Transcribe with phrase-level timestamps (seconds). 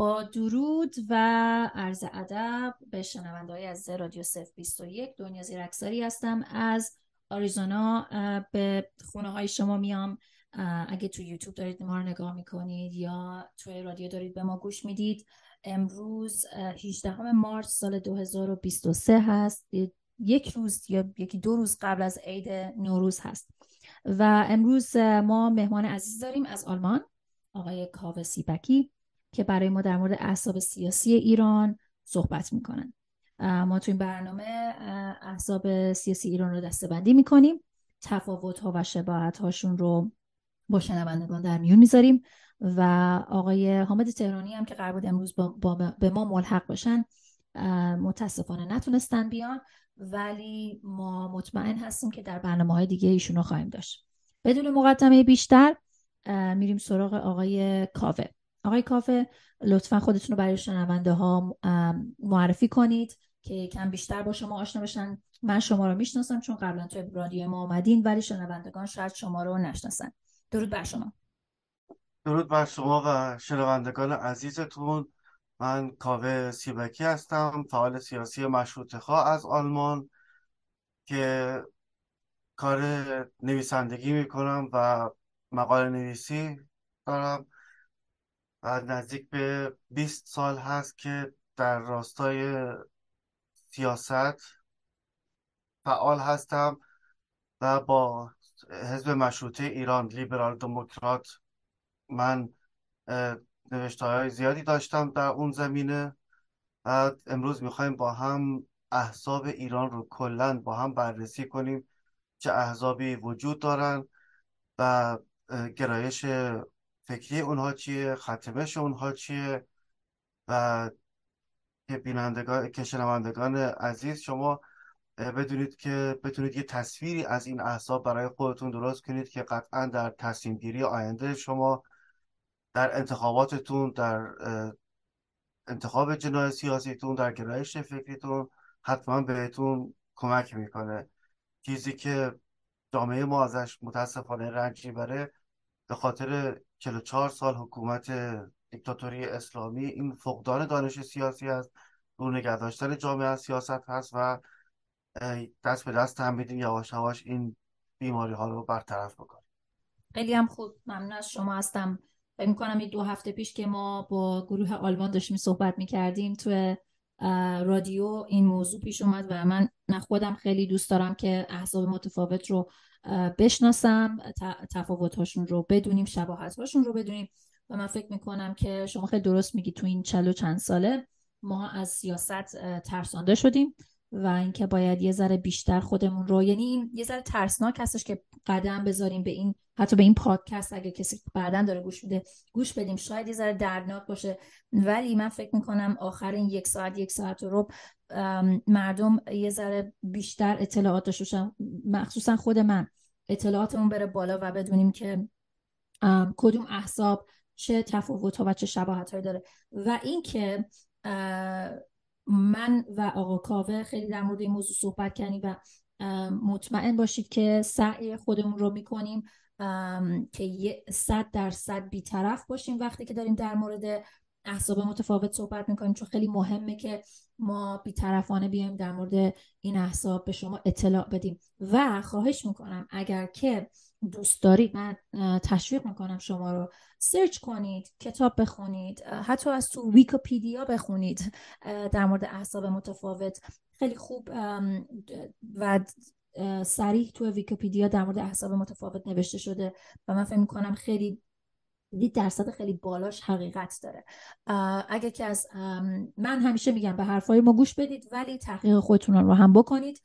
[0.00, 1.14] با درود و
[1.74, 6.44] عرض ادب به شنونده های از رادیو صف 21 دنیا زیرکساری هستم.
[6.50, 6.96] از
[7.30, 8.06] آریزونا
[8.52, 10.18] به خونه های شما میام.
[10.88, 14.84] اگه تو یوتیوب دارید ما رو نگاه می‌کنید یا توی رادیو دارید به ما گوش
[14.84, 15.26] می‌دید
[15.64, 16.46] امروز
[16.84, 19.68] 18 مارس سال 2023 هست.
[20.18, 23.50] یک روز یا یکی دو روز قبل از عید نوروز هست.
[24.04, 27.00] و امروز ما مهمان عزیز داریم از آلمان
[27.54, 28.90] آقای کاوه سیبکی.
[29.32, 32.92] که برای ما در مورد احساب سیاسی ایران صحبت می‌کنن.
[33.40, 34.74] ما تو این برنامه
[35.22, 37.64] احساب سیاسی ایران رو دستبندی می‌کنیم.
[38.02, 40.12] تفاوت ها و شباهت هاشون رو
[40.68, 42.22] با شنوندگان در میون می‌ذاریم
[42.60, 42.80] و
[43.28, 47.04] آقای حامد تهرانی هم که قرار بود امروز با, با به ما ملحق باشن
[48.00, 49.60] متاسفانه نتونستن بیان.
[49.96, 54.06] ولی ما مطمئن هستیم که در برنامه های دیگه ایشون رو خواهیم داشت.
[54.44, 55.76] بدون مقدمه بیشتر
[56.56, 58.24] میریم سراغ آقای کاوه.
[58.64, 61.56] آقای کافه لطفا خودتون رو برای شنونده ها
[62.18, 65.22] معرفی کنید که کم بیشتر با شما آشنا بشن.
[65.42, 69.58] من شما رو می‌شناسم چون قبلا توی رادیو ما آمدین ولی شنوندگان شاید شما رو
[69.58, 70.12] نشناسن.
[70.50, 71.12] درود بر شما.
[72.24, 75.08] درود بر شما و شنوندگان عزیزتون.
[75.60, 80.10] من کاوه سیبکی هستم فعال سیاسی مشروط خواه از آلمان
[81.06, 81.62] که
[82.56, 82.80] کار
[83.42, 85.10] نویسندگی می‌کنم و
[85.52, 86.60] مقاله نویسی
[87.06, 87.46] دارم.
[88.62, 92.72] و نزدیک به 20 سال هست که در راستای
[93.70, 94.40] سیاست
[95.84, 96.80] فعال هستم
[97.60, 98.32] و با
[98.70, 101.28] حزب مشروطه ایران لیبرال دموکرات
[102.08, 102.48] من
[103.70, 106.16] نوشته های زیادی داشتم در اون زمینه.
[106.84, 111.88] و امروز می‌خوایم با هم احزاب ایران رو کلا با هم بررسی کنیم
[112.38, 114.08] چه احزابی وجود دارن
[114.78, 115.18] و
[115.76, 116.24] گرایش
[117.10, 119.66] فکری اونها چیه؟ ختمش اونها چیه؟
[120.48, 120.90] و
[121.88, 124.60] که بینندگان که شنوندگان عزیز شما
[125.18, 130.10] بدونید که بتونید یه تصویری از این احساب برای خودتون درست کنید که قطعا در
[130.10, 131.82] تصمیم گیری آینده شما
[132.74, 134.30] در انتخاباتتون در
[135.66, 138.48] انتخاب جنای سیاسیتون در گرایش فکریتون
[138.82, 141.08] حتما بهتون کمک می‌کنه.
[141.62, 142.34] چیزی که
[142.92, 145.32] جامعه ما ازش متاسفانه رنج می‌بره
[145.86, 148.10] به خاطر 44 سال حکومت
[148.70, 151.70] دیکتاتوری اسلامی این فقدان دانش سیاسی است.
[152.16, 154.38] رو نگه داشتن جامعه از سیاست هست و
[155.64, 157.56] دست به دست هم بیدیم یواش یواش این
[157.98, 159.44] بیماری ها رو برطرف بکنیم.
[160.14, 160.74] خیلی هم خوب.
[160.86, 161.98] ممنون از شما هستم.
[162.36, 166.76] فکر می‌کنم این دو هفته پیش که ما با گروه آلمان داشتیم صحبت می‌کردیم تو
[167.64, 169.68] رادیو این موضوع پیش اومد و من
[170.08, 172.70] خودم خیلی دوست دارم که احزاب متفاوت رو
[173.38, 174.18] بشناسم
[174.74, 177.30] تفاوتهاشون رو بدونیم شباهتهاشون رو بدونیم
[177.70, 181.06] و من فکر می‌کنم که شما خیلی درست میگی تو این چلو چند ساله
[181.42, 183.74] ما از سیاست ترسانده شدیم.
[184.12, 188.22] و اینکه باید یه ذره بیشتر خودمون رو یعنی این یه ذره ترسناک هستش که
[188.46, 192.22] قدم بذاریم به این حتی به این پادکست اگه کسی بعدا داره گوش میده
[192.52, 192.96] گوش بدیم.
[192.96, 194.38] شاید یه ذره دردناک باشه.
[194.72, 197.68] ولی من فکر می‌کنم آخر این یک ساعت یک ساعت رو
[198.66, 201.50] مردم یه ذره بیشتر اطلاعات داشته
[201.84, 202.86] مخصوصا خود من.
[203.28, 205.28] اطلاعاتمون بره بالا و بدونیم که
[206.36, 207.26] کدوم احساب
[207.56, 209.42] چه تفاوت ها و چه شباهت داره.
[209.72, 210.64] و اینکه
[212.26, 215.56] من و آقا کاوه خیلی در مورد این موضوع صحبت کردیم و
[216.42, 219.22] مطمئن باشید که سعی خودمون رو می‌کنیم
[220.32, 224.04] که صد درصد بیطرف باشیم وقتی که داریم در مورد
[224.44, 225.92] احساب متفاوت صحبت می‌کنیم.
[225.92, 227.02] چون خیلی مهمه که
[227.38, 231.40] ما بیطرفانه بیایم در مورد این احساب به شما اطلاع بدیم.
[231.60, 233.70] و خواهش می‌کنم اگر که
[234.12, 234.96] دوست دارید من
[235.38, 236.68] تشویق می‌کنم شما رو.
[236.98, 241.34] سرچ کنید کتاب بخونید حتی از تو ویکیپیدیا بخونید
[241.92, 243.40] در مورد احزاب متفاوت.
[243.78, 244.28] خیلی خوب
[245.54, 245.80] و
[246.64, 249.72] صریح تو ویکیپیدیا در مورد احزاب متفاوت نوشته شده
[250.08, 251.22] و من فکر می‌کنم خیلی
[251.98, 254.04] دید درصد خیلی بالاش حقیقت داره.
[254.88, 255.46] اگه که از
[256.16, 260.00] من همیشه میگم به حرفای ما گوش بدید ولی تحقیق خودتون رو هم بکنید.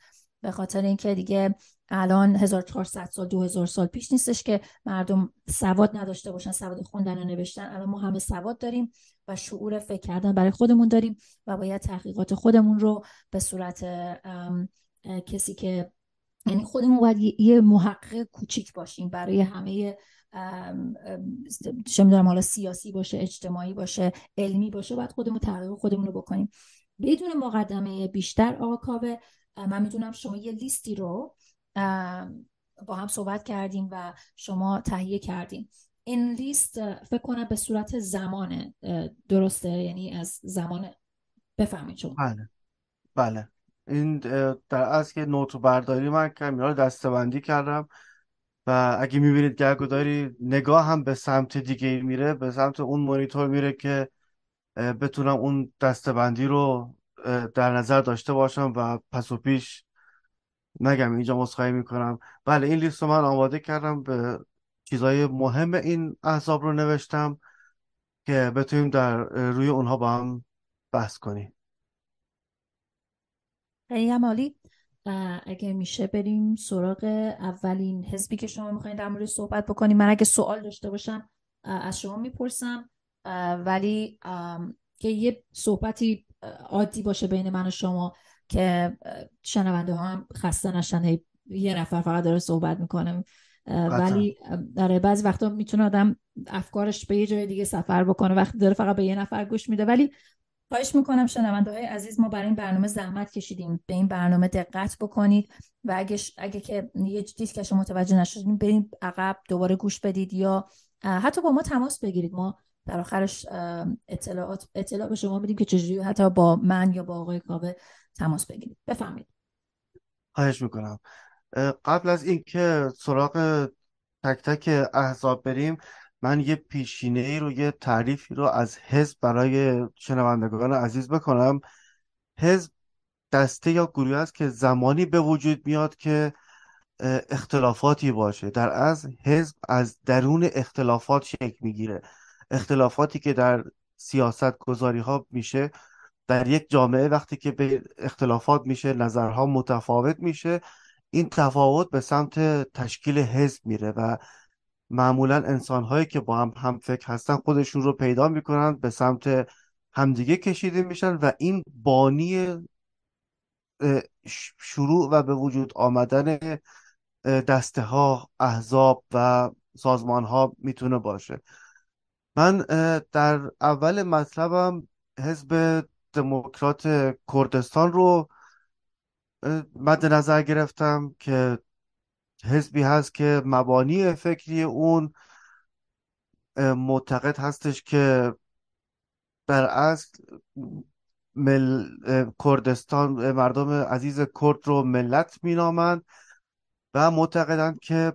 [0.46, 1.56] به خاطر اینکه دیگه
[1.90, 7.24] الان 1400 سال 2000 سال پیش نیستش که مردم سواد نداشته باشن سواد خوندن و
[7.24, 7.66] نوشتن.
[7.66, 8.92] الان ما همه سواد داریم
[9.28, 13.86] و شعور فکر کردن برای خودمون داریم و باید تحقیقات خودمون رو به صورت
[15.26, 15.92] کسی که
[16.46, 19.98] یعنی خودمون باید یه محقق کوچیک باشیم برای همه
[21.86, 26.50] چه می‌دونم حالا سیاسی باشه اجتماعی باشه علمی باشه باید خودمون تحقیق خودمون رو بکنیم.
[27.02, 28.78] بدون مقدمه بیشتر آقا
[29.58, 31.36] من می‌دونم شما یه لیستی رو
[32.86, 35.70] با هم صحبت کردیم و شما تهیه کردیم.
[36.04, 38.74] این لیست فکر کنم به صورت زمانه.
[39.30, 40.90] درسته؟ یعنی از زمان
[41.58, 42.50] بفهمید چون بله.
[43.16, 43.50] بله.
[43.88, 44.18] این
[44.70, 47.88] در از که نوت برداری من کردم یا دستبندی کردم
[48.68, 53.74] و اگه می‌بینید گرگوداری نگاه هم به سمت دیگه میره به سمت اون مونیتور میره
[53.74, 54.10] که
[54.76, 56.96] بتونم اون دستبندی رو
[57.56, 59.86] در نظر داشته باشم و پس و پیش
[60.80, 62.20] نگم اینجا مسخایی می‌کنم.
[62.46, 64.40] بله این لیست رو من آماده کردم به
[64.84, 67.40] چیزای مهم این احزاب رو نوشتم
[68.26, 69.18] که بتونیم در
[69.52, 70.46] روی اونها با هم
[70.92, 71.56] بحث کنیم.
[73.88, 74.56] خیلی عالی.
[75.46, 77.04] اگه میشه بریم سراغ
[77.40, 79.98] اولین حزبی که شما می‌خواین در مورد صحبت بکنیم.
[79.98, 81.30] من اگه سوال داشته باشم
[81.64, 82.90] از شما می‌پرسم.
[83.66, 84.20] ولی
[85.00, 86.26] که یه صحبتی
[86.70, 88.14] عادی باشه بین من و شما
[88.50, 88.98] که
[89.42, 93.24] شنونده ها هم خسته نشن یه نفر فقط داره صحبت می‌کنه.
[93.68, 94.38] ولی
[94.76, 96.16] داره بعضی وقتا می‌تونه آدم
[96.48, 98.36] افکارش به یه جای دیگه سفر بکنه.
[98.36, 99.86] وقتی داره فقط به یه نفر گوش میده.
[99.86, 100.12] ولی
[100.70, 103.84] خواهش می‌کنم شنونده های عزیز ما برای این برنامه زحمت کشیدیم.
[103.86, 105.50] به این برنامه دقت بکنید
[105.84, 110.68] و اگه, اگه که یه که شما متوجه نشدیم بریم عقب دوباره گوش بدید یا
[111.04, 112.34] حتی با ما تماس بگیرید.
[112.34, 113.46] ما در آخرش
[114.08, 117.74] اطلاعات اطلاع به شما میدیم که چجوری حتی با من یا با آقای کاوه
[118.16, 118.78] تماس بگیرید.
[118.88, 119.28] بفهمید
[120.32, 121.00] خواهش می‌کنم.
[121.86, 123.68] قبل از اینکه سراغ
[124.24, 125.78] تک تک احزاب بریم
[126.22, 131.60] من یه پیشینه ای رو یه تعریفی رو از حزب برای شنوندگان عزیز بکنم.
[132.40, 132.72] حزب
[133.32, 136.34] دسته یا گروه است که زمانی به وجود میاد که
[137.30, 138.50] اختلافاتی باشه.
[138.50, 142.02] در از حزب از درون اختلافات شکل می‌گیره.
[142.56, 143.64] اختلافاتی که در
[143.98, 145.72] سیاست گذاری ها میشه
[146.28, 150.62] در یک جامعه وقتی که به اختلافات میشه نظرها متفاوت میشه
[151.10, 152.40] این تفاوت به سمت
[152.74, 154.18] تشکیل حزب میره و
[154.90, 159.48] معمولا انسان هایی که با هم هم فکر هستن خودشون رو پیدا می‌کنن به سمت
[159.94, 162.58] همدیگه کشیده میشن و این بانی
[164.58, 166.40] شروع و به وجود آمدن
[167.24, 171.42] دسته ها احزاب و سازمان ها می‌تونه باشه.
[172.36, 172.58] من
[173.12, 174.88] در اول مطلبم
[175.20, 175.84] حزب
[176.14, 178.30] دموکرات کردستان رو
[179.76, 181.60] مد نظر گرفتم که
[182.44, 185.14] حزبی هست که مبانی فکری اون
[186.58, 188.34] معتقد هستش که
[189.48, 190.24] در اصل
[191.36, 191.86] مل...
[192.44, 196.06] کردستان مردم عزیز کرد رو ملت مینامند
[196.94, 198.14] و معتقدند که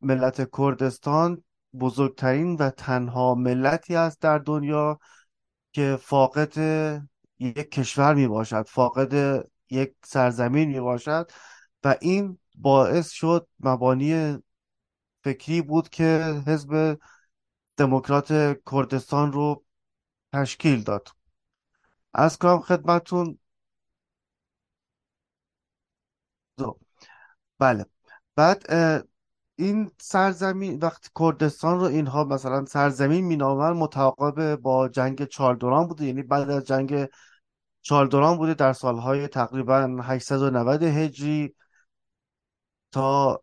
[0.00, 1.44] ملت کردستان
[1.80, 4.98] بزرگترین و تنها ملتی است در دنیا
[5.72, 6.54] که فاقد
[7.38, 11.30] یک کشور می باشد فاقد یک سرزمین می باشد.
[11.84, 14.38] و این باعث شد مبانی
[15.24, 16.98] فکری بود که حزب
[17.76, 19.64] دموکرات کردستان رو
[20.32, 21.08] تشکیل داد.
[22.14, 23.38] از کنم خدمتون.
[27.58, 27.86] بله.
[28.34, 28.62] بعد
[29.58, 36.04] این سرزمین وقتی کردستان رو اینها مثلا سرزمین مینامن متعاقب با جنگ چالدوران بوده.
[36.04, 37.08] یعنی بعد از جنگ
[37.82, 41.54] چالدوران بوده در سالهای تقریبا 890 هجری
[42.92, 43.40] تا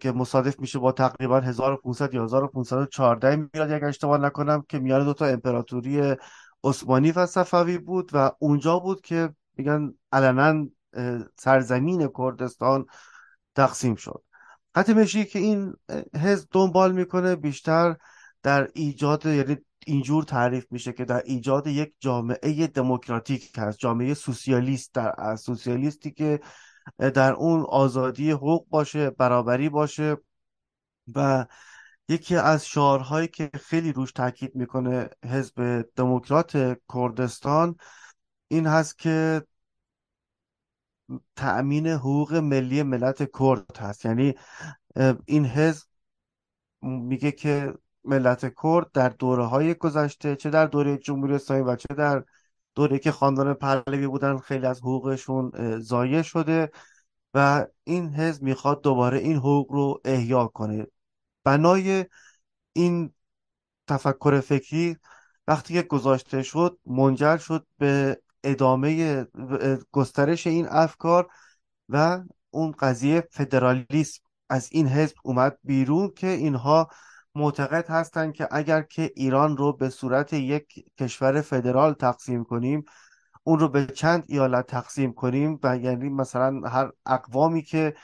[0.00, 5.14] که مصادف میشه با تقریبا 1500 یا 1514 میلادی اگر اشتباه نکنم که میان دو
[5.14, 6.16] تا امپراتوری
[6.64, 10.66] عثمانی و صفوی بود و اونجا بود که میگن علنا
[11.38, 12.86] سرزمین کردستان
[13.54, 14.29] تقسیم شد.
[14.74, 15.74] قطع میشه که این
[16.14, 17.96] حزب دنبال می‌کنه بیشتر
[18.42, 24.94] در ایجاد یعنی اینجور تعریف میشه که در ایجاد یک جامعه دموکراتیک هست جامعه سوسیالیست
[24.94, 26.40] در سوسیالیستی که
[26.98, 30.16] در اون آزادی حقوق باشه برابری باشه
[31.14, 31.46] و
[32.08, 37.76] یکی از شعارهایی که خیلی روش تاکید می‌کنه حزب دموکرات کردستان
[38.48, 39.42] این هست که
[41.36, 44.04] تأمین حقوق ملی ملت کرد هست.
[44.04, 44.34] یعنی
[45.26, 45.86] این حزب
[46.82, 47.74] میگه که
[48.04, 52.24] ملت کرد در دوره های گذشته چه در دوره جمهوری اسلامی و چه در
[52.74, 56.70] دوره که خاندان پهلوی بودن خیلی از حقوقشون ضایع شده
[57.34, 60.86] و این حزب می‌خواد دوباره این حقوق رو احیا کنه.
[61.44, 62.06] بنای
[62.72, 63.12] این
[63.86, 64.96] تفکر فکری
[65.48, 69.26] وقتی که گذاشته شد منجر شد به ادامه
[69.92, 71.28] گسترش این افکار
[71.88, 76.88] و اون قضیه فدرالیسم از این حزب اومد بیرون که اینها
[77.34, 82.84] معتقد هستند که اگر که ایران رو به صورت یک کشور فدرال تقسیم کنیم
[83.42, 87.94] اون رو به چند ایالت تقسیم کنیم و یعنی مثلا هر اقوامی که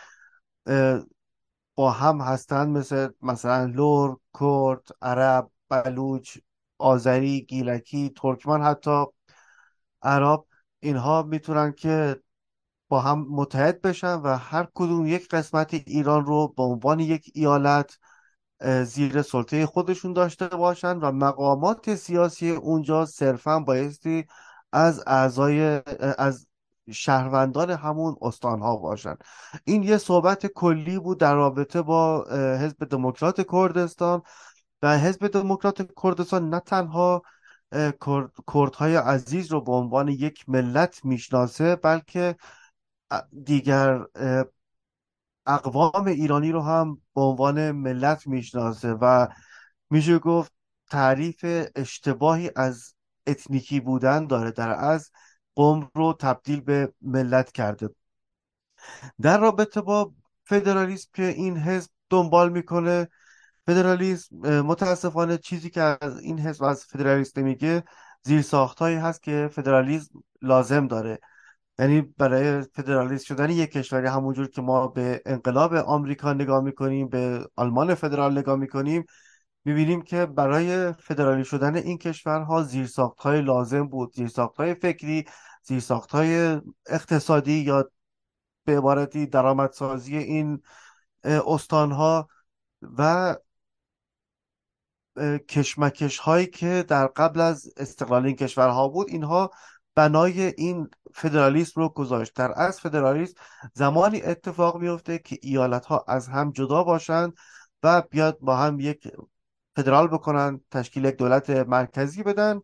[1.75, 6.39] با هم هستند مثل مثلا لور کرد عرب بلوچ
[6.79, 9.05] آذری گیلکی ترکمن حتی
[10.03, 10.45] عرب
[10.81, 12.21] اینها می‌تونن که
[12.89, 17.99] با هم متحد بشن و هر کدوم یک قسمت ایران رو به عنوان یک ایالت
[18.85, 24.27] زیر سلطه خودشون داشته باشن و مقامات سیاسی اونجا صرفا بایستی
[24.73, 25.83] از اعضای
[26.19, 26.47] از
[26.93, 29.17] شهروندان همون استانها باشن.
[29.65, 32.25] این یه صحبت کلی بود در رابطه با
[32.61, 34.23] حزب دموکرات کردستان
[34.83, 37.23] و حزب دموکرات کردستان نه تنها
[38.55, 42.37] کردهای عزیز رو به عنوان یک ملت می‌شناسه بلکه
[43.45, 44.05] دیگر
[45.47, 49.27] اقوام ایرانی رو هم به عنوان ملت می‌شناسه و
[49.91, 50.53] میشه گفت
[50.91, 51.45] تعریف
[51.77, 52.95] اشتباهی از
[53.27, 55.11] اتنیکی بودن داره در از
[55.55, 57.89] قوم رو تبدیل به ملت کرده.
[59.21, 60.13] در رابطه با
[60.45, 63.09] فدرالیسم که این حزب دنبال می‌کنه
[63.67, 67.85] فدرالیسم متاسفانه چیزی که از این حزب از فدرالیسم میگه
[68.23, 71.19] زیر ساختهایی هست که فدرالیسم لازم داره.
[71.79, 77.49] یعنی برای فدرالیست شدن یک کشوری همونجور که ما به انقلاب آمریکا نگاه می‌کنیم به
[77.57, 79.05] آلمان فدرال نگاه می‌کنیم
[79.65, 84.15] می‌بینیم که برای فدرالی شدن این کشورها زیرساخت های لازم بود.
[84.15, 85.25] زیرساخت های فکری
[85.63, 87.91] زیرساخت های اقتصادی یا
[88.65, 90.63] به عبارتی درآمدسازی این
[91.25, 92.29] استانها.
[92.99, 93.37] و
[95.49, 99.51] کشمکش هایی که در قبل از استقلال این کشورها بود اینها
[99.95, 102.35] بنای این فدرالیسم رو گذاشت.
[102.35, 103.35] در از فدرالیسم
[103.75, 107.35] زمانی اتفاق میفته که ایالت ها از هم جدا باشند
[107.83, 109.09] و بیاد با هم یک
[109.77, 112.61] فدرال بکنن تشکیل یک دولت مرکزی بدن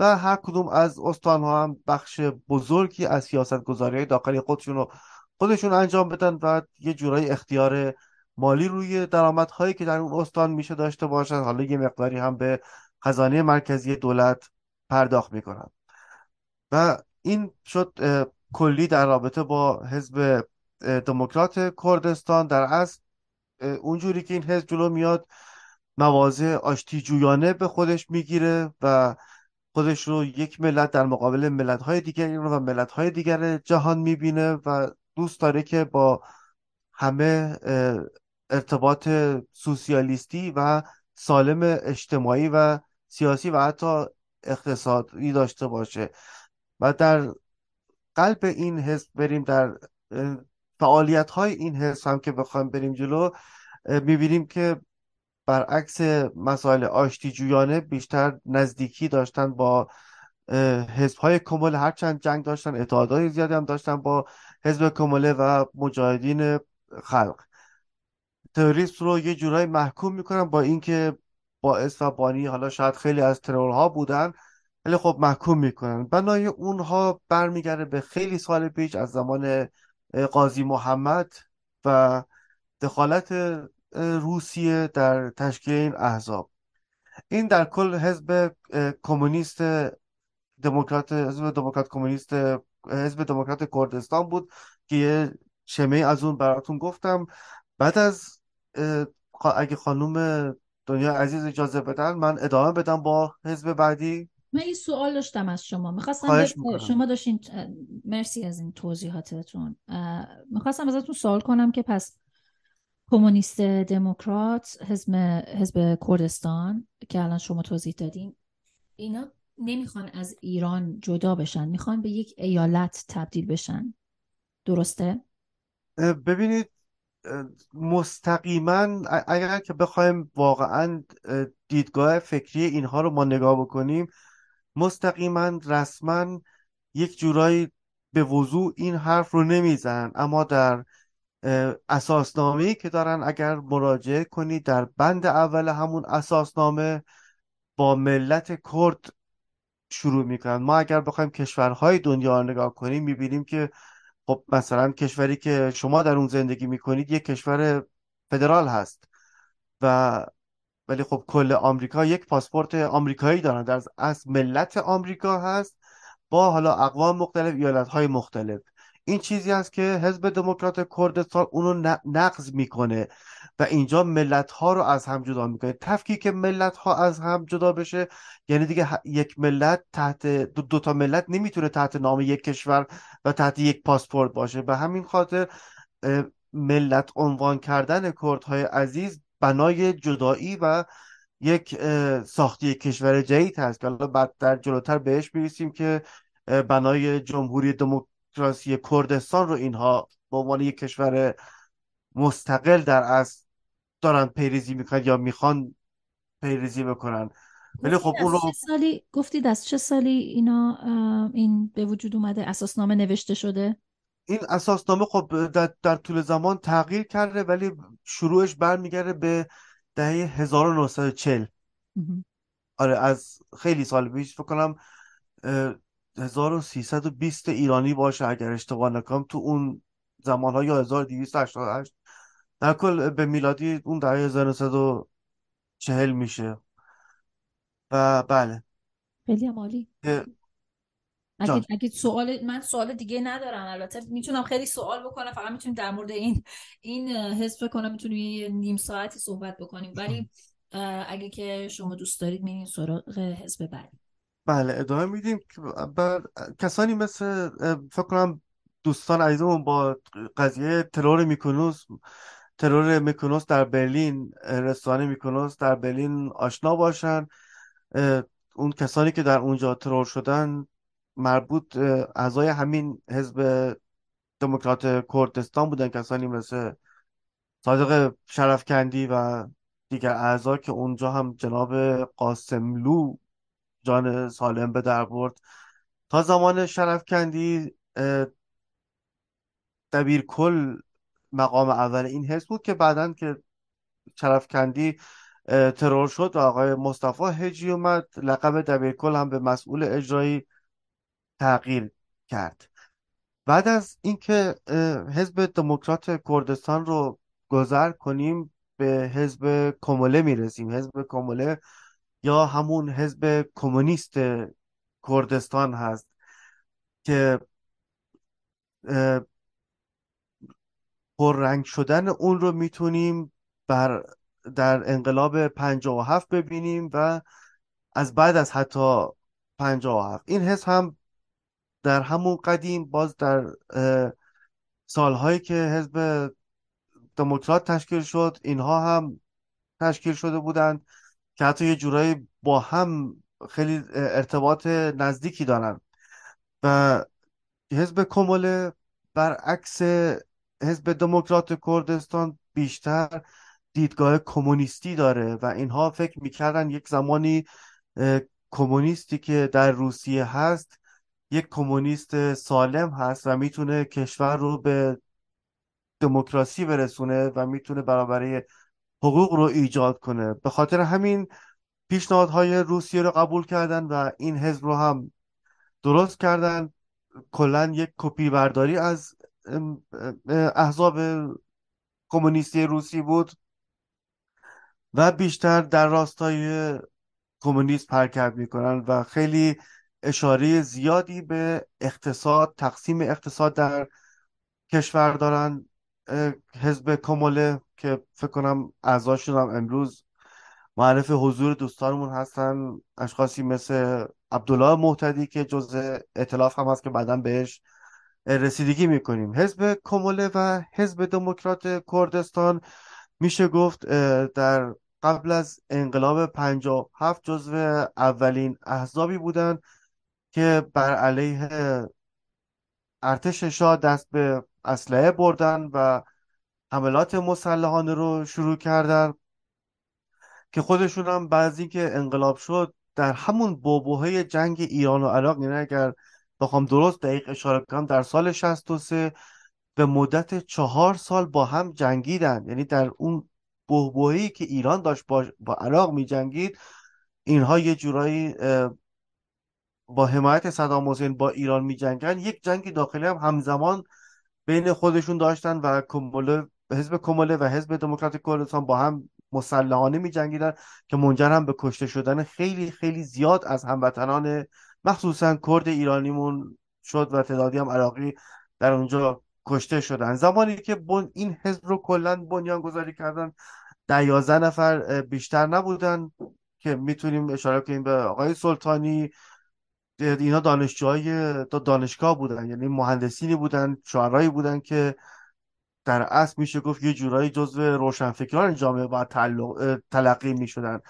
[0.00, 4.92] و هر کدوم از استان ها هم بخش بزرگی از سیاست گذاری داخلی خودشون رو
[5.38, 7.94] خودشون انجام بدن و یه جورایی اختیار
[8.36, 11.40] مالی روی درآمدهایی که در اون استان میشه داشته باشن.
[11.42, 12.60] حالا یه مقداری هم به
[13.04, 14.50] خزانه مرکزی دولت
[14.90, 15.66] پرداخت می‌کنن.
[16.72, 17.98] و این شد
[18.52, 20.44] کلی در رابطه با حزب
[20.80, 22.46] دموکرات کردستان.
[22.46, 23.00] در اصل
[23.80, 25.26] اونجوری که این حزب جلو میاد
[25.98, 29.16] مواضع آشتی جویانه به خودش می‌گیره و
[29.74, 34.52] خودش رو یک ملت در مقابل ملت های دیگر و ملت های دیگر جهان می‌بینه
[34.52, 36.22] و دوست داره که با
[36.92, 37.56] همه
[38.52, 39.08] ارتباط
[39.52, 40.82] سوسیالیستی و
[41.14, 42.78] سالم اجتماعی و
[43.08, 44.04] سیاسی و حتی
[44.44, 46.10] اقتصادی داشته باشه.
[46.80, 47.32] و در
[48.14, 49.78] قلب این حزب بریم در
[50.80, 53.30] فعالیت های این حزب هم که بخوایم بریم جلو
[53.84, 54.80] می‌بینیم که
[55.46, 56.00] برعکس
[56.36, 59.88] مسائل آشتی جویانه بیشتر نزدیکی داشتن با
[60.96, 61.40] حزب های
[61.74, 64.24] هرچند جنگ داشتن اتحادهای زیادی هم داشتن با
[64.64, 66.58] حزب کمله و مجاهدین
[67.04, 67.42] خلق.
[68.54, 71.18] تروریست رو یه جورایی محکوم می‌کنن با اینکه
[71.60, 74.32] باعث و بانی حالا شاید خیلی از ترورها بودن
[74.84, 76.04] ولی خب محکوم می‌کنن.
[76.04, 79.68] بنای اونها برمیگرده به خیلی سال پیش از زمان
[80.32, 81.32] قاضی محمد
[81.84, 82.22] و
[82.80, 83.32] دخالت
[83.92, 86.50] روسیه در تشکیل این احزاب.
[87.28, 88.54] این در کل حزب
[89.02, 89.62] کمونیست
[90.62, 92.32] دموکرات حزب دموکرات کمونیست
[92.90, 94.52] حزب دموکرات کردستان بود
[94.86, 95.34] که یه
[95.66, 97.26] شمه از اون براتون گفتم.
[97.78, 98.38] بعد از
[99.56, 104.28] اگه خانوم دنیا عزیز اجازه بدن من ادامه بدم با حزب بعدی.
[104.52, 105.90] من این سوال داشتم از شما.
[105.90, 106.44] می‌خواستم
[106.78, 107.40] شما داشتین
[108.04, 109.76] مرسی از این توضیحاتتون.
[110.50, 112.18] می‌خواستم ازتون سوال کنم که پس
[113.10, 115.14] کمونیست دموکرات حزب
[115.60, 118.36] حزب کردستان که الان شما توضیح دادین
[118.96, 121.68] اینا نمی‌خوان از ایران جدا بشن.
[121.68, 123.94] می‌خوان به یک ایالت تبدیل بشن.
[124.64, 125.20] درسته؟
[126.26, 126.70] ببینید
[127.74, 131.02] مستقیما اگر که بخوایم واقعا
[131.68, 134.06] دیدگاه فکری اینها رو ما نگاه بکنیم
[134.76, 136.40] مستقیما رسما
[136.94, 137.72] یک جورایی
[138.12, 140.12] به وضوع این حرف رو نمی‌زنن.
[140.14, 140.84] اما در
[141.88, 147.02] اساسنامه که دارن اگر مراجعه کنید در بند اول همون اساسنامه
[147.76, 149.06] با ملت کرد
[149.90, 150.56] شروع می‌کنن.
[150.56, 153.70] ما اگر بخوایم کشورهای دنیا رو نگاه کنیم می‌بینیم که
[154.32, 157.84] خب مثلا کشوری که شما در اون زندگی می‌کنید یک کشور
[158.30, 159.04] فدرال هست
[159.80, 160.26] و
[160.88, 165.76] ولی خب کل آمریکا یک پاسپورت آمریکایی دارن در از ملت آمریکا هست
[166.30, 168.60] با حالا اقوام مختلف ایالت های مختلف.
[169.04, 173.08] این چیزی است که حزب دموکرات کردستان اونو نقض می‌کنه.
[173.62, 175.72] و اینجا ملت ها رو از هم جدا می‌کنه.
[175.72, 178.08] تفکیک ملت ها از هم جدا بشه
[178.48, 182.86] یعنی دیگه یک ملت تحت دو, دو تا ملت نمی‌تونه تحت نام یک کشور
[183.24, 184.62] و تحت یک پاسپورت باشه.
[184.62, 185.48] به همین خاطر
[186.52, 190.84] ملت عنوان کردن کردهای عزیز بنای جدایی و
[191.40, 191.82] یک
[192.24, 196.02] ساختی کشور جدید هست که حالا بعد در جلوتر بهش می‌رسیم که
[196.46, 201.34] بنای جمهوری دموکراسی کردستان رو اینها به عنوان یک کشور
[202.14, 203.42] مستقل در اصل
[204.02, 205.74] دارن پیریزی می‌کنن یا می‌خوان
[206.42, 207.30] پیریزی بکنن.
[207.82, 210.78] ولی خب اون رو سالی گفتید از چه سالی اینا
[211.34, 213.76] این به وجود اومده؟ اساسنامه نوشته شده؟
[214.24, 217.72] این اساسنامه خب در, در طول زمان تغییر کرده ولی
[218.04, 219.46] شروعش برمیگرده به
[219.94, 221.44] دهه 1940
[222.76, 224.74] آره از خیلی سال پیش فکر کنم
[226.18, 229.82] 1320 ایرانی باشه اگر اشتباه نکنم تو اون
[230.24, 231.94] زمان ها یا 1288
[232.62, 236.56] در کل به میلادی اون دهه 1940 میشه.
[237.90, 238.62] و بله.
[239.26, 239.88] خیلی عالی.
[241.38, 244.00] اگه, اگه سوال من سوال دیگه ندارم البته.
[244.10, 245.32] می‌تونم خیلی سوال بکنم.
[245.32, 246.42] فقط می‌تونیم در مورد این
[246.80, 249.94] این حس کنم می‌تونیم یه نیم ساعتی صحبت بکنیم.
[249.96, 250.30] ولی
[251.08, 253.98] اگه که شما دوست دارید میرین سراغ حزب بعدی
[254.46, 255.40] بله ادامه میدیم.
[256.58, 257.50] کسانی مثل
[257.92, 258.42] فکر کنم
[258.84, 259.96] دوستان عزیزمون با
[260.36, 261.84] قضیه ترور میکنوس
[262.58, 267.26] ترور میکنوس در برلین رستوران میکنوس در برلین آشنا باشن.
[268.54, 270.66] اون کسانی که در اونجا ترور شدن
[271.16, 271.76] مربوط
[272.16, 273.76] اعضای همین حزب
[274.40, 275.88] دموکرات کردستان بودن.
[275.88, 276.72] کسانی مثل
[277.64, 279.46] صادق شرفکندی و
[279.88, 283.16] دیگر اعضا که اونجا هم جناب قاسملو
[283.82, 285.38] جان سالم به در برد.
[286.10, 287.74] تا زمان شرفکندی
[289.92, 290.76] دبیر کل
[291.32, 293.36] مقام اول این حزب بود که بعدا که
[294.14, 295.00] شرفکندی
[295.48, 298.06] ترور شد و آقای مصطفی هجی اومد.
[298.16, 300.46] لقب دبیر کل هم به مسئول اجرایی
[301.38, 301.90] تغییر
[302.28, 302.68] کرد.
[303.46, 304.54] بعد از اینکه
[305.14, 310.70] حزب دموکرات کردستان رو گذر کنیم به حزب کموله می‌رسیم.
[310.70, 311.60] حزب کموله
[312.22, 314.14] یا همون حزب کمونیست
[315.08, 316.08] کردستان هست
[317.04, 317.40] که
[321.22, 323.32] پررنگ شدن اون رو می‌تونیم
[323.66, 324.04] بر
[324.56, 325.36] در انقلاب
[326.00, 327.20] هفت ببینیم و
[327.94, 329.06] از بعد از حتی
[329.60, 330.22] هفت.
[330.24, 330.96] این حزب هم
[331.82, 333.46] در همون قدیم باز در
[334.86, 336.30] سالهایی که حزب
[337.16, 339.20] دموکرات تشکیل شد اینها هم
[339.80, 340.86] تشکیل شده بودند
[341.34, 343.16] که حتی یه جورایی با هم
[343.50, 345.80] خیلی ارتباط نزدیکی دارن.
[346.62, 347.04] و
[347.72, 348.72] حزب کموله
[349.14, 349.82] برعکس
[350.62, 353.22] حزب دموکرات کردستان بیشتر
[353.72, 357.44] دیدگاه کمونیستی داره و اینها فکر می‌کردن یک زمانی
[358.50, 360.78] کمونیستی که در روسیه هست
[361.30, 364.98] یک کمونیست سالم هست و می‌تونه کشور رو به
[366.00, 368.40] دموکراسی برسونه و می‌تونه برابری
[369.02, 370.34] حقوق رو ایجاد کنه.
[370.34, 371.26] به خاطر همین
[371.88, 375.12] پیشنهادهای روسیه رو قبول کردن و این حزب رو هم
[375.82, 376.72] درست کردن.
[377.30, 379.14] کلا یک کپی برداری از
[380.54, 380.98] احزاب
[382.08, 383.32] کمونیستی روسی بود
[384.94, 386.78] و بیشتر در راستای
[387.40, 389.56] کمونیست حرکت می‌کنن و خیلی
[390.02, 393.88] اشاره زیادی به اقتصاد تقسیم اقتصاد در
[394.72, 395.68] کشور دارن.
[396.60, 400.04] حزب کموله که فکر کنم اعضاشون هم امروز
[400.76, 407.16] معرف حضور دوستانمون هستن اشخاصی مثل عبدالله محتدی که جزء اطلاف هم هست که بعدا
[407.16, 407.62] بهش
[408.26, 409.34] رسیدگی می‌کنیم.
[409.34, 412.60] حزب کموله و حزب دموکرات کردستان
[413.20, 413.86] میشه گفت
[414.34, 419.58] در قبل از انقلاب 57 جزو اولین احزابی بودن
[420.32, 421.48] که بر علیه
[423.02, 426.02] ارتش شاه دست به اسلحه بردن و
[426.72, 429.12] حملات مسلحانه رو شروع کردن
[430.52, 435.66] که خودشون هم بعضی که انقلاب شد در همون بوبوهای جنگ ایران و عراق یعنی
[436.42, 439.12] بخوام درست دقیق اشاره کنم در سال 63
[439.74, 442.44] به مدت چهار سال با هم جنگیدن.
[442.48, 443.28] یعنی در اون
[443.66, 446.58] بوبوهی که ایران داشت با, با عراق می جنگید
[447.24, 448.34] اینها یه جورایی
[449.86, 453.82] با حمایت صدام حسین با ایران می جنگن یک جنگ داخلی هم همزمان
[454.46, 460.10] بین خودشون داشتن و کموله حزب کموله و حزب دموکرات کردستان با هم مسلحانه می
[460.10, 460.52] جنگیدن
[460.88, 464.44] که منجر هم به کشته شدن خیلی خیلی زیاد از هموطنان
[464.84, 468.14] مخصوصا کرد ایرانیمون شد و تعدادی هم عراقی
[468.58, 470.14] در اونجا کشته شدن.
[470.14, 473.32] زمانی که بن این حزب رو کلا بنیان گذاری کردن
[473.86, 476.10] در یازده نفر بیشتر نبودن
[476.58, 479.10] که می‌تونیم اشاره کنیم به آقای سلطانی.
[479.98, 484.96] اینا دانشجوهای دانشگاه بودن یعنی مهندسینی بودن شعرهایی بودن که
[485.84, 489.08] در اصل میشه گفت یه جورایی جزو روشنفکران جامعه باید
[489.90, 490.80] تلقی می‌شدن.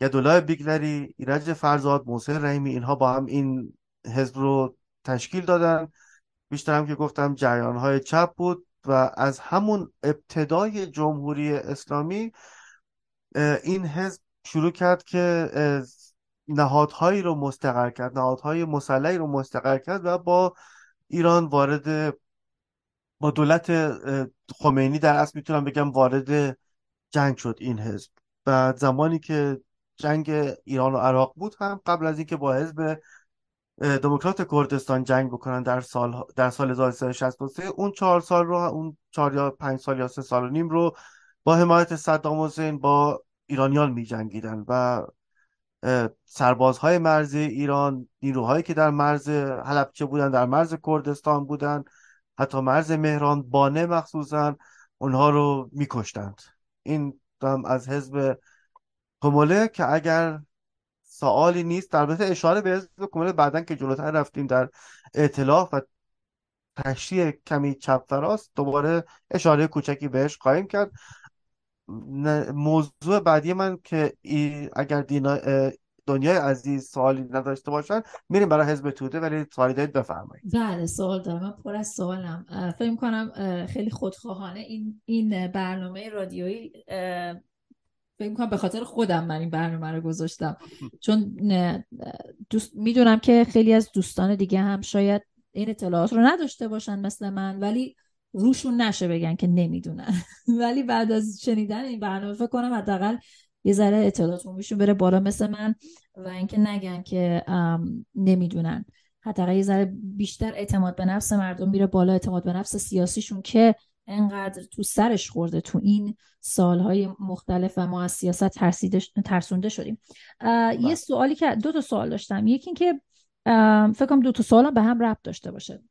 [0.00, 3.72] یدولای بیگلری ایرج فرزاد محسن رحیمی اینها با هم این
[4.14, 5.88] حزب رو تشکیل دادن.
[6.50, 12.32] بیشتر هم که گفتم جریان های چپ بود و از همون ابتدای جمهوری اسلامی
[13.64, 15.50] این حزب شروع کرد که
[16.48, 20.54] نهادهایی رو مستقر کرد نهادهای مسلحی رو مستقر کرد و با
[21.08, 22.16] ایران وارد
[23.20, 23.92] با دولت
[24.58, 26.58] خمینی در اصل می‌تونم بگم وارد
[27.10, 28.10] جنگ شد این حزب.
[28.46, 29.60] و زمانی که
[30.00, 32.98] جنگ ایران و عراق بود هم قبل از اینکه با حزب
[33.80, 39.34] دموکرات کردستان جنگ بکنن در سال در سال 1363 اون چهار سال رو اون چهار
[39.34, 40.96] یا پنج سال یا سه سال و نیم رو
[41.44, 45.02] با حمایت صدام حسین با ایرانیان می جنگیدن و
[46.24, 49.28] سربازهای مرزی ایران نیروهایی که در مرز
[49.64, 51.84] حلبچه بودن در مرز کردستان بودن
[52.38, 54.56] حتی مرز مهران بانه مخصوصا
[54.98, 56.40] اونها رو میکشتند.
[56.82, 58.38] این هم از حزب
[59.20, 60.40] کموله که اگر
[61.02, 64.68] سوالی نیست البته اشاره به حزب کموله بعدا که جلوتر رفتیم در
[65.14, 65.80] اعتلاف و
[66.76, 70.90] تشریح کمی چپ فراست دوباره اشاره کوچکی بهش خواهیم کرد.
[72.54, 74.12] موضوع بعدی من که
[74.76, 75.38] اگر دینا
[76.06, 80.44] دنیای عزیز سوالی نداشته باشن میریم برای حزب توده ولی سوالی دارید بفرمایید.
[80.54, 81.42] بله سوال دارم.
[81.42, 82.46] من پر از سوالم.
[82.78, 83.32] فکر کنم
[83.66, 86.72] خیلی خودخواهانه این این برنامه رادیویی
[88.20, 90.56] فکر کنم به خاطر خودم من این برنامه رو گذاشتم.
[91.00, 91.36] چون
[92.50, 97.30] دوست می‌دونم که خیلی از دوستان دیگه هم شاید این اطلاعات رو نداشته باشن مثل
[97.30, 97.96] من ولی
[98.32, 100.14] روشون نشه بگن که نمی‌دونن.
[100.60, 103.16] ولی بعد از شنیدن این برنامه فکر کنم حداقل
[103.64, 105.74] یه ذره اطلاعات عمومیشون بره بالا مثل من
[106.16, 107.44] و اینکه نگن که
[108.14, 108.84] نمی‌دونن.
[109.20, 113.74] حداقل یه ذره بیشتر اعتماد به نفس مردم میره بالا اعتماد به نفس سیاسیشون که
[114.10, 118.48] انقدر تو سرش خورده تو این سالهای مختلف و ما از سیاست
[119.24, 120.00] ترسونده شدیم.
[120.42, 120.94] یه بله.
[120.94, 122.46] سوالی که دو تا سوال داشتم.
[122.46, 123.00] یکی اینکه
[123.94, 125.82] فکر کنم دو تا سوال به هم ربط داشته باشه.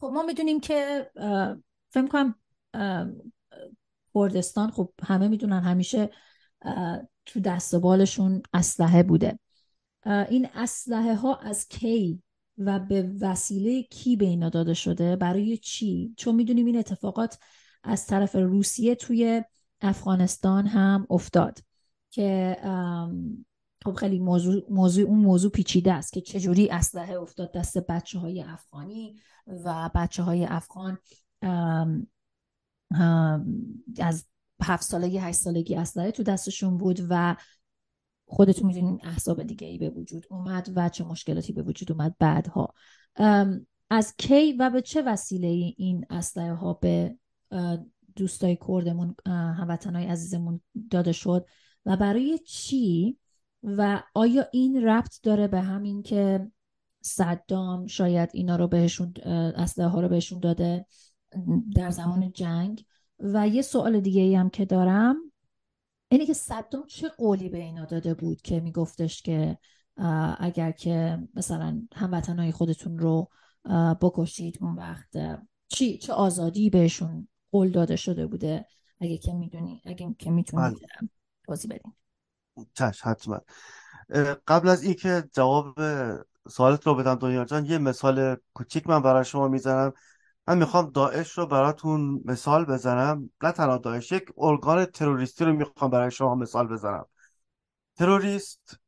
[0.00, 1.10] خب ما می‌دونیم که
[1.90, 2.34] فکر کنم
[4.14, 6.10] کردستان خب همه می‌دونن همیشه
[7.26, 9.38] تو دست بالشون اسلحه بوده.
[10.06, 12.22] این اسلحه ها از کی
[12.58, 17.38] و به وسیله کی به اینا داده شده؟ برای چی؟ چون می‌دونیم این اتفاقات
[17.82, 19.42] از طرف روسیه توی
[19.80, 21.58] افغانستان هم افتاد
[22.10, 22.56] که
[23.84, 28.42] خب خیلی موضوع, موضوع اون موضوع پیچیده است که چجوری اسلحه افتاد دست بچه های
[28.42, 29.16] افغانی
[29.46, 30.98] و بچه های افغان
[34.00, 34.24] از
[34.62, 37.36] هفت سالگی هشت سالگی اسلحه تو دستشون بود و
[38.26, 42.74] خودتون می‌دونین احساب دیگه ای به وجود اومد و چه مشکلاتی به وجود اومد بعدها.
[43.90, 47.16] از کی و به چه وسیله این اسلحه ها به
[48.16, 50.60] دوستای کردمون هموطنهای عزیزمون
[50.90, 51.46] داده شد
[51.86, 53.18] و برای چی؟
[53.62, 56.50] و آیا این ربط داره به همین که
[57.00, 59.14] صدام شاید اینا رو بهشون
[59.56, 60.86] اسلحه ها رو بهشون داده
[61.74, 62.84] در زمان جنگ؟
[63.18, 65.16] و یه سوال دیگه ای هم که دارم
[66.08, 69.58] اینه که صدام چه قولی به اینا داده بود که میگفتش که
[70.38, 73.28] اگر که مثلا هموطنهای خودتون رو
[74.00, 78.66] بکشید اون وقت چی چه آزادی بهشون قول داده شده بوده؟
[79.00, 81.08] اگه که می‌دونی اگه که می‌تونید بله.
[81.46, 81.92] توضیح بدین.
[82.74, 83.40] چش حتما.
[84.46, 85.74] قبل از اینکه جواب
[86.48, 89.92] سوالت رو بدم دنیا جان یه مثال کوچیک من برای شما می‌زنم
[90.48, 93.30] من می‌خوام داعش رو براتون مثال بزنم.
[93.42, 97.06] نه تنها داعش یک ارگان تروریستی رو می‌خوام برای شما مثال بزنم.
[97.96, 98.80] تروریست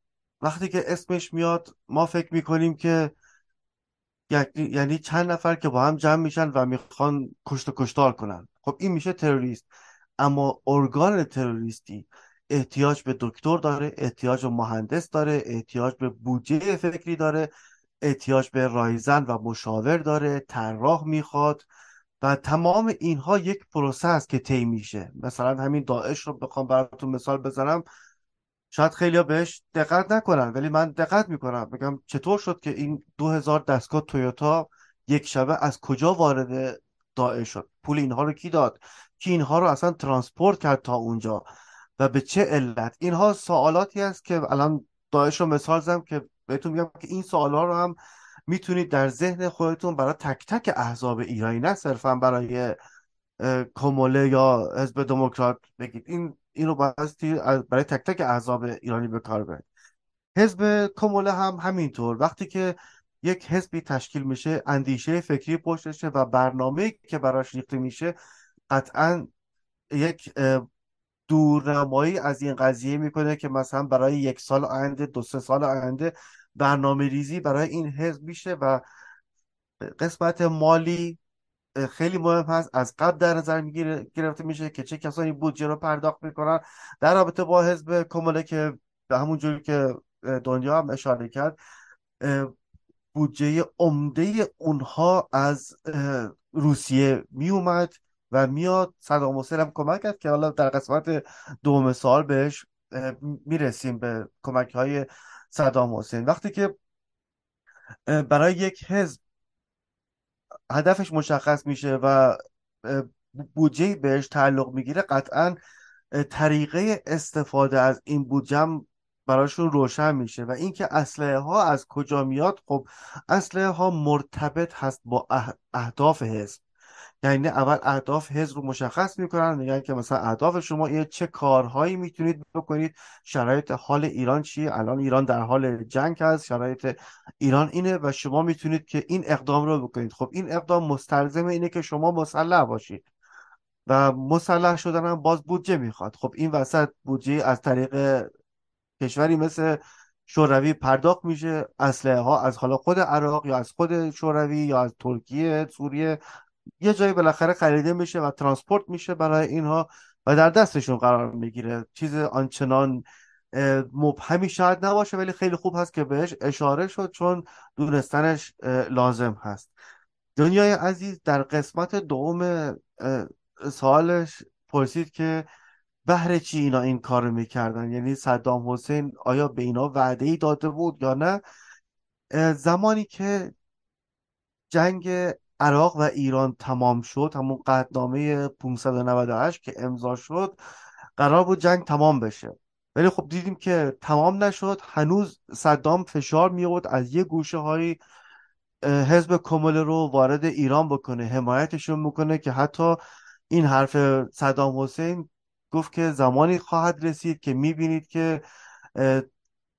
[0.42, 3.12] وقتی که اسمش میاد ما فکر می‌کنیم که
[4.54, 8.48] یعنی چند نفر که با هم جمع میشن و می‌خوان کشت و کشتار کنن.
[8.60, 9.66] خب این میشه تروریست.
[10.18, 12.06] اما ارگان تروریستی
[12.50, 17.50] احتیاج به دکتر داره احتیاج به مهندس داره احتیاج به بودجه فکری داره
[18.02, 21.62] احتیاج به رایزن و مشاور داره طراح می‌خواد
[22.22, 25.12] و تمام اینها یک پروسه است که طی میشه.
[25.22, 27.82] مثلا همین داعش رو بخوام براتون مثال بزنم.
[28.70, 31.64] شاید خیلی بهش دقت نکنن ولی من دقت می‌کنم.
[31.64, 34.68] بگم چطور شد که این دو هزار دستگاه تویوتا
[35.08, 36.80] یک شبه از کجا وارد
[37.14, 38.78] داعش شد؟ پول اینها رو کی داد؟
[39.18, 41.44] کی اینها رو اصلا ترانسپورت کرد تا اونجا؟
[41.98, 46.72] و به چه علت؟ اینها سوالاتی است که الان داعش رو مثال زدم که بهتون
[46.72, 47.94] میگم که این سوالا رو هم
[48.46, 52.74] می‌تونید در ذهن خودتون برای تک تک احزاب ایرانی نه صرفا برای
[53.74, 56.04] کموله یا حزب دموکرات بگید.
[56.06, 56.74] این این رو
[57.70, 59.64] برای تک تک احزاب ایرانی به کار برید.
[60.36, 62.16] حزب کموله هم همینطور.
[62.16, 62.76] وقتی که
[63.22, 68.14] یک حزبی تشکیل میشه اندیشه فکری پشتشه و برنامه که براش ریخته میشه
[68.70, 69.28] قطعا
[69.90, 70.32] یک
[71.28, 76.12] دورنمایی از این قضیه می‌کنه که مثلا برای یک سال آینده دو سه سال آینده
[76.56, 78.80] برنامه ریزی برای این حزب میشه و
[79.98, 81.18] قسمت مالی
[81.90, 82.70] خیلی مهم هست.
[82.72, 83.60] از قبل در نظر
[84.14, 86.60] گرفته میشه که چه کسانی بودجه رو پرداخت می‌کنن.
[87.00, 89.94] در رابطه با حزب کماله که به همون جوری که
[90.44, 91.58] دنیا هم اشاره کرد
[93.12, 95.74] بودجه عمده اونها از
[96.52, 97.92] روسیه میومد
[98.32, 101.24] و میاد صدام حسین هم کمک کرد که حالا در قسمت
[101.62, 102.66] دوم سال بهش
[103.46, 105.06] می‌رسیم به کمک های
[105.50, 106.24] صدام حسین.
[106.24, 106.74] وقتی که
[108.06, 109.20] برای یک حزب
[110.72, 112.36] هدفش مشخص میشه و
[113.54, 115.54] بودجه بهش تعلق می‌گیره قطعا
[116.30, 118.80] طریقه استفاده از این بودجه
[119.26, 120.44] براشون روشن میشه.
[120.44, 122.88] و اینکه اسلحه ها از کجا میاد خب
[123.28, 125.26] اسلحه ها مرتبط هست با
[125.74, 126.60] اهداف حزب.
[127.22, 131.96] یعنی اول اهداف حزب رو مشخص می‌کنن میگن که مثلا اهداف شما یه چه کارهایی
[131.96, 137.00] می‌تونید بکنید شرایط حال ایران چیه؟ الان ایران در حال جنگ هست شرایط
[137.38, 140.12] ایران اینه و شما می‌تونید که این اقدام رو بکنید.
[140.12, 143.04] خب این اقدام مستلزم اینه که شما مسلح باشید
[143.86, 146.16] و مسلح شدن هم باز بودجه می‌خواد.
[146.16, 148.24] خب این وسط بودجه از طریق
[149.02, 149.76] کشوری مثل
[150.26, 154.94] شوروی پرداخت میشه اسلحه ها از حالا خود عراق یا از خود شوروی یا از
[155.00, 156.18] ترکیه سوریه
[156.80, 159.88] یه جایی بالاخره خریده میشه و ترانسپورت میشه برای اینها
[160.26, 161.86] و در دستشون قرار می‌گیره.
[161.92, 163.02] چیز آنچنان
[163.92, 167.44] مبهمی شاید نباشه ولی خیلی خوب هست که بهش اشاره شد چون
[167.76, 168.54] دونستنش
[168.90, 169.70] لازم هست.
[170.36, 172.74] دنیای عزیز در قسمت دوم
[173.72, 175.46] سوالش پرسید که
[176.04, 180.68] بهر چی اینا این کار می‌کردن؟ یعنی صدام حسین آیا به اینا وعده ای داده
[180.68, 181.40] بود یا نه؟
[182.54, 183.54] زمانی که
[184.70, 190.60] جنگ عراق و ایران تمام شد همون قطنامه 598 که امضا شد
[191.16, 192.56] قرار بود جنگ تمام بشه.
[192.96, 194.80] ولی خب دیدیم که تمام نشد.
[194.84, 197.96] هنوز صدام فشار میورد از یه گوشه های
[198.84, 202.94] حزب کمله رو وارد ایران بکنه حمایتشون می‌کنه که حتی
[203.48, 205.28] این حرف صدام حسین
[205.70, 208.42] گفت که زمانی خواهد رسید که می‌بینید که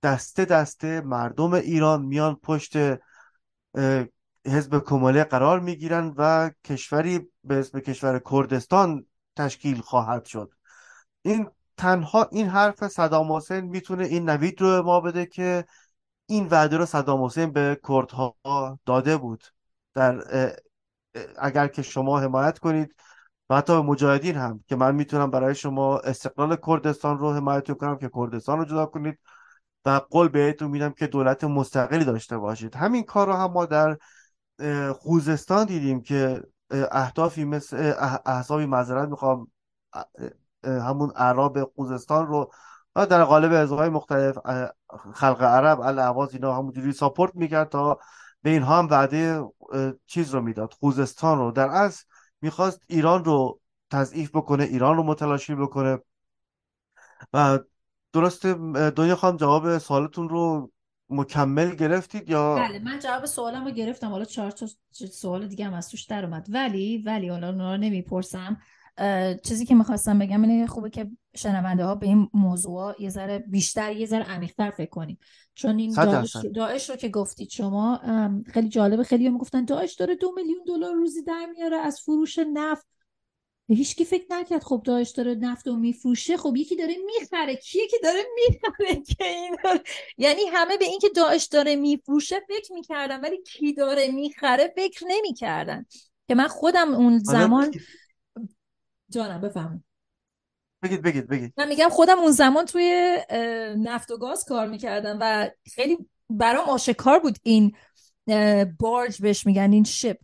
[0.04, 2.78] دسته دسته مردم ایران میان پشت
[4.46, 10.54] حزب کماله قرار می‌گیرن و کشوری به اسم کشور کردستان تشکیل خواهد شد.
[11.22, 15.66] این تنها این حرف صدام حسین می‌تونه این نوید رو ما بده که
[16.26, 18.36] این وعده رو صدام حسین به کردها
[18.86, 19.44] داده بود.
[19.94, 20.24] در
[21.38, 22.96] اگر که شما حمایت کنید
[23.50, 28.10] و حتی مجاهدین هم که من می‌تونم برای شما استقلال کردستان رو حمایت کنم که
[28.16, 29.20] کردستان رو جدا کنید
[29.86, 32.76] و قول بهتون میدم که دولت مستقلی داشته باشید.
[32.76, 33.98] همین کار رو هم ما در
[35.00, 37.94] خوزستان دیدیم که اهدافی مثل
[38.26, 39.48] احزابی معذرت می‌خوام
[40.64, 42.52] همون عرب خوزستان رو
[42.96, 44.38] در قالب های مختلف
[45.14, 48.00] خلق عرب الاعواز اینا همونجوری ساپورت می‌کرد تا
[48.42, 49.44] به اینها هم وعده
[50.06, 51.52] چیز رو می‌داد خوزستان رو.
[51.52, 52.04] در اصل
[52.42, 56.00] می‌خواست ایران رو تضعیف بکنه ایران رو متلاشی بکنه.
[57.34, 57.60] و
[58.14, 60.72] درست دنیا خواهم جواب سوالتون رو
[61.10, 64.10] مکمل گرفتید یا بله من جواب سوالم رو گرفتم.
[64.10, 64.68] حالا چهار تا
[65.12, 66.48] سوال دیگه هم از توش در اومد.
[66.50, 68.58] ولی ولی حالا اونا رو نمی‌پرسم.
[69.44, 73.92] چیزی که می‌خواستم بگم اینه خوبه که شنونده ها به این موضوع یه ذره بیشتر
[73.92, 75.18] یه ذره عمیق‌تر فکر کنیم.
[75.54, 78.00] چون این داعش, داعش رو که گفتید شما
[78.48, 79.04] خیلی جالبه.
[79.04, 82.88] خیلی هم گفتن داعش داره دو میلیون دلار روزی در میاره از فروش نفت.
[83.70, 86.38] هیچ کی فکر نکرد خب داعش داره نفت و میفروشه.
[86.38, 87.56] خب یکی داره می‌خره.
[87.56, 89.58] کیه که داره می‌خره که این
[90.18, 95.86] یعنی همه به اینکه داعش داره میفروشه فکر می‌کردن ولی کی داره می‌خره فکر نمی‌کردن.
[96.28, 97.72] که من خودم اون زمان
[99.10, 99.84] جانم بفهم
[100.84, 101.54] بگید بگید بگید.
[101.58, 103.18] من میگم خودم اون زمان توی
[103.78, 105.98] نفت و گاز کار می‌کردم و خیلی
[106.30, 107.76] برام آشکار بود این
[108.80, 110.18] بارج بهش میگن این شپ.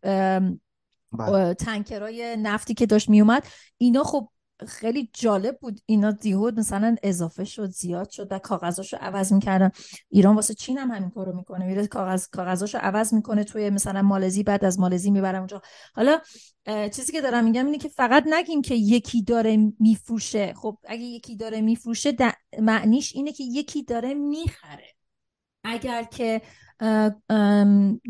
[1.53, 3.47] تنکرای نفتی که داشت میومد
[3.77, 4.29] اینا خب
[4.67, 5.79] خیلی جالب بود.
[5.85, 9.71] اینا دیهود مثلا اضافه شد زیاد شد و کاغذاشو عوض می‌کردن.
[10.09, 11.65] ایران واسه چین هم همین کارو می‌کنه.
[11.65, 15.61] میره کاغذ کاغذاشو عوض می‌کنه توی مثلا مالزی بعد از مالزی می‌برم اونجا.
[15.95, 16.19] حالا
[16.65, 20.53] چیزی که دارم میگم اینه که فقط نگیم که یکی داره میفروشه.
[20.53, 22.15] خب اگه یکی داره میفروشه
[22.59, 24.87] معنیش اینه که یکی داره می‌خره.
[25.63, 26.41] اگر که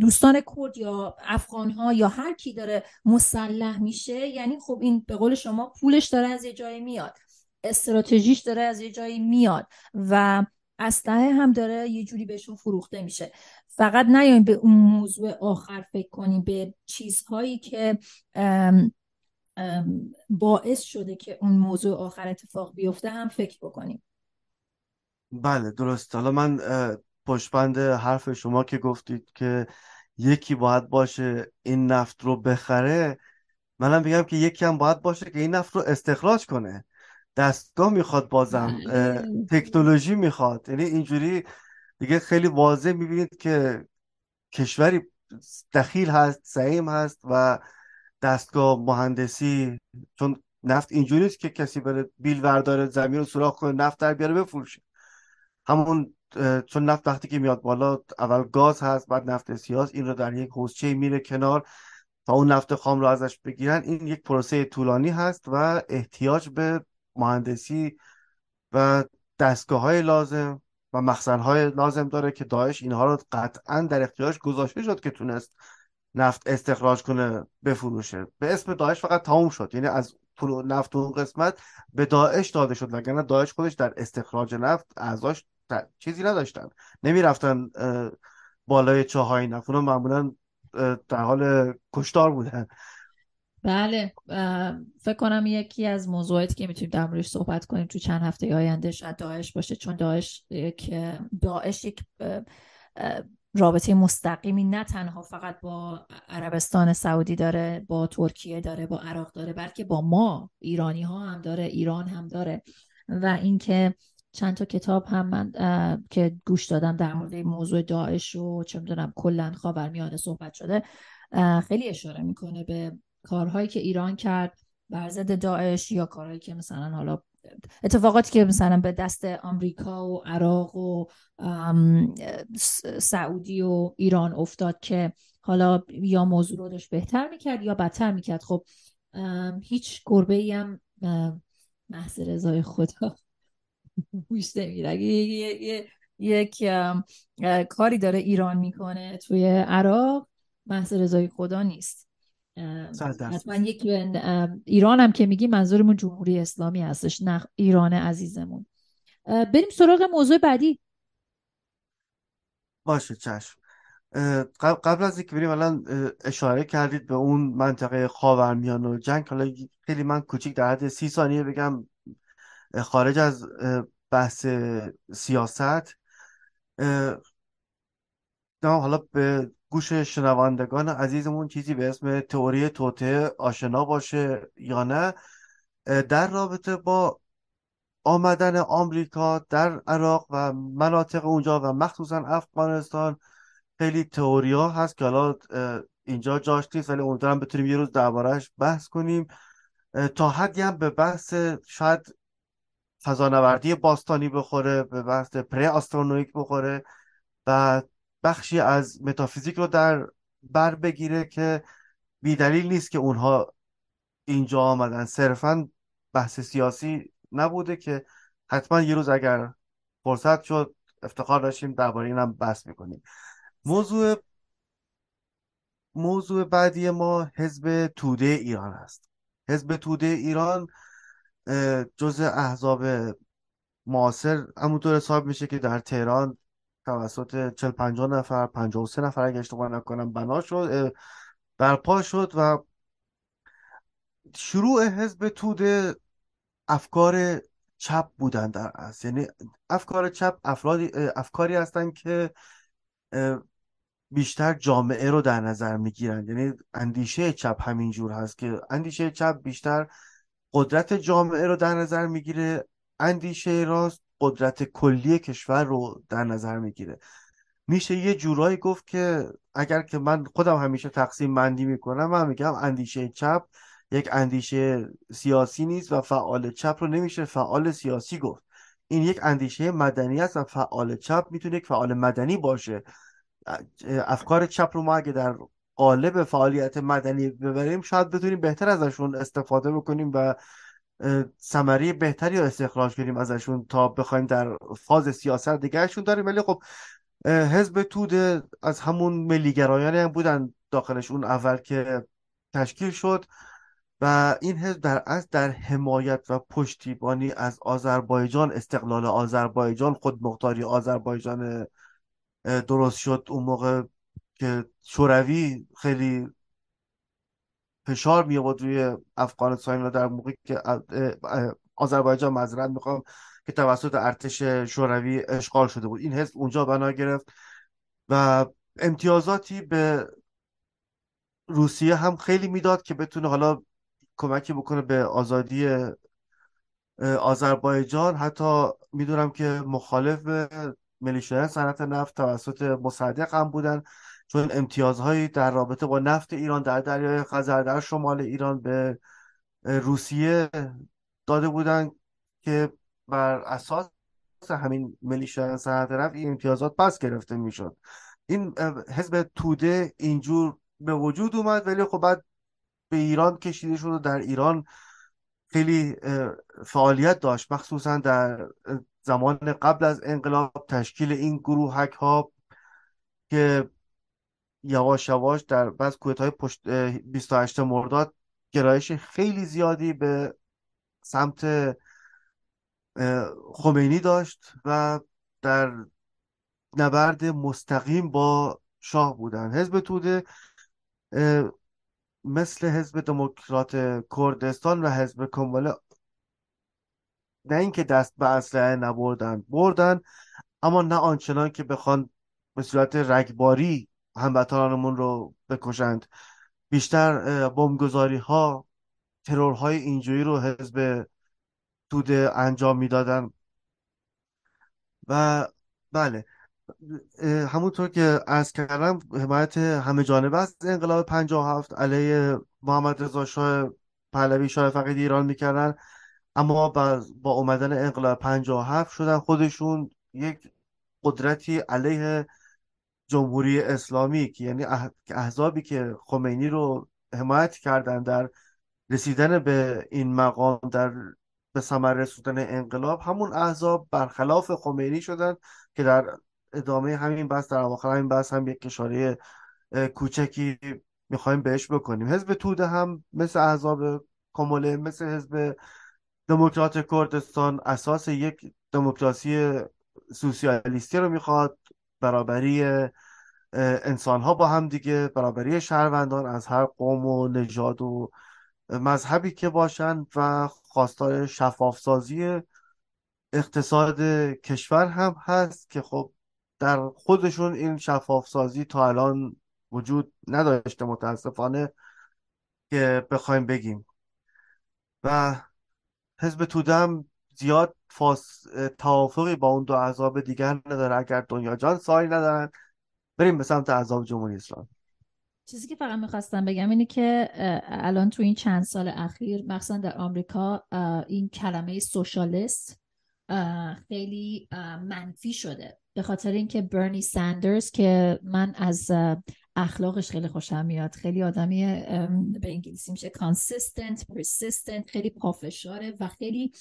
[0.02, 5.16] دوستان کرد یا افغان ها یا هر کی داره مسلح میشه یعنی خب این به
[5.16, 7.18] قول شما پولش داره از یه جایی میاد
[7.64, 10.46] استراتژیش داره از یه جایی میاد و
[10.80, 13.32] اسلحه هم داره یه جوری بهشون فروخته میشه.
[13.68, 17.98] فقط نیاین به اون موضوع آخر فکر کنیم به چیزهایی که
[20.30, 24.04] باعث شده که اون موضوع آخر اتفاق بیفته هم فکر بکنیم.
[25.32, 26.16] بله درست.
[26.16, 26.60] حالا من
[27.26, 29.68] پشبند حرف شما که گفتید که
[30.18, 33.18] یکی باید باشه این نفت رو بخره
[33.80, 36.86] منم بگم که یکی هم باید باشه که این نفت رو استخراج کنه.
[37.38, 39.26] دستگاه می‌خواد بازم بله.
[39.52, 40.70] تکنولوژی می‌خواد.
[40.70, 41.44] یعنی اینجوری
[42.00, 43.86] دیگه خیلی واضح می‌بینید که
[44.52, 45.02] کشوری
[45.74, 47.60] دخیل هست سعیم هست و
[48.22, 49.80] دستگاه مهندسی
[50.20, 54.34] چون نفت اینجوری که کسی بره بیل ورداره زمین رو سوراخ کنه نفت در بیاره
[54.34, 54.82] بفروشه.
[55.68, 56.16] همون
[56.68, 60.34] چون نفت وقتی که میاد بالا اول گاز هست بعد نفت سیاس این رو در
[60.34, 61.68] یک حوزچه میره کنار
[62.26, 63.82] تا اون نفت خام رو ازش بگیرن.
[63.84, 67.98] این یک پروسه طولانی هست و احتیاج به مهندسی
[68.72, 69.04] و
[69.40, 70.62] دستگاه های لازم
[70.94, 75.10] و مخزن های لازم داره که داعش اینها رو قطعا در اختیارش گذاشته شد که
[75.10, 75.52] تونست
[76.16, 78.28] نفت استخراج کنه بفروشه.
[78.40, 79.70] به اسم داعش فقط تموم شد.
[79.74, 81.60] یعنی از پول نفت اون قسمت
[81.94, 85.46] به داعش داده شد وگرنه داعش خودش در استخراج نفت اعضاش
[86.00, 86.70] چیزی نداشتن.
[87.04, 87.70] نمی‌رفتن
[88.68, 90.32] بالای چاهای نفت اونا معمولا
[91.10, 92.68] در حال کشتار بودن.
[93.64, 94.14] بله.
[95.02, 98.92] فکر کنم یکی از موضوعاتی که می‌تونیم در موردش صحبت کنیم تو چند هفته آینده
[98.92, 100.94] شاید داعش باشه چون داعش یک
[101.42, 102.04] داعش یک
[103.54, 109.54] رابطه مستقیمی نه تنها فقط با عربستان سعودی داره با ترکیه داره با عراق داره
[109.54, 112.62] بلکه با ما ایرانی ها هم داره ایران هم داره.
[113.08, 113.96] و اینکه
[114.36, 115.52] چند تا کتاب هم من
[116.10, 120.84] که گوش دادم در مورد موضوع داعش و چه می‌دونم کلا خاورمیانه صحبت شده
[121.68, 122.92] خیلی اشاره می‌کنه به
[123.24, 127.18] کارهایی که ایران کرد بر ضد داعش یا کارهایی که مثلا حالا
[127.84, 131.06] اتفاقاتی که مثلا به دست آمریکا و عراق و
[133.00, 138.44] سعودی و ایران افتاد که حالا یا موضوع رو داشت بهتر می‌کرد یا بدتر می‌کرد.
[138.44, 138.64] خب
[139.62, 140.80] هیچ گربه ای هم
[141.90, 143.16] محض رضای خدا
[144.30, 145.06] گوش نمیره اگه
[146.20, 146.64] یک
[147.70, 150.28] کاری داره ایران می‌کنه توی عراق
[150.66, 152.08] محض رضای خدا نیست.
[153.22, 153.88] حتما یک
[154.66, 158.66] ایران هم که میگی منظورمون جمهوری اسلامی هستش نه ایران عزیزمون.
[159.26, 160.80] بریم سراغ موضوع بعدی.
[162.86, 163.56] باشه چشم.
[164.60, 165.86] قبل از اینکه بریم الان
[166.26, 169.28] اشاره کردید به اون منطقه خاورمیانه و جنگ.
[169.28, 171.88] حالا خیلی من کوچیک در حد سی ثانیه بگم.
[172.84, 173.48] خارج از
[174.12, 174.46] بحث
[175.14, 175.96] سیاست.
[178.64, 185.14] حالا به گوش شنوندگان عزیزمون چیزی به اسم تئوری توته آشنا باشه یا نه
[185.86, 187.20] در رابطه با
[188.04, 193.18] آمدن آمریکا در عراق و مناطق اونجا و مخصوصا افغانستان
[193.78, 195.36] خیلی تئوریا هست که حالا
[196.04, 199.28] اینجا جاش نیست ولی امیدوارم بتونیم یه روز دربارهش بحث کنیم.
[200.16, 201.34] تا حدی هم به بحث
[201.68, 202.16] شاید
[203.06, 206.84] فضانوردی باستانی بخوره به بحث پره آسترونومیک بخوره
[207.48, 207.82] و
[208.24, 210.08] بخشی از متافیزیک رو در
[210.44, 211.64] بر بگیره که
[212.22, 213.54] بیدلیل نیست که اونها
[214.26, 215.06] اینجا آمدن.
[215.06, 215.70] صرفا
[216.14, 218.06] بحث سیاسی نبوده که
[218.50, 219.54] حتما یه روز اگر
[220.04, 223.02] فرصت شد افتخار داشتیم درباره اینم بحث می‌کنیم.
[223.66, 224.16] موضوع
[225.96, 229.10] موضوع بعدی ما حزب توده ایران هست.
[229.50, 230.68] حزب توده ایران
[231.98, 232.86] جز احزاب
[233.86, 236.38] معاصر همونطور حساب میشه که در تهران
[236.86, 240.96] توسط 40 50 نفر 53 نفر اگه اشتباه نکنم بنا شد
[241.58, 242.58] برپا شد و
[244.36, 245.96] شروع حزب توده
[246.68, 247.42] افکار
[247.78, 249.08] چپ بودن در اصل.
[249.08, 249.28] یعنی
[249.70, 252.34] افکار چپ افرادی افکاری هستن که
[254.12, 256.28] بیشتر جامعه رو در نظر می‌گیرن.
[256.28, 259.88] یعنی اندیشه چپ همینجور هست که اندیشه چپ بیشتر
[260.56, 262.68] قدرت جامعه رو در نظر می‌گیره.
[263.00, 267.00] اندیشه راست قدرت کلی کشور رو در نظر می‌گیره.
[267.68, 272.54] میشه یه جورایی گفت که اگر که من خودم همیشه تقسیم بندی می‌کنم من میگم
[272.54, 273.44] اندیشه چپ
[273.92, 278.44] یک اندیشه سیاسی نیست و فعال چپ رو نمیشه فعال سیاسی گفت.
[278.88, 282.84] این یک اندیشه مدنی است و فعال چپ می‌تونه یک فعال مدنی باشه.
[283.88, 285.36] افکار چپ رو ما اگه در
[285.76, 290.36] قالب فعالیت مدنی ببریم شاید بتونیم بهتر ازشون استفاده بکنیم و
[291.42, 296.26] ثمره بهتری رو استخراج کنیم ازشون تا بخوایم در فاز سیاست دیگرشون داریم.
[296.26, 296.64] ولی خب
[297.26, 302.06] حزب توده از همون ملیگرایانی هم بودن داخلش اون اول که
[302.54, 303.26] تشکیل شد
[304.02, 311.68] و این حزب در اصل در حمایت و پشتیبانی از آذربایجان استقلال آذربایجان خودمختاری آذربایجان
[312.44, 313.28] درست شد.
[313.30, 313.84] اون موقع
[314.36, 316.28] که شوروی خیلی
[317.88, 320.62] فشار می آورد روی افغانستان و در موقعی که
[321.76, 323.04] آذربایجان معذرت می‌خوام
[323.46, 326.02] که توسط ارتش شوروی اشغال شده بود.
[326.02, 327.26] این حزب اونجا بنا گرفت
[328.10, 328.46] و
[328.80, 330.08] امتیازاتی به
[331.48, 333.62] روسیه هم خیلی می‌داد که بتونه حالا
[334.18, 335.68] کمکی بکنه به آزادی
[337.20, 338.16] آذربایجان.
[338.16, 340.48] حتی می‌دونم که مخالف
[341.02, 343.84] ملیشیان صنعت نفت توسط مصدق هم بودن.
[344.28, 349.00] چون امتیازهایی در رابطه با نفت ایران در دریای خزر در شمال ایران به
[349.64, 350.50] روسیه
[351.28, 351.92] داده بودن
[352.42, 352.74] که
[353.08, 353.90] بر اساس
[354.50, 357.78] همین ملیشیان صنعت نفت این امتیازات پس گرفته می‌شد.
[358.26, 358.54] این
[358.96, 362.24] حزب توده اینجور به وجود اومد ولی خب بعد
[362.90, 364.64] به ایران کشیده شد و در ایران
[365.48, 365.96] خیلی
[366.66, 367.52] فعالیت داشت.
[367.52, 368.48] مخصوصا در
[369.02, 372.32] زمان قبل از انقلاب تشکیل این گروهک ها
[373.30, 373.70] که
[374.66, 378.14] یواش یواش در بعض های پشت 28 مرداد
[378.52, 380.36] گرایش خیلی زیادی به
[381.02, 381.46] سمت
[383.54, 385.00] خمینی داشت و
[385.42, 385.86] در
[386.78, 389.54] نبرد مستقیم با شاه بودن.
[389.54, 390.24] حزب توده
[392.24, 393.72] مثل حزب دموکرات
[394.18, 395.74] کردستان و حزب کمال
[397.46, 400.02] نه اینکه دست به اسلحه نبردن بردن
[400.64, 402.10] اما نه آنچنان که بخوان
[402.56, 406.06] به صورت رگباری هموطنانمون رو بکشند.
[406.70, 408.66] بیشتر بمبگذاری ها
[409.26, 411.08] ترورهای اینجوری رو حزب
[411.90, 413.30] توده انجام می‌دادن.
[415.08, 415.48] و
[415.92, 416.26] بله
[417.24, 423.70] همونطور که از کردم حمایت همه جانبه از انقلاب 57 علیه محمد رضا شاه
[424.14, 425.76] پهلوی شاه فقید ایران می‌کردن.
[426.36, 426.70] اما
[427.22, 430.52] با اومدن انقلاب 57 شدن خودشون یک
[431.04, 432.28] قدرتی علیه
[433.08, 434.66] جمهوری اسلامی که یعنی
[435.10, 438.30] احزابی که خمینی رو حمایت کردن در
[438.90, 440.94] رسیدن به این مقام در
[441.54, 445.36] به ثمر رسوندن انقلاب همون احزاب برخلاف خمینی شدن
[445.76, 446.06] که در
[446.54, 449.18] ادامه همین بحث در اواخر همین بحث هم یک اشاره
[449.96, 450.60] کوچکی
[451.10, 452.08] می‌خوایم بهش بکنیم.
[452.08, 455.56] حزب توده هم مثل احزاب کموله مثل حزب
[456.28, 459.60] دموکرات کردستان اساس یک دموکراسی
[460.14, 461.58] سوسیالیستی رو می‌خواد
[462.06, 462.64] برابری
[463.54, 468.12] انسان ها با هم دیگه برابری شهروندان از هر قوم و نژاد و
[468.70, 472.42] مذهبی که باشن و خواستار شفافسازی
[473.34, 474.02] اقتصاد
[474.44, 476.12] کشور هم هست که خب
[476.60, 479.36] در خودشون این شفاف سازی تا الان
[479.72, 481.74] وجود نداشته متاسفانه
[482.70, 483.86] که بخوایم بگیم.
[485.04, 485.36] و
[486.22, 487.06] حزب تودم
[487.38, 488.44] زیاد فاس...
[488.78, 490.96] توافقی با اون دو عذاب دیگر نداره.
[490.96, 492.50] اگر دنیا جان سایی ندارن
[493.18, 494.68] بریم به سمت عذاب جمهوری اسلام
[495.46, 497.30] چیزی که فقط می‌خواستم بگم اینه که
[497.66, 500.64] الان تو این چند سال اخیر مخصوصا در آمریکا
[501.08, 502.82] این کلمه سوشالیست
[503.88, 504.48] خیلی
[504.82, 505.78] منفی شده.
[505.94, 508.92] به خاطر اینکه برنی ساندرز که من از
[509.56, 510.96] اخلاقش خیلی خوشم میاد.
[510.96, 511.66] خیلی آدمی
[512.42, 516.52] به انگلیسی میشه consistent persistent خیلی پافشاره و خیلی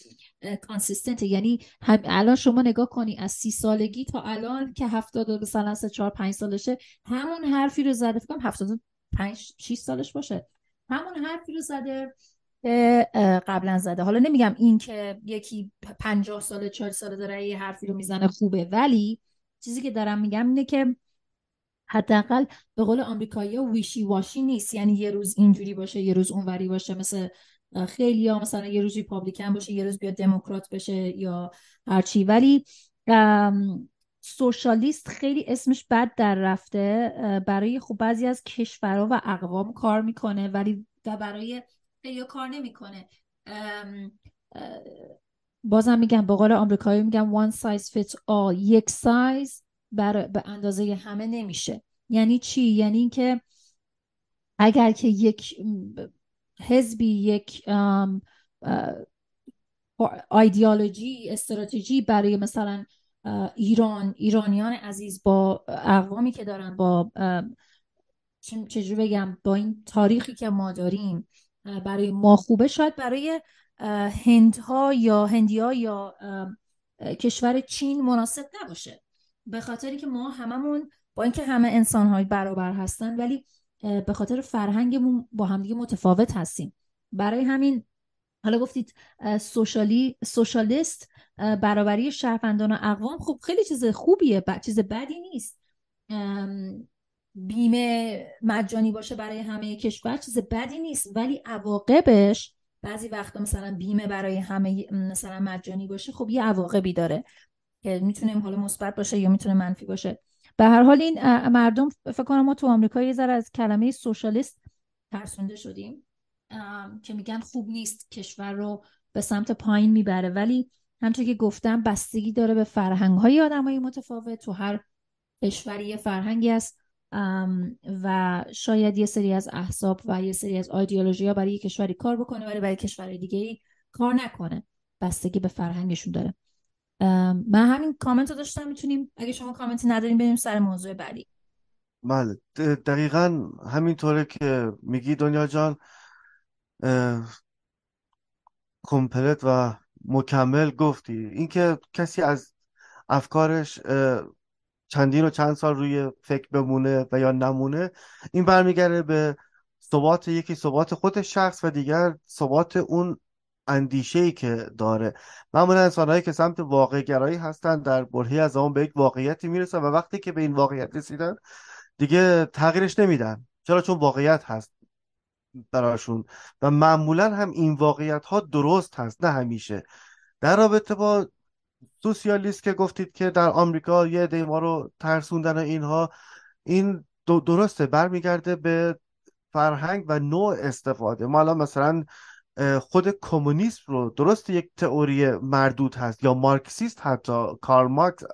[0.69, 5.89] consistent یعنی الان شما نگاه کنی از سی سالگی تا الان که هفتاد مثلا سه
[5.89, 8.19] چهار پنج سالشه همون حرفی رو زده.
[8.19, 8.81] فکرم هفتاد
[9.19, 10.47] پنج شیش سالش باشه.
[10.89, 12.15] همون حرفی رو زده
[13.47, 14.03] قبلا زده.
[14.03, 15.71] حالا نمیگم این که یکی
[16.01, 18.65] پنجاه ساله چهار ساله داره یه حرفی رو می‌زنه خوبه.
[18.65, 19.21] ولی
[19.61, 20.97] چیزی که دارم میگم اینه که
[21.87, 24.75] حداقل به قول آمریکایی ویشی واشی نیست.
[24.75, 26.95] یعنی یه روز اینجوری باشه یه روز اونوری باشه.
[26.95, 27.29] مثل
[27.89, 31.51] خیلی ها مثلا یه روز ریپابلیکن باشه یه روز بیاد دموکرات بشه یا
[31.87, 32.65] هرچی ولی
[34.21, 37.13] سوشالیست خیلی اسمش بد در رفته.
[37.47, 41.63] برای خوب بعضی از کشورها و اقوام کار می‌کنه ولی برای
[42.03, 43.09] خیلی کار نمی‌کنه.
[45.65, 48.55] بازم میگم به قول آمریکایی میگم one size fits all.
[48.57, 49.64] یک سایز
[49.95, 51.83] بر به اندازه همه نمیشه.
[52.09, 53.41] یعنی چی؟ یعنی اینکه
[54.59, 55.55] اگر که یک
[56.61, 57.63] حزبی یک
[60.31, 62.85] ایدئولوژی استراتژی برای مثلا
[63.55, 67.11] ایران ایرانیان عزیز با اقوامی که دارن با
[68.41, 71.29] چجوری بگم؟ با این تاریخی که ما داریم
[71.85, 73.41] برای ما خوبه شاید برای
[74.25, 76.15] هندها یا هندیا یا
[77.21, 79.04] کشور چین مناسب نباشه.
[79.47, 83.45] به خاطری که ما هممون با اینکه همه انسان های برابر هستن ولی
[84.07, 86.73] به خاطر فرهنگمون با همدیگه متفاوت هستیم.
[87.13, 87.85] برای همین
[88.45, 88.95] حالا گفتید
[89.41, 95.59] سوشالی سوشالیست برابری شهروندان و اقوام خب خیلی چیز خوبیه چیز بدی نیست.
[97.35, 101.17] بیمه مجانی باشه برای همه کشور چیز بدی نیست.
[101.17, 107.25] ولی عواقبش بعضی وقتا مثلا بیمه برای همه مثلا مجانی باشه خب یه عواقبی داره.
[107.85, 110.21] که می‌تونه حالا مثبت باشه یا می‌تونه منفی باشه.
[110.57, 114.63] به هر حال این مردم فکر کنم ما تو آمریکا یه ذره از کلمه سوشالیست
[115.13, 116.07] ترسونده شدیم
[117.03, 120.29] که میگن خوب نیست کشور رو به سمت پایین می‌بره.
[120.29, 120.71] ولی
[121.03, 124.41] همونطور که گفتم بستگی داره به فرهنگ های آدم های متفاوت.
[124.41, 124.81] تو هر
[125.45, 126.79] کشوری یه فرهنگی است
[128.03, 131.95] و شاید یه سری از احساب و یه سری از آیدیولوژی ها برای یه کشوری
[131.95, 133.59] کار بکنه ولی برای کشور دیگه
[133.93, 134.63] کار نکنه.
[135.01, 136.35] بستگی به فرهنگشون داره.
[137.01, 141.27] من همین کامنت رو داشتم می‌تونیم اگه شما کامنتی نداریم بریم سر موضوع بعدی.
[142.03, 142.39] بله
[142.87, 145.77] دقیقا همینطوره که میگی دنیا جان
[148.83, 149.75] کمپلت و
[150.05, 151.27] مکمل گفتی.
[151.27, 152.53] اینکه کسی از
[153.09, 153.81] افکارش
[154.89, 157.91] چندین و چند سال روی فکر بمونه و یا نمونه
[158.33, 159.37] این برمیگرده به
[159.83, 163.21] ثبات یکی ثبات خود شخص و دیگر ثبات اون
[163.67, 165.15] اندیشه ای که داره.
[165.55, 169.49] معمولا انسان هایی که سمت واقع گرایی هستن در برهی از آن به یک واقعیتی
[169.49, 171.37] می‌رسن و وقتی که به این واقعیت رسیدن
[171.99, 173.47] دیگه تغییرش نمیدن.
[173.63, 174.73] چرا؟ چون واقعیت هست
[175.73, 176.25] براشون
[176.63, 179.83] و معمولا هم این واقعیت ها درست هست نه همیشه.
[180.41, 181.29] در رابطه با
[182.03, 186.11] سوسیالیست که گفتید که در آمریکا یه ما رو ترسوندن اینها
[186.65, 187.87] این درسته.
[187.87, 188.99] برمیگرده به
[189.53, 191.27] فرهنگ و نوع استفاده.
[191.27, 192.05] ما الان مثلا
[192.81, 198.25] خود کمونیسم رو درست یک تئوری مردود هست یا مارکسیست حتی کارل مارکس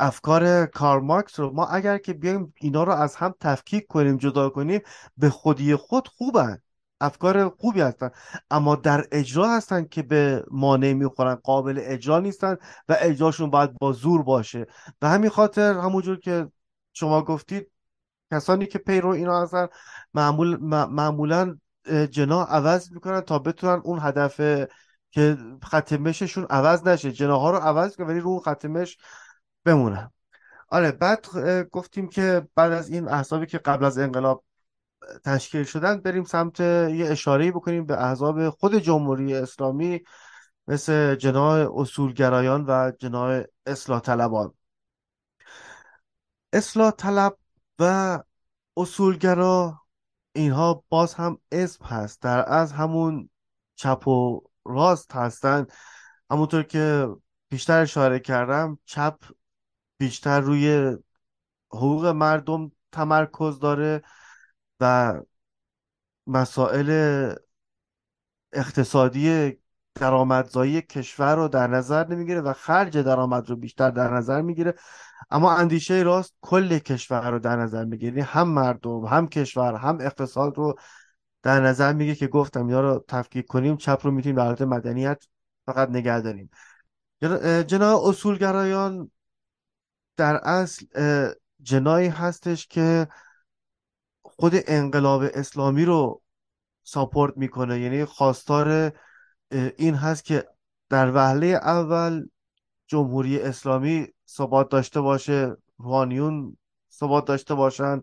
[0.00, 4.80] افکار کارماکس رو ما اگر که بیایم اینا رو از هم تفکیک کنیم جدا کنیم
[5.16, 6.58] به خودی خود خوبن
[7.00, 8.10] افکار خوبی هستن.
[8.50, 12.56] اما در اجرا هستن که به مانع می‌خورن قابل اجرا نیستن
[12.88, 14.66] و اجراشون باید با زور باشه.
[15.02, 16.48] و همین خاطر همونجور که
[16.92, 17.70] شما گفتید
[18.32, 19.68] کسانی که پیرو اینا هستن
[20.14, 21.58] معمول معمولا
[22.10, 24.36] جنا عوض می‌کنن تا بتونن اون هدف
[25.10, 27.12] که ختمششون عوض نشه.
[27.12, 28.98] جناها رو عوض کنن ولی رو اون ختمش
[29.64, 30.10] بمونن.
[30.68, 31.26] آره بعد
[31.72, 34.44] گفتیم که بعد از این احزابی که قبل از انقلاب
[35.24, 40.00] تشکیل شدن بریم سمت یه اشاره بکنیم به احزاب خود جمهوری اسلامی
[40.68, 44.54] مثل جناح اصولگرایان و جناح اصلاح طلبان
[46.52, 47.36] اصلاح طلب
[47.78, 48.18] و
[48.76, 49.80] اصولگرا
[50.38, 52.22] اینها باز هم اسم هست.
[52.22, 53.30] در از همون
[53.74, 55.66] چپ و راست هستن.
[56.30, 57.08] همونطور که
[57.48, 59.16] بیشتر اشاره کردم چپ
[59.98, 60.96] بیشتر روی
[61.70, 64.02] حقوق مردم تمرکز داره
[64.80, 65.14] و
[66.26, 66.90] مسائل
[68.52, 69.56] اقتصادی
[69.94, 74.74] درآمدزایی کشور رو در نظر نمی‌گیره و خرج درآمد رو بیشتر در نظر می‌گیره.
[75.30, 78.12] اما اندیشه راست کل کشور رو در نظر می‌گیره.
[78.12, 80.74] یعنی هم مردم هم کشور هم اقتصاد رو
[81.42, 85.24] در نظر میگه که گفتم یا رو تفکیک کنیم چپ رو می‌تونیم در مدنیت
[85.66, 86.50] فقط نگه داریم.
[87.66, 89.10] جناب اصولگرایان
[90.16, 90.86] در اصل
[91.62, 93.08] جنایی هستش که
[94.22, 96.22] خود انقلاب اسلامی رو
[96.82, 97.80] ساپورت می‌کنه.
[97.80, 98.92] یعنی خواستار
[99.50, 100.48] این هست که
[100.88, 102.26] در وهله اول
[102.88, 106.56] جمهوری اسلامی ثبات داشته باشه روحانیون
[106.92, 108.02] ثبات داشته باشن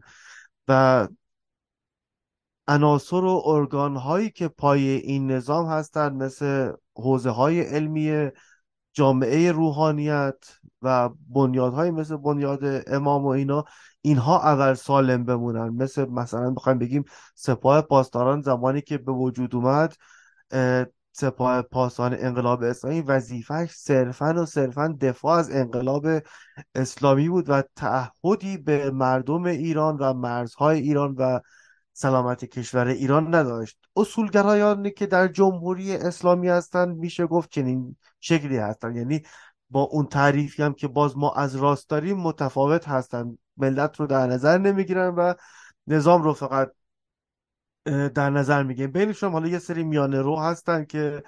[0.68, 1.08] و
[2.68, 8.30] عناصر و ارگان هایی که پای این نظام هستند مثل حوزه های علمی
[8.94, 10.36] جامعه روحانیت
[10.82, 13.66] و بنیادهایی مثل بنیاد امام و اینا
[14.02, 15.70] اینها اول سالم بمونن.
[15.70, 17.04] مثل مثلا بخوایم بگیم
[17.36, 19.96] سپاه پاسداران زمانی که به وجود اومد
[21.18, 26.08] سپاه پاسداران انقلاب اسلامی وظیفهش صرفا و صرفا دفاع از انقلاب
[26.76, 31.40] اسلامی بود و تعهدی به مردم ایران و مرزهای ایران و
[31.94, 33.78] سلامت کشور ایران نداشت.
[33.96, 38.96] اصولگرایانی که در جمهوری اسلامی هستند میشه گفت چنین شکلی هستند.
[38.96, 39.22] یعنی
[39.70, 43.38] با اون تعریفی هم که باز ما از راست داریم متفاوت هستند.
[43.58, 45.34] ملت رو در نظر نمی‌گیرن و
[45.88, 46.72] نظام رو فقط
[47.86, 51.24] در نظر می‌گیرن بینشون حالا یه سری میانه رو هستن که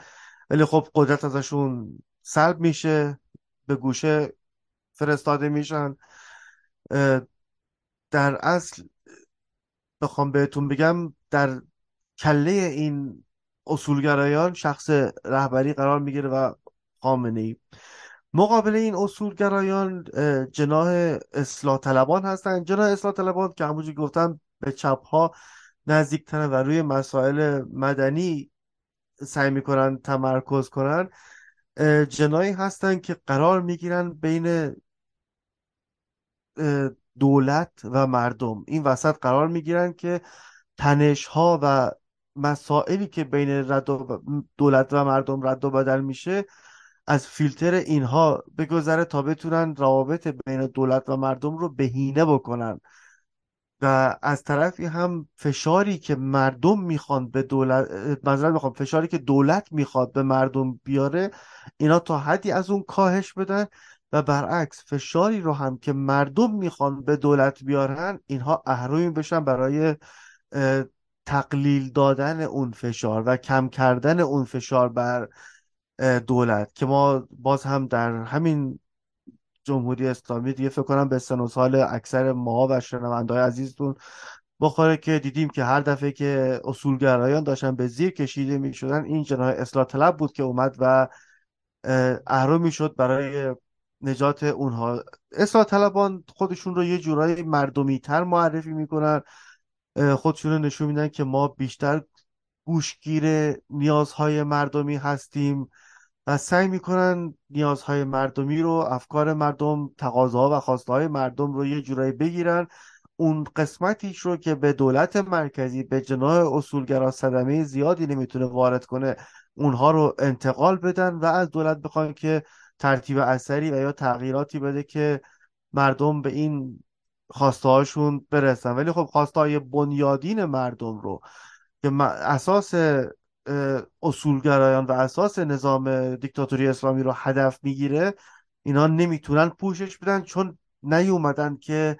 [0.49, 3.19] ولی خب قدرت ازشون سلب میشه
[3.65, 4.33] به گوشه
[4.93, 5.95] فرستاده میشن.
[8.11, 8.83] در اصل
[10.01, 11.61] بخوام بهتون بگم در
[12.17, 13.23] کله این
[13.67, 14.89] اصولگرایان شخص
[15.25, 16.53] رهبری قرار می‌گیره و
[16.99, 17.55] خامنه ای.
[18.33, 20.03] مقابل این اصولگرایان
[20.51, 22.63] جناه اصلاح طلبان هستن.
[22.63, 25.33] جناه اصلاح طلبان که همونجور گفتم به چپ ها
[25.87, 28.51] نزدیکترن و روی مسائل مدنی
[29.15, 31.09] سعی می‌کنن تمرکز کنن
[32.09, 34.75] جنایی هستن که قرار می‌گیرن بین
[37.19, 38.63] دولت و مردم.
[38.67, 40.21] این وسط قرار می‌گیرن که
[40.77, 41.91] تنش ها و
[42.35, 44.23] مسائلی که بین رد و
[44.57, 46.45] دولت و مردم رد و بدل میشه
[47.07, 52.79] از فیلتر اینها بگذره تا بتونن روابط بین دولت و مردم رو بهینه بکنن.
[53.81, 57.87] و از طرفی هم فشاری که مردم می‌خوان به دولت
[58.23, 61.31] منظورم می‌خوام فشاری که دولت می‌خواد به مردم بیاره
[61.77, 63.65] اینا تا حدی از اون کاهش بدن
[64.11, 69.95] و برعکس فشاری رو هم که مردم می‌خوان به دولت بیارن اینها اهرومی بشن برای
[71.25, 75.27] تقلیل دادن اون فشار و کم کردن اون فشار بر
[76.27, 78.79] دولت که ما باز هم در همین
[79.67, 82.81] جمهوری اسلامی دیگه فکر کنم به سن و سال اکثر ما و
[83.29, 83.95] های عزیزتون
[84.59, 89.23] بخوره که دیدیم که هر دفعه که اصولگرایان داشتن به زیر کشیده می شدن این
[89.23, 91.07] جناح اصلاح طلب بود که اومد و
[92.27, 93.55] اهرو شد برای
[94.01, 95.03] نجات اونها.
[95.31, 99.21] اصلاح طلبان خودشون رو یه جورایی مردمی تر معرفی می‌کنن.
[100.15, 102.01] خودشون رو نشون میدن که ما بیشتر
[102.63, 105.69] گوشگیر نیازهای مردمی هستیم.
[106.27, 112.11] و سعی می‌کنن نیازهای مردمی رو افکار مردم تقاضاها و خواستهای مردم رو یه جورایی
[112.11, 112.67] بگیرن.
[113.15, 119.15] اون قسمتیش رو که به دولت مرکزی به جناح اصولگرا صدمه زیادی نمی‌تونه وارد کنه
[119.53, 122.43] اونها رو انتقال بدن و از دولت بخوان که
[122.79, 125.21] ترتیب اثری و یا تغییراتی بده که
[125.73, 126.83] مردم به این
[127.29, 128.75] خواسته هاشون برسن.
[128.75, 131.19] ولی خب خواسته های بنیادین مردم رو
[131.81, 132.73] که اساس
[134.01, 138.13] اصولگرایان و اساس نظام دیکتاتوری اسلامی رو هدف می‌گیره
[138.63, 141.97] اینا نمی‌تونن پوشش بدن چون نیومدن که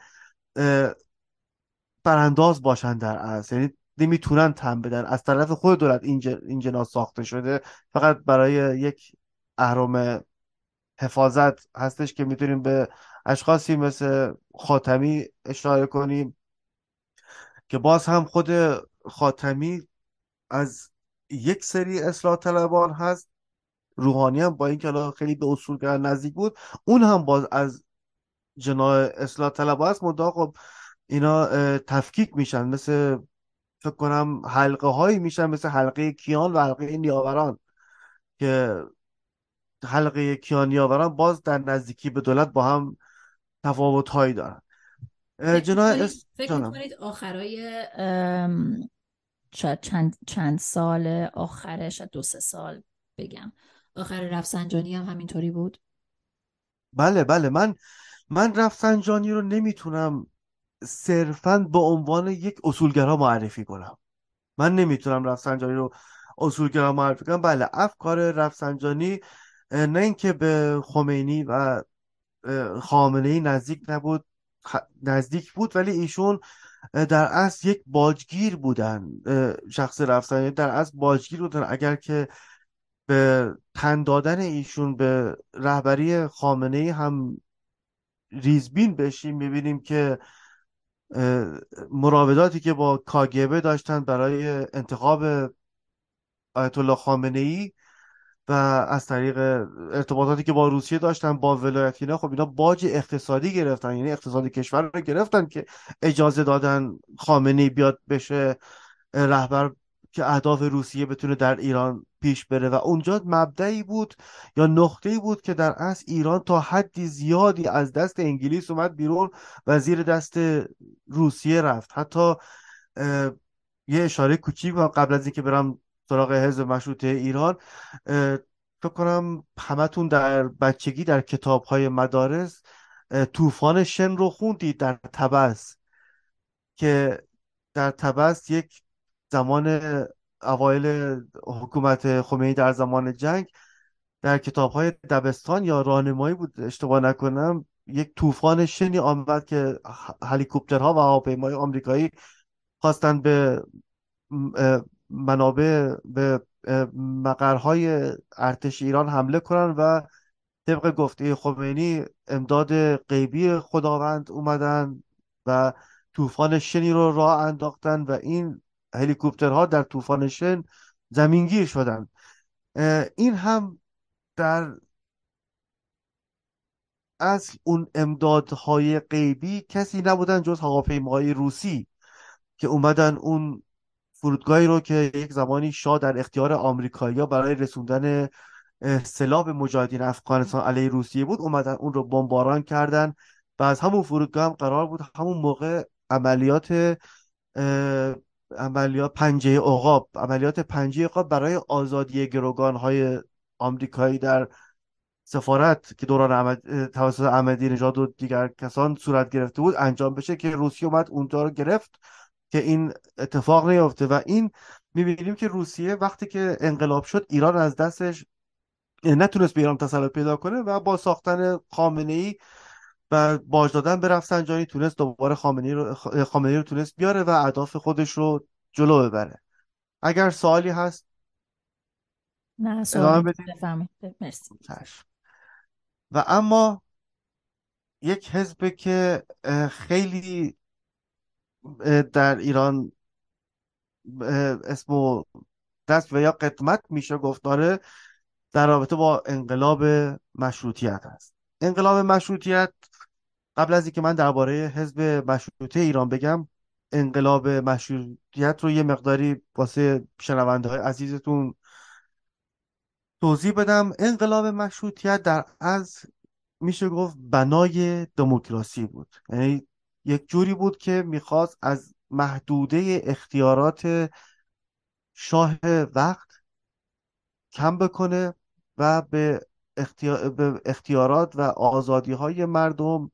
[2.04, 3.56] برانداز باشن در اصل.
[3.56, 5.06] یعنی نمی‌تونن تن بدن.
[5.06, 7.62] از طرف خود دولت این جناس ساخته شده.
[7.94, 9.16] فقط برای یک
[9.58, 10.24] اهرام
[11.00, 12.90] حفاظت هستش که می‌تونیم به
[13.26, 16.38] اشخاصی مثل خاتمی اشاره کنیم
[17.70, 18.50] که باز هم خود
[19.06, 19.82] خاتمی
[20.50, 20.90] از
[21.30, 23.30] یک سری اصلاح طلبان هست.
[23.96, 27.84] روحانی هم با اینکه خیلی به اصولگرا نزدیک بود اون هم باز از
[28.58, 30.04] جناح اصلاح طلب هست.
[30.04, 30.58] مداق خب
[31.08, 31.48] اینا
[31.78, 32.66] تفکیک میشن.
[32.66, 33.18] مثل
[33.80, 37.60] فکر کنم حلقه هایی میشن مثل حلقه کیان و حلقه نیاوران
[38.40, 38.84] که
[39.86, 42.98] حلقه کیان نیاوران باز در نزدیکی به دولت با هم
[43.64, 44.62] تفاوت هایی دارن
[45.40, 46.08] جناح
[46.38, 47.84] فکر کنید آخرای
[49.54, 52.84] شاید چند, چند سال آخرش دو سه سال
[53.18, 53.52] بگم.
[53.96, 55.80] آخر رفسنجانی هم همینطوری بود؟
[56.94, 57.50] بله بله.
[57.50, 57.76] من
[58.30, 60.28] من رفسنجانی رو نمی‌تونم
[60.84, 63.98] صرفا به عنوان یک اصولگرا معرفی کنم.
[64.58, 65.94] من نمی‌تونم رفسنجانی رو
[66.38, 67.42] اصولگرا معرفی کنم.
[67.42, 69.20] بله افکار رفسنجانی
[69.72, 71.84] نه اینکه به خمینی و
[72.82, 74.26] خامنه نزدیک نبود
[75.04, 76.40] نزدیک بود ولی ایشون
[76.94, 79.08] در اصل یک باجگیر بودن
[79.72, 81.66] شخص رفسنجانی در اصل باجگیر بودن.
[81.68, 82.28] اگر که
[83.06, 87.42] به تن دادن ایشون به رهبری خامنه هم
[88.32, 90.18] ریزبین بشیم می‌بینیم که
[91.92, 95.24] مراوداتی که با کاگبه داشتن برای انتخاب
[96.54, 97.72] آیت الله خامنه ای
[98.48, 98.52] و
[98.90, 99.38] از طریق
[99.92, 103.98] ارتباطاتی که با روسیه داشتن با ولایتینا خب اینا باج اقتصادی گرفتن.
[103.98, 105.66] یعنی اقتصادی کشور رو گرفتن که
[106.02, 108.58] اجازه دادن خامنه بیاد بشه
[109.14, 109.72] رهبر
[110.12, 112.70] که اهداف روسیه بتونه در ایران پیش بره.
[112.70, 114.14] و اونجا مبدعی بود
[114.58, 119.30] یا نقطه‌ای بود که در اصل ایران تا حدی زیادی از دست انگلیس اومد بیرون
[119.68, 120.40] و زیر دست
[121.08, 121.92] روسیه رفت.
[121.94, 122.34] حتی
[123.88, 125.80] یه اشاره کوچیک قبل از اینکه برم
[126.10, 127.58] سراغ حزب مشروطه ایران.
[128.82, 132.62] فکر کنم همتون در بچگی در کتاب های مدارس
[133.34, 135.76] طوفان شن رو خوندید در تبس
[136.76, 137.22] که
[137.74, 138.82] در تبس یک
[139.32, 139.80] زمان
[140.42, 141.16] اوایل
[141.48, 143.48] حکومت خمینی در زمان جنگ
[144.22, 149.80] در کتاب های دبستان یا راهنمایی بود اشتباه نکنم یک طوفان شنی آمد که
[150.24, 152.12] هلیکوپترها و هواپیمای آمریکایی
[152.80, 153.64] خواستن به
[155.10, 156.42] منابع به
[157.24, 160.02] مقرهای ارتش ایران حمله کنن و
[160.68, 165.04] طبق گفته خمینی امداد غیبی خداوند اومدن
[165.46, 165.74] و
[166.14, 168.62] طوفان شنی رو راه انداختن و این
[168.94, 170.64] هلیکوپترها در طوفان شن
[171.10, 172.08] زمینگیر شدن.
[173.18, 173.80] این هم
[174.36, 174.74] در
[177.20, 181.88] اصل اون امدادهای غیبی کسی نبودن جز هواپیماهای روسی
[182.58, 183.64] که اومدن اون
[184.22, 188.30] فرودگاهی رو که یک زمانی شاه در اختیار آمریکایی‌ها برای رسوندن
[189.04, 193.14] سلاح به مجاهدین افغانستان علیه روسیه بود اومدن اون رو بمباران کردن
[193.60, 196.98] و از همون فرودگاه هم قرار بود همون موقع عملیات
[198.58, 203.20] عملیات پنجه عقاب عملیات پنجه عقاب برای آزادی گروگان های
[203.58, 204.48] آمریکایی در
[205.24, 206.86] سفارت که دوران عمد...
[206.86, 211.44] توسط احمدی نژاد و دیگر کسان صورت گرفته بود انجام بشه که روسیه اومد اونجا
[211.44, 212.00] رو گرفت.
[212.52, 214.52] که این اتفاق نیفته و این
[214.94, 218.26] می‌بینیم که روسیه وقتی که انقلاب شد ایران از دستش
[219.04, 222.36] نتونست به ایران تسلط پیدا کنه و با ساختن خامنه ای
[223.12, 225.94] و باج دادن به رفسنجانی تونست دوباره خامنه ای رو
[226.26, 229.42] خامنه ای رو تونست بیاره و اهداف خودش رو جلو ببره.
[230.02, 231.06] اگر سوالی هست؟
[232.60, 233.34] نه سوالی
[234.22, 234.56] مرسی.
[236.12, 236.82] و اما
[238.02, 239.24] یک حزب که
[239.72, 240.57] خیلی
[242.14, 242.92] در ایران
[244.64, 245.24] اسم
[245.88, 247.80] دست و یا قدمت میشه گفت داره
[248.52, 249.84] در رابطه با انقلاب
[250.36, 251.34] مشروطیت است.
[251.62, 252.74] انقلاب مشروطیت
[253.58, 256.48] قبل از اینکه من درباره حزب مشروطه ایران بگم
[256.92, 261.54] انقلاب مشروطیت رو یه مقداری واسه شنونده های عزیزتون
[263.22, 263.92] توضیح بدم.
[264.00, 265.98] انقلاب مشروطیت در از
[266.60, 269.16] میشه گفت بنای دموکراسی بود.
[269.30, 269.68] یعنی
[270.08, 274.10] یک جوری بود که می‌خواست از محدوده اختیارات
[275.14, 275.56] شاه
[275.96, 276.28] وقت
[277.52, 278.34] کم بکنه
[278.78, 279.48] و به,
[280.38, 283.12] به اختیارات و آزادی های مردم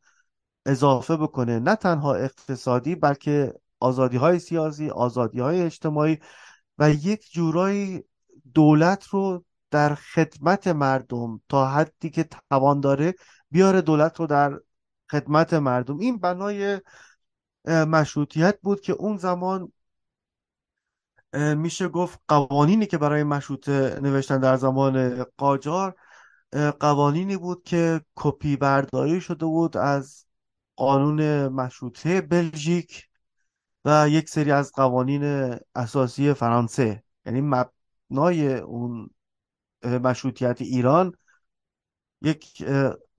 [0.65, 1.59] اضافه بکنه.
[1.59, 6.19] نه تنها اقتصادی بلکه آزادی های سیاسی آزادی های اجتماعی
[6.77, 8.03] و یک جورایی
[8.53, 13.13] دولت رو در خدمت مردم تا حدی که توان داره
[13.51, 14.59] بیاره دولت رو در
[15.11, 15.97] خدمت مردم.
[15.97, 16.81] این بنای
[17.65, 19.71] مشروطیت بود که اون زمان
[21.33, 25.95] میشه گفت قوانینی که برای مشروطه نوشتن در زمان قاجار
[26.79, 30.25] قوانینی بود که کپی برداری شده بود از
[30.75, 33.07] قانون مشروطه بلژیک
[33.85, 37.03] و یک سری از قوانین اساسی فرانسه.
[37.25, 39.09] یعنی مبنای اون
[39.83, 41.13] مشروطیت ایران
[42.23, 42.65] یک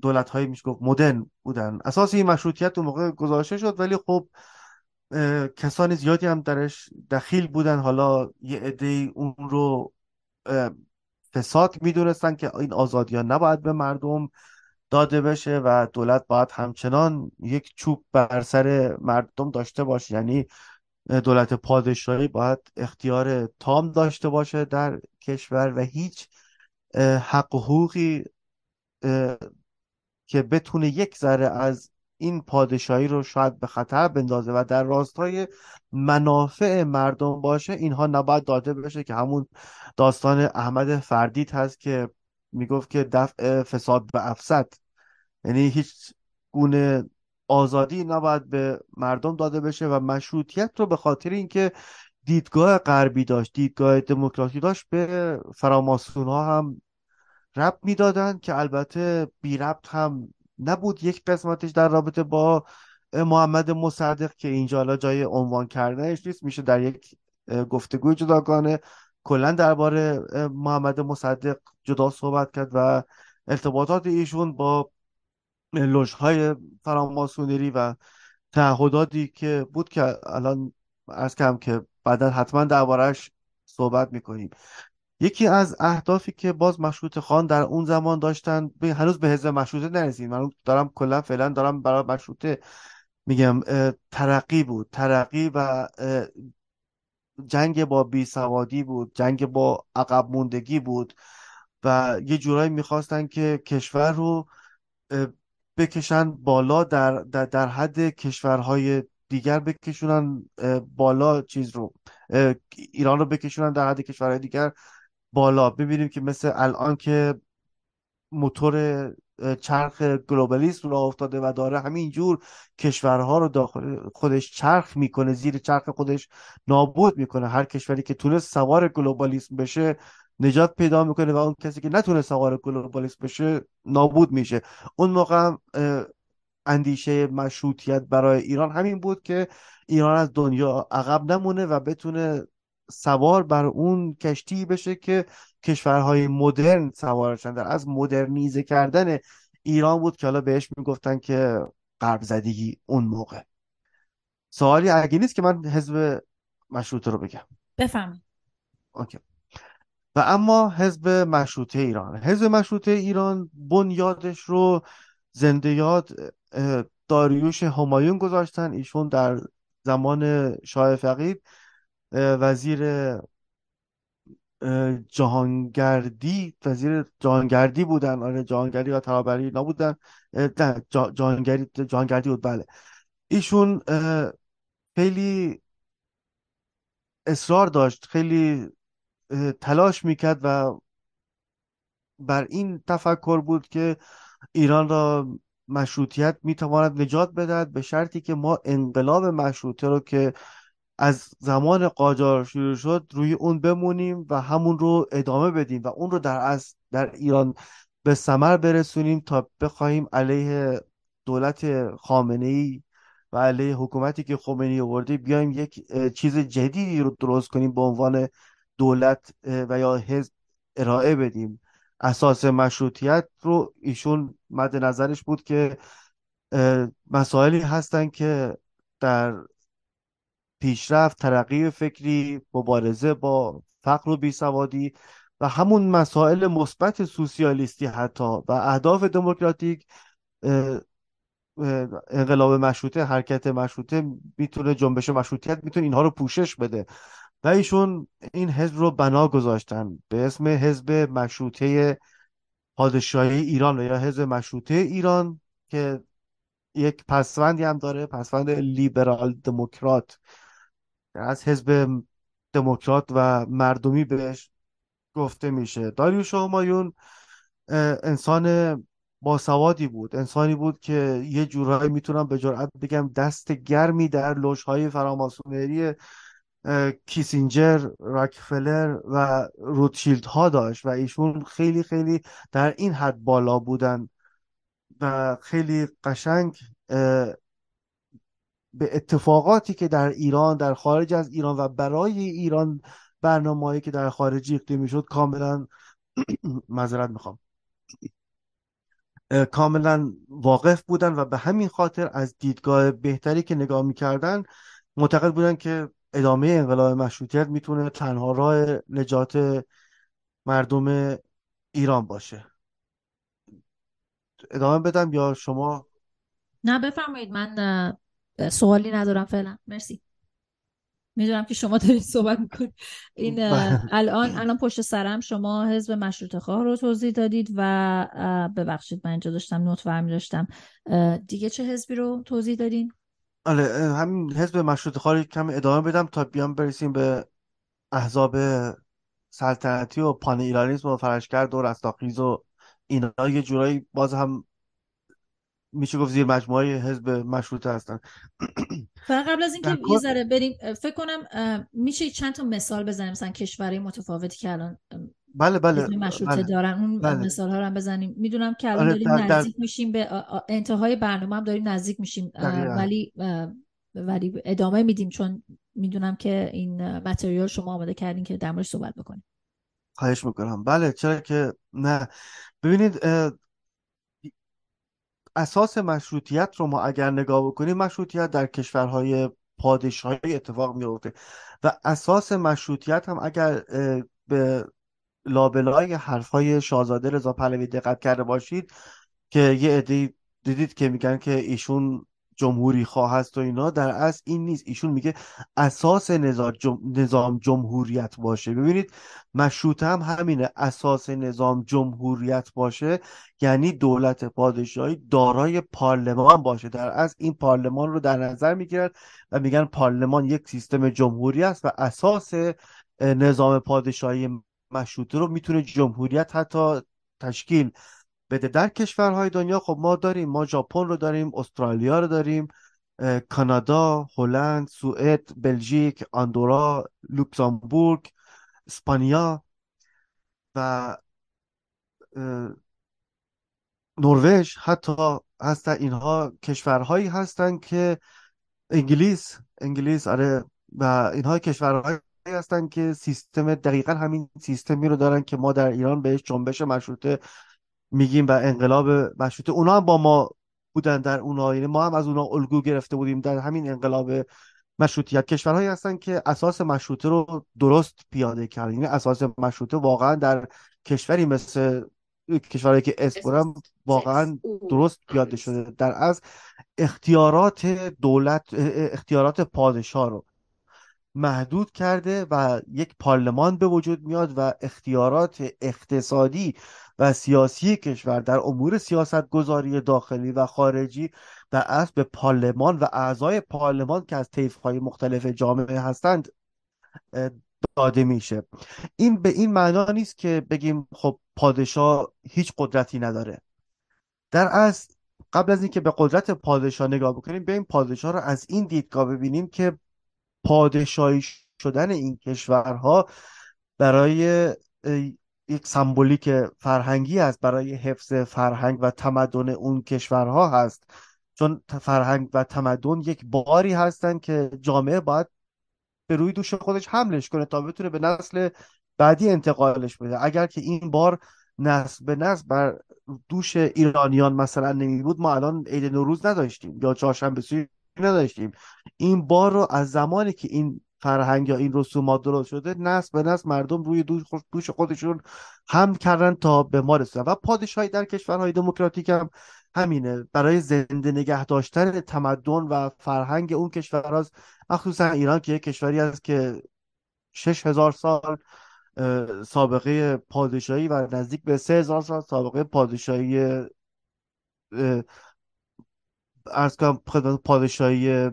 [0.02, 1.78] دولت های میشه گفت مدرن بودن.
[1.84, 4.28] اساس این مشروطیت اون موقع گذاشته شد ولی خب
[5.56, 7.78] کسان زیادی هم درش دخیل بودن.
[7.78, 9.92] حالا یه عده اون رو
[11.34, 14.28] فساد می‌دونستن که این آزادی ها نباید به مردم
[14.90, 20.14] داده بشه و دولت باید همچنان یک چوب بر سر مردم داشته باشه.
[20.14, 20.46] یعنی
[21.24, 26.28] دولت پادشاهی باید اختیار تام داشته باشه در کشور و هیچ
[27.20, 28.24] حق و حقوقی
[30.26, 35.48] که بتونه یک ذره از این پادشاهی رو شاید به خطر بندازه و در راستای
[35.92, 39.46] منافع مردم باشه اینها نباید داده بشه که همون
[39.96, 42.08] داستان احمد فردید هست که
[42.52, 44.68] می‌گفت که دفع فساد به افسد.
[45.44, 46.12] یعنی هیچ
[46.50, 47.04] گونه
[47.48, 51.72] آزادی نباید به مردم داده بشه و مشروطیت رو به خاطر اینکه
[52.24, 56.82] دیدگاه غربی داشت دیدگاه دموکراسی داشت به فراماسون ها هم
[57.56, 61.04] ربط می‌دادن که البته بی ربط هم نبود.
[61.04, 62.64] یک قسمتش در رابطه با
[63.12, 66.42] محمد مصدق که اینجا حالا جای عنوان کردنش نیست.
[66.42, 67.14] میشه در یک
[67.70, 68.80] گفتگوی جداگانه
[69.24, 73.02] کلا درباره محمد مصدق جدا صحبت کرد و
[73.48, 74.90] ارتباطات ایشون با
[76.18, 77.94] های فراماسونری و
[78.52, 80.72] تعهداتی که بود که الان
[81.08, 83.30] از کم که بعدا حتما دربارهش
[83.64, 84.50] صحبت می‌کنیم.
[85.24, 89.88] یکی از اهدافی که باز مشروط خان در اون زمان داشتن هنوز به حزب مشروطه
[89.88, 90.30] نرسید.
[90.30, 92.58] من دارم کلا فعلا دارم برای مشروطه
[93.26, 93.60] میگم
[94.10, 94.88] ترقی بود.
[94.92, 95.88] ترقی و
[97.46, 101.14] جنگ با بیسوادی بود جنگ با عقب موندگی بود
[101.84, 104.46] و یه جورایی می‌خواستن که کشور رو
[105.76, 110.50] بکشن بالا در, در, در حد کشورهای دیگر بکشونن
[110.96, 111.92] بالا چیز رو
[112.92, 114.72] ایران رو بکشونن در حد کشورهای دیگر.
[115.34, 115.70] بالا.
[115.70, 117.34] ببینیم که مثل الان که
[118.32, 119.14] موتور
[119.60, 122.38] چرخ گلوبالیسم رو افتاده و داره همینجور
[122.78, 126.28] کشورها رو داخل خودش چرخ می‌کنه زیر چرخ خودش
[126.68, 127.48] نابود می‌کنه.
[127.48, 129.96] هر کشوری که تونست سوار گلوبالیسم بشه
[130.40, 134.62] نجات پیدا می‌کنه و اون کسی که نتونه سوار گلوبالیسم بشه نابود میشه.
[134.96, 135.50] اون موقع
[136.66, 139.48] اندیشه مشروطیت برای ایران همین بود که
[139.86, 142.42] ایران از دنیا عقب نمونه و بتونه
[142.90, 145.26] سوار بر اون کشتی بشه که
[145.62, 147.54] کشورهای مدرن سوارشن.
[147.54, 149.18] در از مدرنیزه کردن
[149.62, 151.58] ایران بود که حالا بهش می‌گفتن که
[152.00, 153.40] غرب زدگی اون موقع.
[154.50, 156.22] سوالی اگه نیست که من حزب
[156.70, 157.46] مشروطه رو بگم.
[157.78, 158.22] بفهمید
[158.92, 159.18] اوکی.
[160.16, 162.16] و اما حزب مشروطه ایران.
[162.16, 164.82] حزب مشروطه ایران بنیادش رو
[165.32, 166.10] زنده یاد
[167.08, 168.72] داریوش همایون گذاشتن.
[168.72, 169.40] ایشون در
[169.82, 171.42] زمان شاه فقید
[172.14, 172.80] وزیر
[175.08, 178.22] جهانگردی وزیر جهانگردی بودن.
[178.22, 179.94] آره جهانگردی و ترابری نبودن
[180.32, 182.66] نه جهانگردی جهانگردی بود بله.
[183.28, 183.80] ایشون
[184.96, 185.62] خیلی
[187.26, 188.68] اصرار داشت خیلی
[189.60, 190.78] تلاش می‌کرد و
[192.18, 193.96] بر این تفکر بود که
[194.52, 195.28] ایران را
[195.68, 200.32] مشروطیت می‌تواند نجات بدهد به شرطی که ما انقلاب مشروطه رو که
[200.98, 206.10] از زمان قاجار شروع شد روی اون بمونیم و همون رو ادامه بدیم و اون
[206.10, 207.54] رو در از در ایران
[208.02, 210.80] به ثمر برسونیم تا بخواهیم علیه
[211.26, 212.82] دولت خامنه ای
[213.32, 215.84] و علیه حکومتی که خمینی آورده بیایم یک
[216.14, 218.28] چیز جدیدی رو درست کنیم به عنوان
[218.78, 220.32] دولت و یا حزب
[220.76, 221.60] ارائه بدیم.
[222.00, 225.78] اساس مشروطیت رو ایشون مد نظرش بود که
[227.10, 228.56] مسائلی هستن که
[229.00, 229.34] در
[230.64, 234.92] پیشرفت ترقی فکری مبارزه با فقر و بیسوادی
[235.40, 239.86] و همون مسائل مثبت سوسیالیستی حتی و اهداف دموکراتیک
[242.10, 244.04] انقلاب مشروطه حرکت مشروطه
[244.38, 246.86] می‌تونه جنبش مشروطیت می‌تونه اینها رو پوشش بده.
[247.44, 251.98] و ایشون این حزب رو بنا گذاشتن به اسم حزب مشروطه
[252.76, 256.00] پادشاهی ایران یا حزب مشروطه ایران که
[256.74, 260.18] یک پسوندی هم داره پسوند لیبرال دموکرات.
[261.14, 261.88] از حزب
[262.52, 264.50] دموکرات و مردمی بهش
[265.14, 265.90] گفته میشه.
[265.90, 266.92] داریوش همایون
[268.02, 268.86] انسان
[269.20, 270.16] باسوادی بود.
[270.16, 275.92] انسانی بود که یه جورایی می‌تونم به جرئت بگم دست گرمی در لوشهای فراماسونری
[277.06, 282.20] کیسینجر راکفلر و روتشیلد ها داشت و ایشون خیلی خیلی
[282.52, 284.08] در این حد بالا بودن
[285.00, 286.58] و خیلی قشنگ
[288.74, 292.80] به اتفاقاتی که در ایران در خارج از ایران و برای ایران
[293.20, 295.66] برنامه‌ای که در خارج اقلیمی شد کاملا
[296.68, 297.38] معذرت می‌خوام.
[299.52, 304.42] کاملا واقف بودن و به همین خاطر از دیدگاه بهتری که نگاه می‌کردن
[304.96, 309.64] معتقد بودن که ادامه انقلاب مشروطیت می‌تونه تنها راه نجات
[310.46, 311.16] مردم
[311.72, 312.46] ایران باشه.
[314.50, 315.86] ادامه بدم یا شما؟
[316.64, 317.30] نه بفرمایید.
[317.30, 317.96] من
[318.50, 319.56] سوالی ندارم فعلا.
[319.66, 320.00] مرسی.
[321.16, 322.74] می‌دونم که شما دارید صحبت می‌کنید
[323.14, 323.82] این بله.
[323.92, 329.30] الان الان پشت سرم شما حزب مشروط خواه رو توضیح دادید و ببخشید من اینجا
[329.30, 330.46] داشتم نوت برمی داشتم
[331.26, 332.92] دیگه چه حزبی رو توضیح دادین؟
[333.44, 333.64] آره
[333.94, 337.26] همین حزب مشروط خواه کم ادامه بدم تا بیام برسیم به
[337.92, 338.36] احزاب
[339.30, 342.44] سلطنتی و پان ایرانیسم و فرشگرد و رستاخیز و
[342.86, 343.12] اینا.
[343.30, 344.44] یه جورایی باز هم
[345.74, 347.98] میشه گفت زیر مجموعه حزب مشروطه هستن.
[349.08, 350.52] فقط قبل از اینکه یه ذره بریم
[350.82, 351.18] فکر کنم
[351.72, 354.78] میشه چند تا مثال بزنیم؟ مثلا کشورهای متفاوتی که الان
[355.34, 356.42] بله بله مشروطه بله.
[356.42, 356.78] دارن.
[356.80, 357.18] اون بله.
[357.18, 358.14] مثال ها رو هم بزنیم.
[358.16, 360.08] می‌دونم که الان آره، داریم در- نزدیک میشیم به
[360.48, 362.32] انتهای برنامه هم داریم نزدیک میشیم.
[362.76, 363.12] ولی
[363.94, 365.42] ولی ادامه میدیم چون
[365.74, 369.24] می‌دونم که این متریال شما آماده کردین که در موردش صحبت بکنیم.
[369.96, 370.64] خواهش می‌کنم.
[370.64, 372.08] بله چرا که نه.
[372.62, 373.00] ببینید
[375.36, 381.12] اساس مشروطیت رو ما اگر نگاه بکنیم مشروطیت در کشورهای پادشاهی اتفاق میفته
[381.62, 383.64] و اساس مشروطیت هم اگر
[384.28, 384.64] به
[385.26, 388.72] لابلای حرفهای شاهزاده رضا پهلوی دقت کرده باشید
[389.30, 392.06] که یه عده دیدید که میگن که ایشون
[392.36, 394.62] جمهوری خواه هست و اینا در اصل این نیست.
[394.66, 395.14] ایشون میگه
[395.56, 398.54] اساس نظام جمهوریت باشه.
[398.54, 398.92] ببینید
[399.34, 400.50] مشروطه هم همینه.
[400.56, 403.00] اساس نظام جمهوریت باشه
[403.40, 406.68] یعنی دولت پادشاهی دارای پارلمان باشه.
[406.68, 408.90] در از این پارلمان رو در نظر می‌گیرن
[409.32, 412.34] و میگن پارلمان یک سیستم جمهوری است و اساس
[413.00, 414.28] نظام پادشاهی
[414.70, 416.80] مشروطه رو می‌تونه جمهوریت حتی
[417.20, 417.70] تشکیل
[418.30, 418.48] بده.
[418.48, 422.48] در کشورهای دنیا خب ما داریم ما ژاپن رو داریم استرالیا رو داریم
[423.28, 428.08] کانادا، هلند، سوئد، بلژیک، آندورا، لوکزامبورگ،
[428.66, 429.44] اسپانیا
[430.54, 430.96] و
[433.98, 437.98] نروژ حتی هستن اینها کشورهایی هستند که
[438.70, 445.36] انگلیس انگلیس آره و اینها کشورهایی هستند که سیستم دقیقا همین سیستمی رو دارن که
[445.36, 447.18] ما در ایران بهش جنبش مشروطه
[447.90, 448.88] میگیم و انقلاب
[449.22, 450.30] مشروطه اونا هم با ما
[450.72, 454.10] بودن در اونا یعنی ما هم از اونا الگو گرفته بودیم در همین انقلاب
[454.78, 455.26] مشروطیت.
[455.26, 458.72] کشورهایی هستن که اساس مشروطه رو درست پیاده کردن.
[458.72, 460.48] یعنی اساس مشروطه واقعا در
[460.84, 461.82] کشوری مثل
[462.50, 463.54] کشورهایی که اسپورم
[463.86, 464.38] واقعا
[464.70, 465.70] درست پیاده شده.
[465.70, 466.20] در از
[466.78, 467.66] اختیارات
[468.00, 468.46] دولت
[468.92, 470.24] اختیارات پادشاه رو
[471.14, 476.54] محدود کرده و یک پارلمان به وجود میاد و اختیارات اقتصادی
[476.98, 481.10] و سیاسی کشور در امور سیاست گذاری داخلی و خارجی
[481.50, 484.28] در اصل به پارلمان و اعضای پارلمان که از
[484.62, 486.28] های مختلف جامعه هستند
[487.76, 488.42] داده میشه.
[488.96, 493.40] این به این معنا نیست که بگیم خب پادشاه هیچ قدرتی نداره.
[494.30, 494.94] در اصل
[495.32, 499.46] قبل از اینکه به قدرت پادشاه نگاه بکنیم بیایم پادشاه رو از این دیدگاه ببینیم
[499.46, 499.78] که
[500.44, 501.22] پادشاهی
[501.62, 503.08] شدن این کشورها
[503.78, 504.48] برای
[505.48, 510.84] یک سمبولیک فرهنگی است برای حفظ فرهنگ و تمدن اون کشورها هست.
[511.34, 515.26] چون فرهنگ و تمدن یک باری هستند که جامعه باید
[516.06, 518.48] به روی دوش خودش حملش کنه تا بتونه به نسل
[518.98, 520.24] بعدی انتقالش بده.
[520.24, 521.18] اگر که این بار
[521.58, 522.78] نسل به نسل بر
[523.28, 527.68] دوش ایرانیان مثلا نمی بود ما الان عید نوروز نداشتیم یا چهارشنبه سوری
[528.00, 528.50] نداشتیم.
[528.96, 533.30] این بار رو از زمانی که این فرهنگ یا این رسومات درست شده نسل به
[533.30, 534.02] نسل مردم روی
[534.52, 535.20] دوش خودشون
[535.68, 537.24] هم کردن تا به ما رسیدن.
[537.26, 539.30] و پادشاهی در کشورهای دموکراتیک هم
[539.76, 540.24] همینه.
[540.32, 544.34] برای زنده نگه داشتن تمدن و فرهنگ اون کشور هست
[544.70, 546.62] مخصوصا ایران که یک کشوری است که
[547.32, 548.36] شش هزار سال
[549.46, 553.64] سابقه پادشاهی و نزدیک به سه هزار سال سابقه پادشاهی
[556.46, 557.00] ارز کنم
[557.44, 558.30] پادشاهی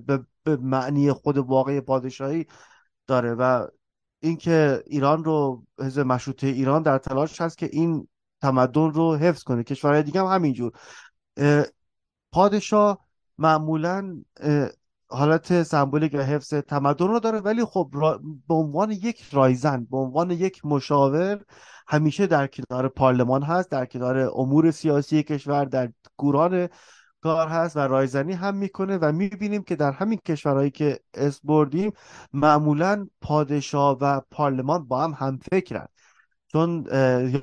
[0.48, 2.46] معنی خود واقعی پادشاهی
[3.08, 3.68] داره و
[4.20, 8.08] اینکه ایران رو حزب مشروطه ایران در تلاش هست که این
[8.42, 9.64] تمدن رو حفظ کنه.
[9.64, 10.72] کشورهای دیگه هم همینجور.
[12.32, 13.06] پادشاه
[13.38, 14.24] معمولا
[15.08, 17.89] حالت سمبولیک و حفظ تمدن رو داره ولی خب
[18.48, 21.46] به عنوان یک رایزن به عنوان یک مشاور
[21.88, 26.70] همیشه در کنار پارلمان هست در کنار امور سیاسی کشور در گوران
[27.22, 31.91] کار هست و رایزنی هم می‌کنه و می‌بینیم که در همین کشورهایی که اس بردیم
[32.34, 35.88] معمولا پادشاه و پارلمان با هم هم فکرن
[36.47, 36.86] چون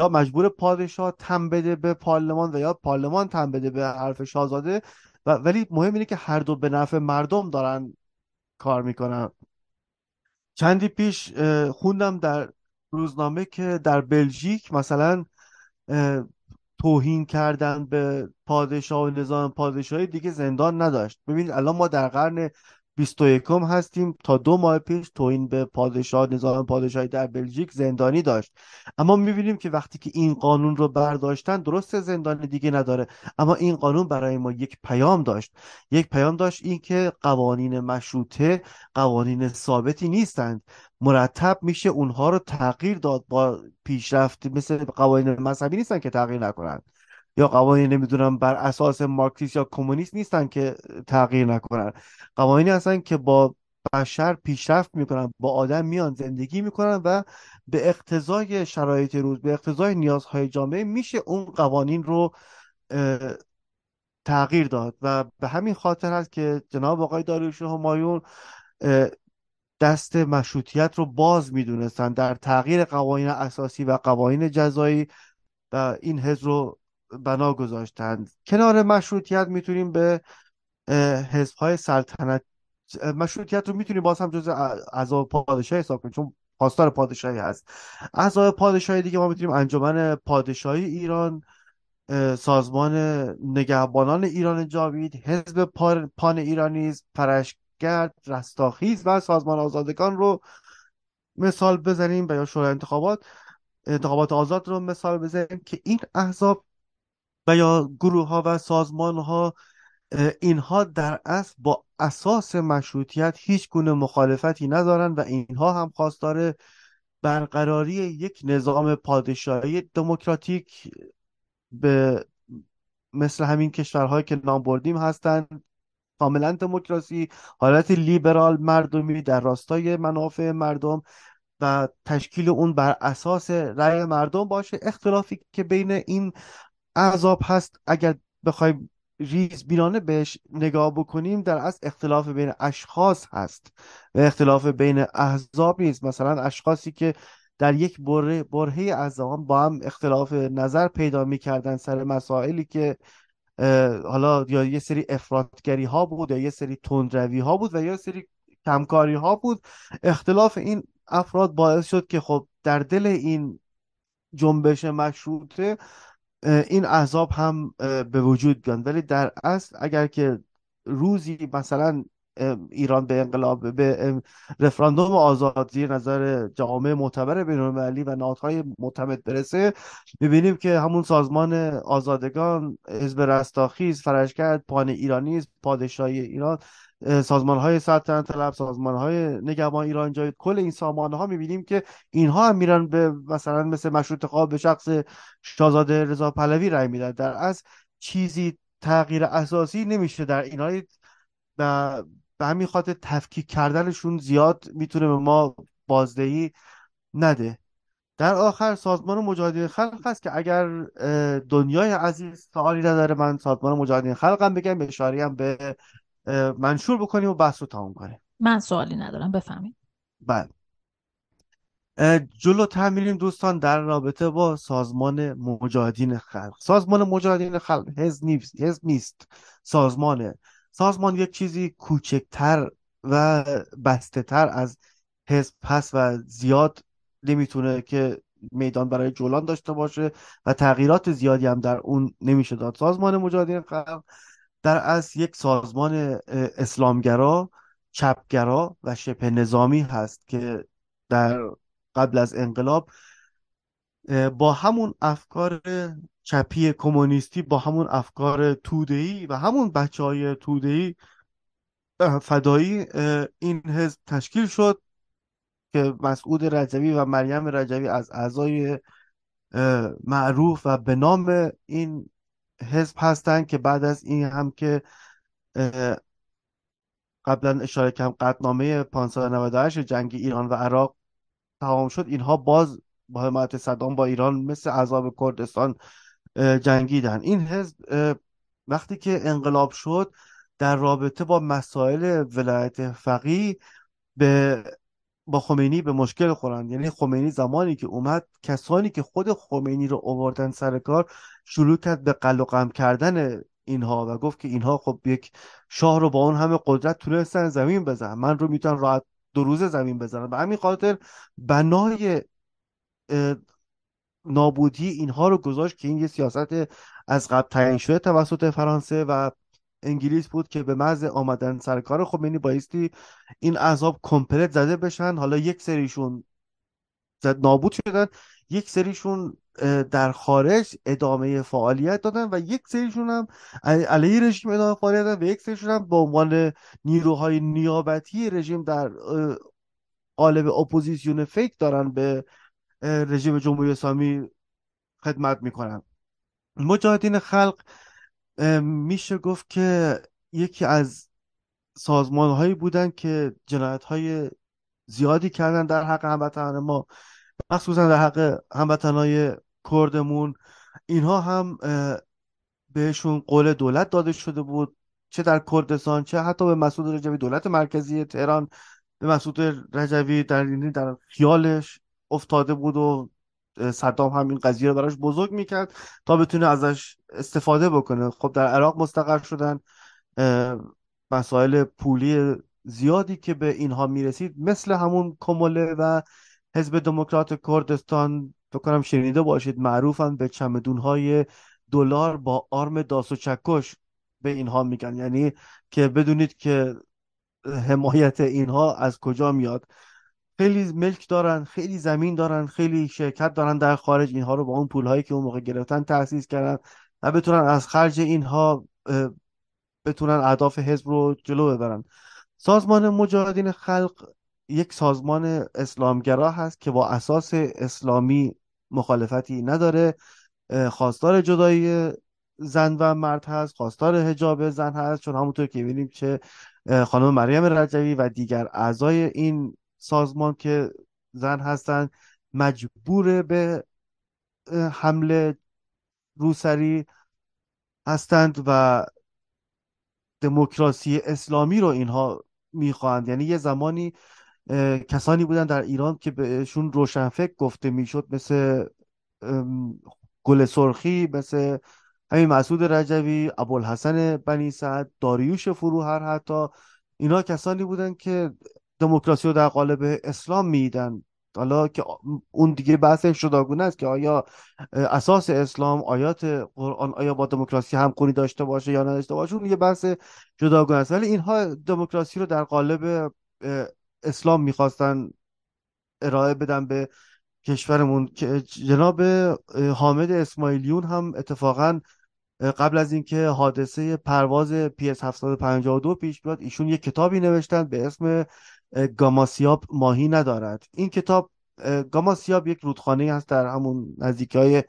[0.00, 4.82] یا مجبور پادشاه تم بده به پارلمان و یا پارلمان تم بده به حرف شاهزاده
[5.26, 7.94] و ولی مهم اینه که هر دو به نفع مردم دارن
[8.58, 9.30] کار می‌کنن.
[10.54, 11.32] چندی پیش
[11.72, 12.52] خوندم در
[12.90, 15.24] روزنامه که در بلژیک مثلا
[16.78, 21.20] توهین کردن به پادشاه و نظام پادشاهی دیگه زندان نداشت.
[21.28, 22.50] ببینید الان ما در قرن
[22.98, 24.16] 21 هستیم.
[24.24, 28.52] تا دو ماه پیش توهین به پادشاه نظام پادشاهی در بلژیک زندانی داشت.
[28.98, 33.06] اما می‌بینیم که وقتی که این قانون رو برداشتن درست زندانی دیگه نداره.
[33.38, 35.52] اما این قانون برای ما یک پیام داشت.
[35.90, 38.62] یک پیام داشت این که قوانین مشروطه
[38.94, 40.62] قوانین ثابتی نیستند.
[41.00, 46.82] مرتب میشه اونها رو تغییر داد با پیشرفت مثل قوانین مذهبی نیستن که تغییر نکنند
[47.38, 50.74] یا قوانین نمی‌دونم بر اساس مارکسیست یا کمونیست نیستن که
[51.06, 51.92] تغییر نکنن.
[52.36, 53.54] قوانینی هستن که با
[53.92, 57.22] بشر پیشرفت می‌کنن با آدم میان زندگی می‌کنن و
[57.66, 62.34] به اقتضای شرایط روز به اقتضای نیازهای جامعه میشه اون قوانین رو
[64.24, 64.96] تغییر داد.
[65.02, 68.20] و به همین خاطر هست که جناب آقای داریوش همایون
[69.80, 75.06] دست مشروطیت رو باز می‌دونستن در تغییر قوانین اساسی و قوانین جزایی
[75.72, 76.77] و این حزب رو
[77.10, 78.30] بنا گذاشتند.
[78.46, 80.20] کنار مشروطیت می‌تونیم به
[81.30, 82.42] حزب های سلطنت
[83.16, 84.48] مشروطیت رو می‌تونیم باز هم جز
[84.92, 87.68] اعضای پادشاهی حساب کنیم چون پاسدار پادشاهی هست.
[88.14, 91.42] اعضای پادشاهی دیگه ما می‌تونیم انجمن پادشاهی ایران
[92.38, 92.94] سازمان
[93.44, 95.64] نگهبانان ایران جاوید حزب
[96.16, 100.40] پان ایرانیز پرشگرد رستاخیز و سازمان آزادگان رو
[101.36, 103.24] مثال بزنیم یا شورای انتخابات
[103.86, 106.64] انتخابات آزاد رو مثال بزنیم که این احزاب
[107.48, 109.54] و یا گروه ها و سازمان ها
[110.40, 116.54] اینها در اصل با اساس مشروطیت هیچ گونه مخالفتی ندارند و اینها هم خواستار
[117.22, 120.90] برقراری یک نظام پادشاهی دموکراتیک
[121.72, 122.24] به
[123.12, 125.64] مثل همین کشورهایی که نام بردیم هستند.
[126.18, 127.28] کاملا دموکراسی
[127.60, 131.02] حالت لیبرال مردمی در راستای منافع مردم
[131.60, 134.78] و تشکیل اون بر اساس رأی مردم باشه.
[134.82, 136.32] اختلافی که بین این
[136.96, 138.14] اعذاب هست اگر
[138.44, 143.72] بخوایم ریز بینانه بهش نگاه بکنیم در از اختلاف بین اشخاص هست
[144.14, 146.04] و اختلاف بین احزاب نیست.
[146.04, 147.14] مثلا اشخاصی که
[147.58, 152.96] در یک بره برهه از زمان با هم اختلاف نظر پیدا می‌کردن سر مسائلی که
[154.04, 157.96] حالا یا یه سری افرادگری ها بود یا یه سری تندروی ها بود و یا
[157.96, 158.28] سری
[158.64, 159.62] کمکاری ها بود
[160.02, 163.60] اختلاف این افراد باعث شد که خب در دل این
[164.34, 165.76] جنبش مشروطه
[166.42, 167.74] این احزاب هم
[168.12, 168.82] به وجود بیان.
[168.82, 170.38] ولی در اصل اگر که
[170.84, 172.04] روزی مثلا
[172.70, 174.22] ایران به انقلاب به
[174.60, 179.72] رفراندوم آزاد زیر نظر جامعه معتبر بینالمللی و نهادهای معتمد برسه
[180.20, 186.58] می‌بینیم که همون سازمان آزادگان حزب رستاخیز فرشکرد پان ایرانی پادشاهی ایران
[187.04, 191.82] سازمان های سلطنت طلب سازمان های نگهبان ایران جای کل این سازمان ها می‌بینیم که
[192.10, 194.88] اینها هم میرن به مثلا مثل مشروط خواب به شخص
[195.42, 197.10] شاهزاده رضا پهلوی رای میدن.
[197.10, 197.62] در از
[197.98, 200.70] چیزی تغییر اساسی نمیشه در اینها
[202.38, 205.54] به همین خاطر تفکیک کردنشون زیاد می‌تونه به ما
[205.86, 206.52] بازدهی
[207.14, 207.58] نده.
[208.18, 210.68] در آخر سازمان مجاهدین خلق هست که اگر
[211.38, 215.76] دنیای عزیز سوالی نداره من سازمان مجاهدین خلقم بگم اشاره هم به
[216.58, 218.20] منشور بکنیم و بحث رو تمام کنیم.
[218.40, 219.76] من سوالی ندارم بفهمید
[220.20, 220.48] بله.
[222.38, 226.54] جلو میریم دوستان در رابطه با سازمان مجاهدین خلق.
[226.60, 229.28] سازمان مجاهدین خلق حزب نیست حزب نیست.
[229.62, 230.34] سازمانه
[230.70, 232.68] سازمان یک چیزی کوچکتر
[233.04, 233.44] و
[233.84, 234.78] بسته تر از
[235.28, 236.78] حزب هست و زیاد
[237.22, 238.22] نمی‌تونه که
[238.52, 240.10] میدان برای جولان داشته باشه
[240.46, 242.76] و تغییرات زیادی هم در اون نمیشه داد.
[242.76, 244.02] سازمان مجاهدین خلق
[244.62, 246.20] در اصل یک سازمان
[246.58, 247.50] اسلامگرا
[247.92, 250.64] چپگرا و شبه نظامی هست که
[251.08, 251.40] در
[251.94, 252.90] قبل از انقلاب
[254.38, 255.60] با همون افکار
[256.22, 260.96] چپی کمونیستی با همون افکار تودهی و همون بچه های تودهی
[262.22, 262.86] فدایی
[263.38, 264.82] این حزب تشکیل شد
[265.72, 268.78] که مسعود رجوی و مریم رجوی از اعضای
[270.04, 272.10] معروف و به نام این
[272.62, 274.82] حزب هستند که بعد از این هم که
[277.24, 280.96] قبلا اشاره کردم قطنامه 598 جنگ ایران و عراق
[281.60, 285.74] تمام شد اینها باز با حمایت صدام با ایران مثل عذاب کردستان
[286.36, 287.20] جنگیدن.
[287.20, 287.76] این حزب
[288.68, 290.14] وقتی که انقلاب شد
[290.58, 293.56] در رابطه با مسائل ولایت فقیه
[294.16, 294.64] به
[295.28, 300.00] با خمینی به مشکل خورند یعنی خمینی زمانی که اومد کسانی که خود خمینی رو
[300.04, 301.10] آوردن سر کار
[301.44, 305.32] شروع کرد به قل و کردن اینها و گفت که اینها خب یک
[305.68, 309.02] شاه رو با اون همه قدرت تونستن زمین بزن من رو می‌تونن راحت
[309.34, 310.98] دو روزه زمین بزنن به همین خاطر
[311.38, 312.22] بنای
[314.24, 316.54] نابودی اینها رو گذاشت که این یه سیاست
[317.08, 319.30] از قبل تعیین شده توسط فرانسه و
[319.82, 322.90] انگلیس بود که به محض آمدن سرکار خمینی بایستی
[323.38, 325.16] این اعضاب کمپلت زده بشن.
[325.16, 326.24] حالا یک سریشون
[327.24, 328.06] نابود شدن.
[328.50, 329.36] یک سریشون
[329.90, 333.26] در خارج ادامه فعالیت دادن و یک سریشون هم
[333.64, 336.52] علیه رژیم ادامه فعالیت دادن و یک سریشون هم به عنوان
[336.84, 338.90] نیروهای نیابتی رژیم در
[340.16, 342.24] قالب اپوزیسیون fake دارن به
[342.82, 344.28] رژیم جمهوری اسلامی
[345.04, 345.82] خدمت می‌کنن.
[346.56, 347.60] مجاهدین خلق
[348.62, 349.98] میشه گفت که
[350.32, 351.08] یکی از
[351.76, 354.30] سازمان هایی بودن که جنایت های
[354.86, 356.86] زیادی کردن در حق هموطنان ما
[357.50, 359.36] مخصوصا در حق هم‌وطن‌های
[359.70, 360.34] کردمون.
[360.86, 361.58] اینها هم
[362.72, 364.76] بهشون قول دولت داده شده بود
[365.10, 368.48] چه در کردستان چه حتی به مسعود رجوی دولت مرکزی تهران
[368.98, 369.40] به مسعود
[369.72, 371.80] رجوی در در خیالش
[372.10, 373.10] افتاده بود و
[373.72, 375.74] صدام هم این قضیه رو براش بزرگ می‌کرد
[376.06, 378.10] تا بتونه ازش استفاده بکنه.
[378.10, 379.60] خب در عراق مستقر شدن
[381.10, 382.34] مسائل پولی
[382.64, 386.02] زیادی که به اینها می‌رسید مثل همون کموله و
[386.54, 391.26] حزب دموکرات کردستان فکر کنم شنیده باشید معروفن به چمدونهای
[391.70, 393.76] دلار با آرم داس و چکش
[394.20, 394.94] به اینها میگن.
[394.94, 395.32] یعنی
[395.70, 396.74] که بدونید که
[397.44, 399.64] حمایت اینها از کجا میاد.
[400.38, 404.14] خیلی ملک دارن خیلی زمین دارن خیلی شرکت دارن در خارج.
[404.14, 406.56] اینها رو با اون پول هایی که اون موقع گرفتن تأسیس کردن
[407.02, 408.64] و بتونن از خرج اینها
[409.84, 411.84] بتونن اهداف حزب رو جلو ببرن.
[412.36, 414.08] سازمان مجاهدین خلق
[414.48, 418.34] یک سازمان اسلامگرا هست که با اساس اسلامی
[418.70, 419.94] مخالفتی نداره.
[420.70, 421.92] خواستار جدایی
[422.38, 425.02] زن و مرد هست خواستار حجاب زن هست.
[425.02, 426.20] چون همونطور که ببینیم چه
[426.86, 430.70] خانم مریم رجوی و دیگر اعضای این سازمان که
[431.12, 431.90] زن هستند
[432.34, 433.64] مجبور به
[434.72, 435.38] حمله
[436.16, 436.86] روسری
[437.86, 438.84] هستند و
[440.20, 443.08] دموکراسی اسلامی رو اینها می‌خواهند.
[443.08, 443.92] یعنی یه زمانی
[444.88, 448.64] کسانی بودن در ایران که بهشون روشنفکر گفته می‌شد مثل
[450.22, 451.58] گل سرخی مثل
[452.10, 456.46] همین مسعود رجوی ابوالحسن بنی سعد داریوش فروهر حتی
[456.96, 458.30] اینا کسانی بودن که
[458.78, 461.02] دموکراسی رو در قالب اسلام میدن.
[461.36, 461.84] حالا که
[462.30, 464.24] اون دیگه بحث جداگونه است که آیا
[464.72, 466.24] اساس اسلام آیات
[466.54, 469.84] قرآن آیا با دموکراسی همخونی داشته باشه یا نداشته باشه اون یه بحث
[470.38, 470.92] جداگونه است.
[470.92, 473.12] ولی اینها دموکراسی رو در قالب
[474.02, 475.10] اسلام می‌خواستن
[476.02, 476.88] ارائه بدن به
[477.46, 479.02] کشورمون که جناب
[479.74, 481.80] حامد اسماعیلیون هم اتفاقا
[482.40, 488.24] قبل از اینکه حادثه پرواز PS 752 پیش بیاد ایشون یک کتابی نوشتن به اسم
[488.96, 490.64] گاماسیاب ماهی ندارد.
[490.74, 491.30] این کتاب
[491.90, 494.64] گاماسیاب یک رودخانه هست در همون نزدیکی های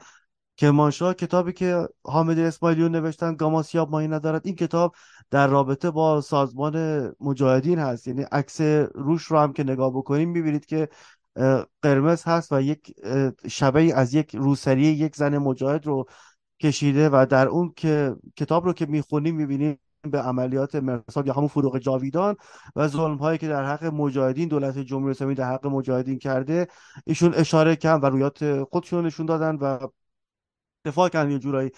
[0.57, 1.13] کرمانشاه.
[1.13, 4.41] کتابی که حامد اسماعیلیون نوشتن گاماسیاب ماهی ندارد.
[4.45, 4.95] این کتاب
[5.31, 6.75] در رابطه با سازمان
[7.19, 8.07] مجاهدین هست.
[8.07, 8.61] یعنی عکس
[8.95, 10.89] روش رو هم که نگاه بکنیم می‌بینید که
[11.81, 12.93] قرمز هست و یک
[13.47, 16.05] شبه از یک روسری یک زن مجاهد رو
[16.61, 21.47] کشیده و در اون که کتاب رو که می‌خونیم می‌بینیم به عملیات مرساد یا همون
[21.47, 22.35] فروغ جاویدان
[22.75, 26.67] و ظلم هایی که در حق مجاهدین دولت جمهوری اسلامی در حق مجاهدین کرده
[27.05, 29.87] ایشون اشاره کردن و رویات خودشون نشون دادن و
[30.85, 31.71] دفاع کردن یه جورایی.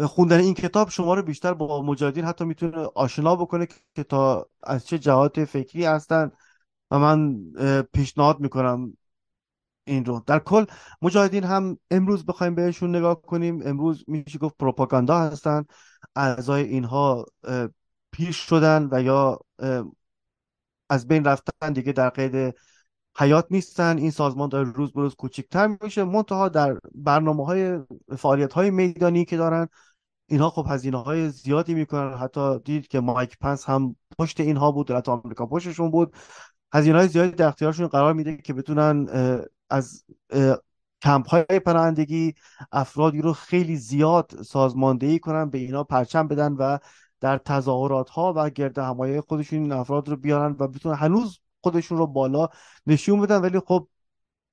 [0.00, 4.86] خوندن این کتاب شما رو بیشتر با مجاهدین حتی می‌تونه آشنا بکنه که تا از
[4.86, 6.30] چه جهات فکری هستن
[6.90, 7.36] و من
[7.92, 8.97] پیشنهاد می‌کنم
[9.88, 10.22] این رو.
[10.26, 10.64] در کل
[11.02, 13.60] مجاهدین هم امروز بخوایم بهشون نگاه کنیم.
[13.64, 15.64] امروز میشه گفت پروپاگاندا هستن.
[16.16, 17.26] اعضای اینها
[18.12, 19.38] پیش شدن و یا
[20.90, 22.54] از بین رفتن دیگه در قید
[23.18, 23.98] حیات نیستن.
[23.98, 26.04] این سازمان داره روز به روز کوچکتر میشه.
[26.04, 27.78] منتها در برنامه های
[28.18, 29.68] فعالیت های میدانی که دارن
[30.30, 32.18] اینها خب هزینه های زیادی می‌کنن.
[32.18, 36.14] حتی دید که مایک پنس هم پشت اینها بود دولت آمریکا پشتشون بود.
[36.74, 39.06] هزینه های زیادی در اختیارشون قرار میده که بتونن
[39.70, 40.04] از
[41.02, 42.34] کمپ های پناهندگی
[42.72, 46.78] افرادی رو خیلی زیاد سازماندهی کنن به اینا پرچم بدن و
[47.20, 51.98] در تظاهرات ها و گرد همایی خودشون این افراد رو بیارن و بتونن هنوز خودشون
[51.98, 52.48] رو بالا
[52.86, 53.40] نشون بدن.
[53.40, 53.88] ولی خب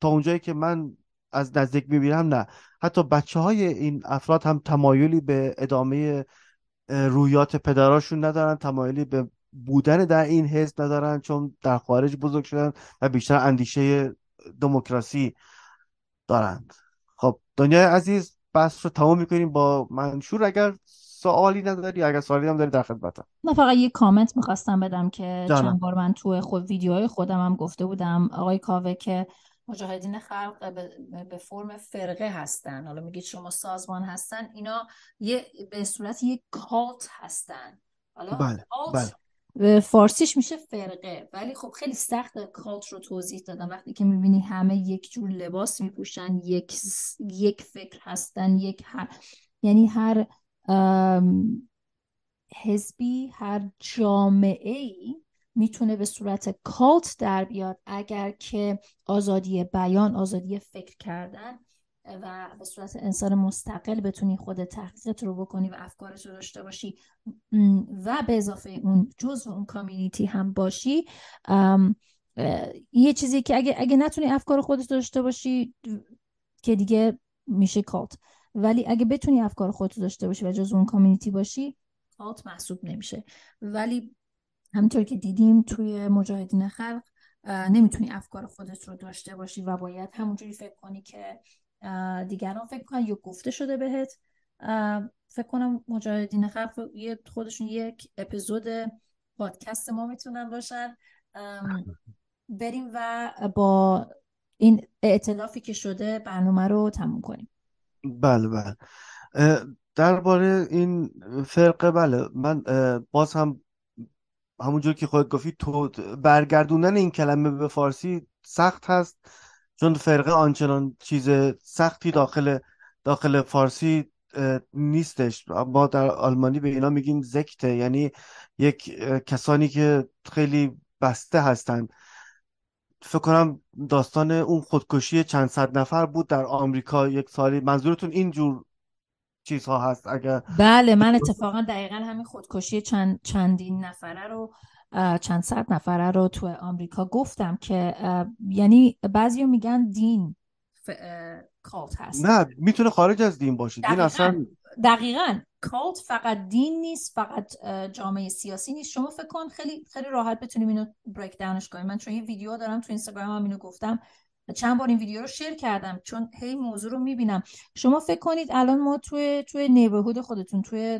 [0.01, 0.97] تا اونجایی که من
[1.31, 2.47] از نزدیک می‌بینم نه.
[2.81, 6.25] حتی بچه های این افراد هم تمایلی به ادامه
[6.89, 9.29] رویات پدراشون ندارن تمایلی به
[9.65, 12.71] بودن در این حزب ندارن چون در خارج بزرگ شدن
[13.01, 14.15] و بیشتر اندیشه
[14.61, 15.35] دموکراسی
[16.27, 16.73] دارند.
[17.17, 19.51] خب دنیای عزیز بحث رو تمام می‌کنیم.
[19.51, 23.25] با منشور اگر سوالی نداری اگر سوالی هم داری در خدمتم.
[23.43, 27.55] من فقط یه کامنت می‌خواستم بدم که چند بار من تو خود ویدیوهای خودم هم
[27.55, 28.29] گفته بودم.
[28.33, 29.27] آقای کاوه که
[29.67, 30.73] مجاهدین خلق
[31.29, 32.87] به فرم فرقه هستن.
[32.87, 34.49] حالا میگید شما سازمان هستن.
[34.53, 34.87] اینا
[35.19, 37.79] یه به صورت یک کالت هستن.
[38.15, 38.65] حالا بله.
[38.93, 39.11] بله.
[39.83, 41.29] فارسیش میشه فرقه.
[41.33, 43.69] ولی خب خیلی سخت کالت رو توضیح دادم.
[43.69, 46.75] وقتی که می‌بینی همه یک جور لباس میپوشن یک
[47.19, 49.09] یک فکر هستن یک هر
[49.61, 50.27] یعنی هر
[52.55, 55.15] حزبی هر جامعه ای
[55.55, 57.79] می‌تونه به صورت کالت در بیاد.
[57.85, 61.59] اگر که آزادی بیان آزادی فکر کردن
[62.07, 66.97] و به صورت انسان مستقل بتونی خود تحقیقت رو بکنی و افکارت رو داشته باشی
[68.05, 71.05] و به اضافه اون جزء اون کامیونیتی هم باشی
[72.91, 75.73] یه چیزی که اگه, اگه نتونی افکار خودت داشته باشی
[76.61, 78.17] که دیگه میشه کالت
[78.55, 81.77] ولی اگه بتونی افکار خودت داشته باشی و جزء اون کامیونیتی باشی
[82.17, 83.23] کالت محسوب نمیشه.
[83.61, 84.15] ولی
[84.73, 87.01] همینطور که دیدیم توی مجاهدین خلق
[87.47, 91.39] نمی‌تونی افکار خودت رو داشته باشی و باید همونجوری فکر کنی که
[92.27, 94.17] دیگران فکر کنن یا گفته شده بهت.
[95.27, 98.63] فکر کنم مجاهدین خلق یه خودشون یک اپیزود
[99.37, 100.95] پادکست ما می‌تونن باشن.
[102.49, 104.07] بریم و با
[104.57, 107.49] این اعتلافی که شده برنامه رو تموم کنیم.
[108.03, 108.75] بله بله.
[109.95, 111.13] درباره این
[111.47, 112.27] فرقه بله.
[112.33, 112.63] من
[113.11, 113.61] باز هم
[114.59, 115.89] همونجور که خود گفتی تو
[116.23, 119.17] برگردوندن این کلمه به فارسی سخت هست.
[119.79, 121.29] چون فرقه آنچنان چیز
[121.63, 122.57] سختی داخل
[123.03, 124.11] داخل فارسی
[124.73, 125.45] نیستش.
[125.49, 128.11] ما در آلمانی به اینا میگیم زکته یعنی
[128.57, 128.83] یک
[129.25, 130.71] کسانی که خیلی
[131.01, 131.89] بسته هستند.
[133.01, 137.07] فکر کنم داستان اون خودکشی چند صد نفر بود در آمریکا.
[137.07, 138.65] یک سالی منظورتون اینجور
[139.43, 144.53] چیزها هست؟ اگر بله من اتفاقا دقیقا همین خودکشی چند چندین نفره رو
[145.21, 147.95] چند صد نفره رو تو آمریکا گفتم که
[148.49, 150.35] یعنی بعضی میگن دین
[151.61, 152.25] کالت هست.
[152.25, 153.81] نه می‌تونه خارج از دین باشه.
[153.81, 154.45] دین اصلا
[154.83, 155.39] دقیقا.
[155.61, 158.91] کالت فقط دین نیست فقط جامعه سیاسی نیست.
[158.91, 161.85] شما فکر کن خیلی خیلی راحت بتونیم اینو بریک داونش کنیم.
[161.85, 163.99] من چون یه ویدیو دارم تو اینستاگرام هم اینو گفتم
[164.55, 167.43] چند بار این ویدیو رو شیر کردم چون هی موضوع رو می‌بینم.
[167.75, 170.99] شما فکر کنید الان ما توی توی نیبرهود خودتون توی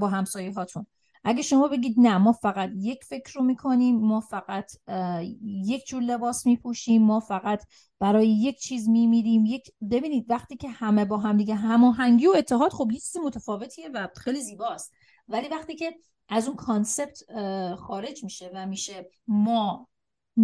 [0.00, 0.86] با همسایه هاتون
[1.24, 4.72] اگه شما بگید نه ما فقط یک فکر رو می‌کنیم ما فقط
[5.42, 7.62] یک جور لباس میپوشیم ما فقط
[8.00, 12.72] برای یک چیز میمیریم یک ببینید وقتی که همه با هم دیگه هماهنگی و اتحاد
[12.72, 14.92] خب یه متفاوتیه و خیلی زیباست.
[15.28, 15.94] ولی وقتی که
[16.28, 17.18] از اون کانسپت
[17.78, 19.88] خارج میشه و میشه ما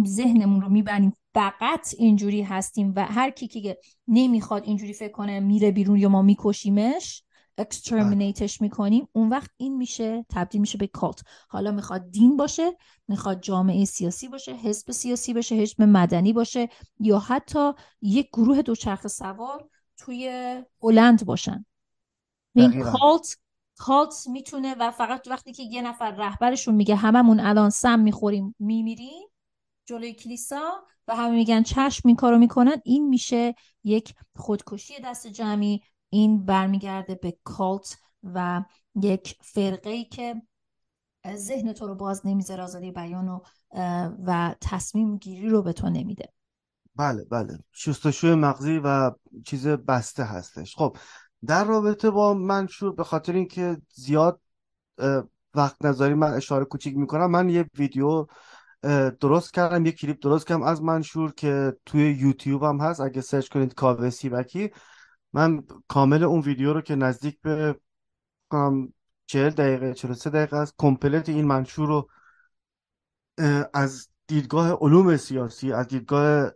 [0.05, 3.77] ذهنمون رو می‌بریم فقط اینجوری هستیم و هر کی که
[4.07, 7.23] نمی‌خواد اینجوری فکر کنه میره بیرون یا ما میکشیمش
[7.59, 9.07] exterminate ش می‌کنیم.
[9.13, 11.21] اون وقت این میشه تبدیل میشه به cult.
[11.49, 12.77] حالا می‌خواد دین باشه
[13.07, 16.69] می‌خواد جامعه سیاسی باشه حزب سیاسی باشه حزب مدنی باشه
[16.99, 17.71] یا حتی
[18.01, 21.65] یک گروه دوچرخه سوار توی هلند باشن.
[22.55, 23.37] این cult
[23.77, 29.27] cult می‌تونه و فقط وقتی که یه نفر رهبرشون میگه هممون الان سم می‌خوریم میمیریم
[29.85, 35.81] جلوی کلیسا و همه میگن چشم این کارو می‌کنن این میشه یک خودکشی دست جمعی
[36.09, 38.63] این برمیگرده به کالت و
[39.01, 40.41] یک فرقه ای که
[41.35, 43.39] ذهن تو رو باز نمی‌ذاره آزادی بیان و,
[44.25, 46.33] و تصمیم گیری رو به تو نمیده.
[46.95, 47.59] بله بله.
[47.71, 49.11] شستشوی مغزی و
[49.45, 50.75] چیز بسته هستش.
[50.75, 50.97] خب
[51.45, 54.41] در رابطه با منشور به خاطر اینکه زیاد
[55.55, 58.25] وقت نظری من اشاره کوچیک می‌کنم من یه ویدیو
[59.19, 62.99] درست کردم یه کلیپ درست کردم از منشور که توی یوتیوب هم هست.
[62.99, 64.69] اگه سرچ کنید کاوه سیبکی
[65.33, 67.79] من کامل اون ویدیو رو که نزدیک به
[69.25, 72.09] چهل دقیقه سه دقیقه است کمپلت این منشور رو
[73.73, 76.51] از دیدگاه علوم سیاسی از دیدگاه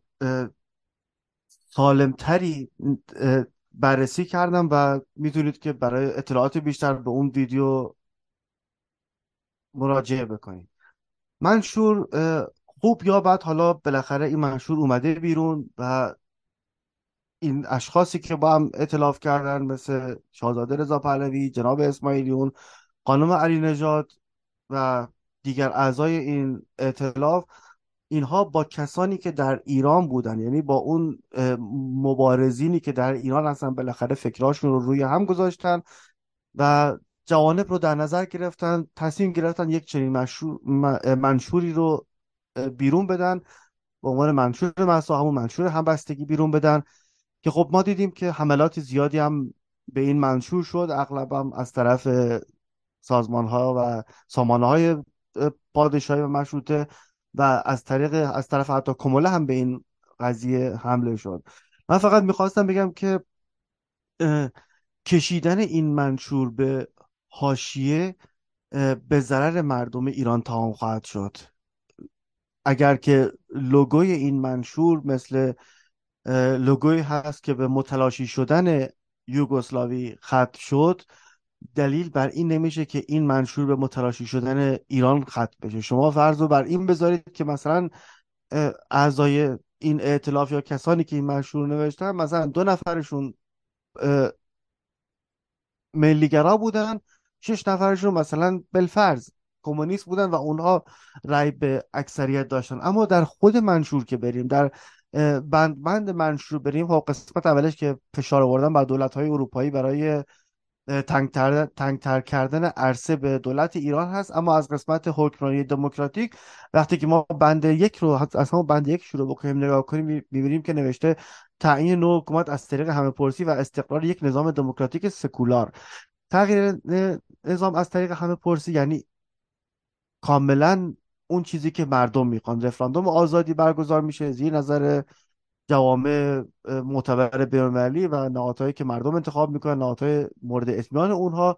[1.48, 2.72] سالمتری
[3.74, 7.94] بررسی کردم و می‌تونید که برای اطلاعات بیشتر به اون ویدیو
[9.74, 10.70] مراجعه بکنید.
[11.42, 12.08] منشور
[12.66, 16.16] خوب یا بعد حالا بالاخره این منشور اومده بیرون و
[17.44, 22.52] این اشخاصی که با هم اطلاف کردن مثل شاهزاده رضا پهلوی جناب اسماعیلیون
[23.06, 24.12] خانم علی نژاد
[24.70, 25.08] و
[25.44, 27.46] دیگر اعضای این اطلاف
[28.08, 31.20] اینها با کسانی که در ایران بودن یعنی با اون
[32.04, 35.82] مبارزینی که در ایران هستن بالاخره فکراشون رو روی هم گذاشتن
[36.56, 36.94] و
[37.26, 40.26] جوانب رو در نظر گرفتن تصمیم گرفتن یک چنین
[41.16, 42.06] منشوری رو
[42.78, 43.42] بیرون بدن
[44.04, 46.84] به عنوان منشور مسا همون منشور همبستگی بیرون بدن.
[47.44, 49.54] که خب ما دیدیم که حملات زیادی هم
[49.88, 50.88] به این منشور شد.
[50.92, 52.08] اغلب هم از طرف
[53.02, 54.98] سازمان ها و سامانه های
[55.74, 56.88] پادشاهی و مشروطه
[57.34, 59.84] و از طریق از طرف حتی کموله هم به این
[60.20, 61.44] قضیه حمله شد.
[61.90, 63.20] من فقط می‌خواستم بگم که
[65.06, 66.88] کشیدن این منشور به
[67.28, 68.16] حاشیه
[69.10, 71.38] به ضرر مردم ایران تمام خواهد شد.
[72.66, 75.54] اگر که لوگوی این منشور مثل
[76.60, 78.88] لوگوی هست که به متلاشی شدن
[79.28, 81.02] یوگسلاوی ختم شد.
[81.76, 85.82] دلیل بر این نمیشه که این منشور به متلاشی شدن ایران ختم بشه.
[85.82, 87.90] شما فرض رو بر این بذارید که مثلا
[88.92, 93.34] اعضای این ائتلاف یا کسانی که این منشور نوشتن مثلا دو نفرشون
[95.94, 97.00] ملیگرا بودن
[97.42, 99.30] شش نفرشون مثلا بالفرض
[99.64, 100.84] کمونیست بودن و اونها
[101.26, 102.80] رأی به اکثریت داشتن.
[102.82, 104.72] اما در خود منشور که بریم در
[105.50, 106.88] بند بند منشور بریم.
[106.88, 110.24] خب قسمت اولش که فشار آوردن بر دولت های اروپایی برای
[111.08, 111.66] تنگتر
[112.02, 114.36] تر کردن عرصه به دولت ایران هست.
[114.36, 116.36] اما از قسمت حکمرانی دموکراتیک
[116.74, 120.62] وقتی که ما بند یک رو از همون بند یک شروع بکنیم نگاه کنیم می‌بینیم
[120.62, 121.16] که نوشته
[121.60, 125.72] تعیین نوع حکومت از طریق همه پرسی و استقرار یک نظام دموکراتیک سکولار.
[126.30, 126.76] تغییر
[127.44, 129.06] نظام از طریق همه پرسی یعنی
[130.22, 130.94] کاملا
[131.34, 132.62] اون چیزی که مردم می‌خوان.
[132.62, 135.02] رفراندوم آزادی برگزار میشه زیر نظر
[135.70, 141.58] جوامع معتبر بینالمللی و نهادهایی که مردم انتخاب می‌کنن نهادهای مورد اطمینان اونها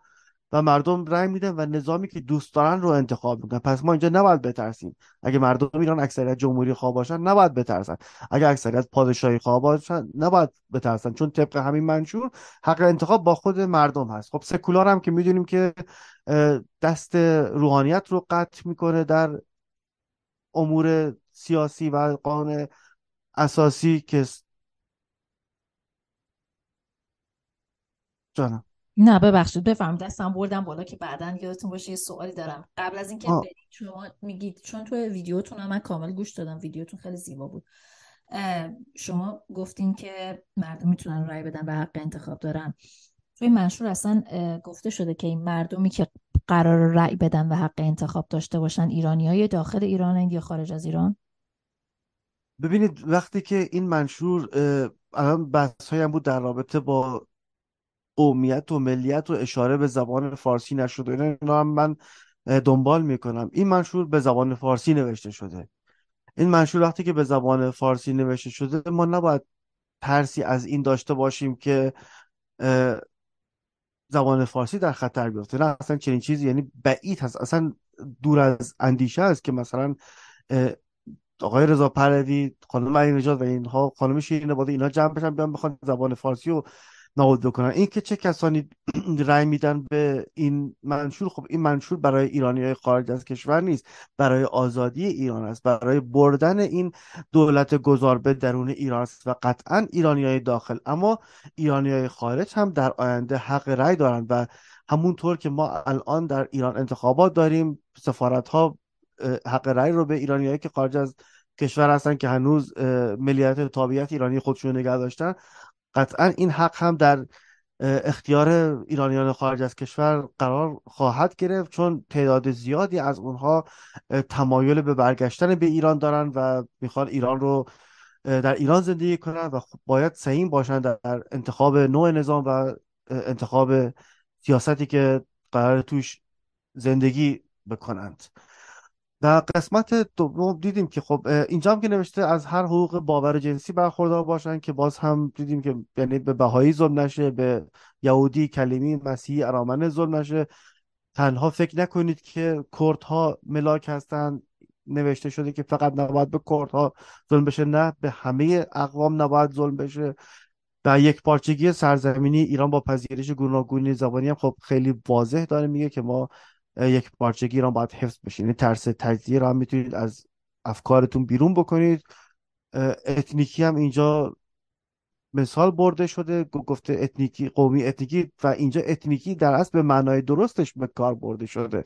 [0.51, 3.59] و مردم رأی میدن و نظامی که دوست دارن رو انتخاب می‌کنن.
[3.59, 4.95] پس ما اینجا نباید بترسیم.
[5.23, 7.95] اگه مردم ایران اکثریت جمهوری خواه باشن نباید بترسن.
[8.31, 11.13] اگه اکثریت پادشاهی خواه باشن نباید بترسن.
[11.13, 12.29] چون طبق همین منشور
[12.63, 14.31] حق انتخاب با خود مردم هست.
[14.31, 15.73] خب سکولار هم که می‌دونیم که
[16.81, 19.39] دست روحانیت رو قطع می‌کنه در
[20.55, 22.67] امور سیاسی و قانون
[23.37, 24.25] اساسی که
[28.33, 28.63] جانم.
[28.97, 32.69] نه ببخشید بفهم دستم بردم بالا که بعدا یادتون باشه یه سوالی دارم.
[32.77, 37.17] قبل از اینکه برید شما میگید چون تو ویدیوتون من کامل گوش دادم ویدیوتون خیلی
[37.17, 37.65] زیبا بود.
[38.95, 42.73] شما گفتین که مردم می‌تونن رای بدن و حق انتخاب دارن.
[43.35, 44.23] توی منشور اصلا
[44.63, 46.07] گفته شده که این مردمی که
[46.47, 50.85] قرار رأی بدن و حق انتخاب داشته باشن ایرانی های داخل ایران یا خارج از
[50.85, 51.15] ایران؟
[52.61, 54.49] ببینید وقتی که این منشور
[55.13, 57.27] الان بحث هم بود در رابطه با
[58.15, 61.95] قومیت و ملیت و اشاره به زبان فارسی نشد اینا هم من
[62.59, 63.49] دنبال می‌کنم.
[63.53, 65.69] این منشور به زبان فارسی نوشته شده.
[66.37, 69.41] این منشور وقتی که به زبان فارسی نوشته شده ما نباید
[70.01, 71.93] ترسی از این داشته باشیم که
[74.07, 75.57] زبان فارسی در خطر بیفته.
[75.57, 77.41] نه اصلا چنین چیزی یعنی بعید هست.
[77.41, 77.73] اصلا
[78.23, 79.95] دور از اندیشه است که مثلا
[81.41, 85.51] آقای رضا پهلوی خانم علی نجات و اینها خانم شیرین بادی اینا جمع بشن بیان
[85.51, 86.63] بخوان زبان فارسی رو
[87.17, 87.69] نابود بکنن.
[87.69, 88.69] این که چه کسانی
[89.27, 93.87] رأی میدن به این منشور خب این منشور برای ایرانی های خارج از کشور نیست.
[94.17, 95.63] برای آزادی ایران است.
[95.63, 96.91] برای بردن این
[97.31, 100.77] دولت گذار به درون ایران است و قطعا ایرانی های داخل.
[100.85, 101.19] اما
[101.55, 104.45] ایرانی های خارج هم در آینده حق رأی دارند و
[104.89, 108.77] همونطور که ما الان در ایران انتخابات داریم سفارت ها
[109.47, 111.15] حق رأی رو به ایرانیایی که خارج از
[111.59, 112.77] کشور هستن که هنوز
[113.19, 115.33] ملیت تابعیت ایرانی خودشون نگه داشتن
[115.95, 117.25] قطعا این حق هم در
[117.79, 118.49] اختیار
[118.87, 123.65] ایرانیان خارج از کشور قرار خواهد گرفت چون تعداد زیادی از اونها
[124.29, 127.65] تمایل به برگشتن به ایران دارن و می‌خوان ایران رو
[128.23, 130.99] در ایران زندگی کنن و خب باید سعیم باشن در
[131.31, 132.73] انتخاب نوع نظام و
[133.09, 133.73] انتخاب
[134.41, 136.21] سیاستی که قرار توش
[136.73, 138.23] زندگی بکنند.
[139.25, 143.73] در قسمت دوم دیدیم که خب اینجا هم که نوشته از هر حقوق باور جنسی
[143.73, 147.65] برخوردار باشن که باز هم دیدیم که یعنی به بهایی ظلم نشه به
[148.01, 150.47] یهودی کلیمی مسیحی ارامنه ظلم نشه.
[151.13, 154.41] تنها فکر نکنید که کردها ملاک هستن
[154.87, 156.93] نوشته شده که فقط نباید به کردها
[157.29, 160.15] ظلم بشه نه به همه اقوام نباید ظلم بشه.
[160.85, 165.89] و یک پارچگی سرزمینی ایران با پذیرش گوناگونی زبانی هم خب خیلی واضح داره میگه
[165.89, 166.29] که ما
[166.77, 170.25] یک پارچگی را باید حفظ بشه یعنی ترس تجزیه را می‌تونید از
[170.65, 172.03] افکارتون بیرون بکنید.
[173.05, 174.35] ethnicی هم اینجا
[175.33, 176.43] مثال برده شده.
[176.43, 181.45] گفته ethnicی قومی ethnicی و اینجا ethnicی در اصل به معنای درستش به کار برده
[181.45, 181.83] شده.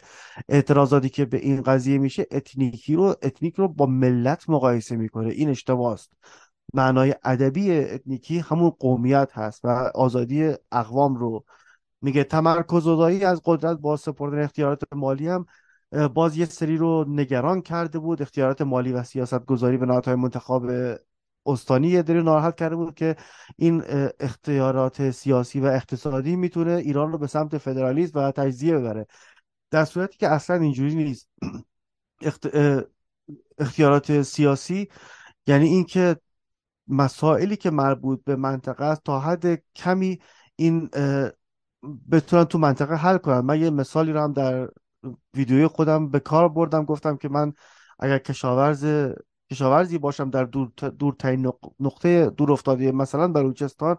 [0.49, 5.29] اعتراضاتی که به این قضیه میشه اتنیکی رو ethnic رو با ملت مقایسه می‌کنه.
[5.29, 6.13] این اشتباه است
[6.73, 11.45] معنای ادبی اتنیکی همون قومیت هست و آزادی اقوام رو
[12.01, 15.45] میگه تمرکز زدایی از قدرت با سپردن اختیارات مالی هم
[16.13, 18.21] باز یه سری رو نگران کرده بود.
[18.21, 20.61] اختیارات مالی و سیاست گذاری به نهادهای منتخب
[21.45, 23.15] استانی یه دری ناراحت کرده بود که
[23.57, 23.83] این
[24.19, 29.07] اختیارات سیاسی و اقتصادی می‌تونه ایران رو به سمت فدرالیسم و تجزیه ببره.
[29.71, 31.29] در صورتی که اصلا اینجوری نیست.
[33.59, 34.89] اختیارات سیاسی
[35.47, 36.15] یعنی اینکه
[36.87, 40.19] مسائلی که مربوط به منطقه است تا حد کمی
[40.55, 40.89] این
[42.11, 43.39] بتونن تو منطقه حل کنن.
[43.39, 44.69] من یه مثالی رو هم در
[45.33, 46.85] ویدیوی خودم به کار بردم.
[46.85, 47.53] گفتم که من
[47.99, 49.13] اگر کشاورز
[49.51, 50.69] کشاورزی باشم در دور
[50.99, 53.97] دورترین نقطه دور افتاده مثلا بلوچستان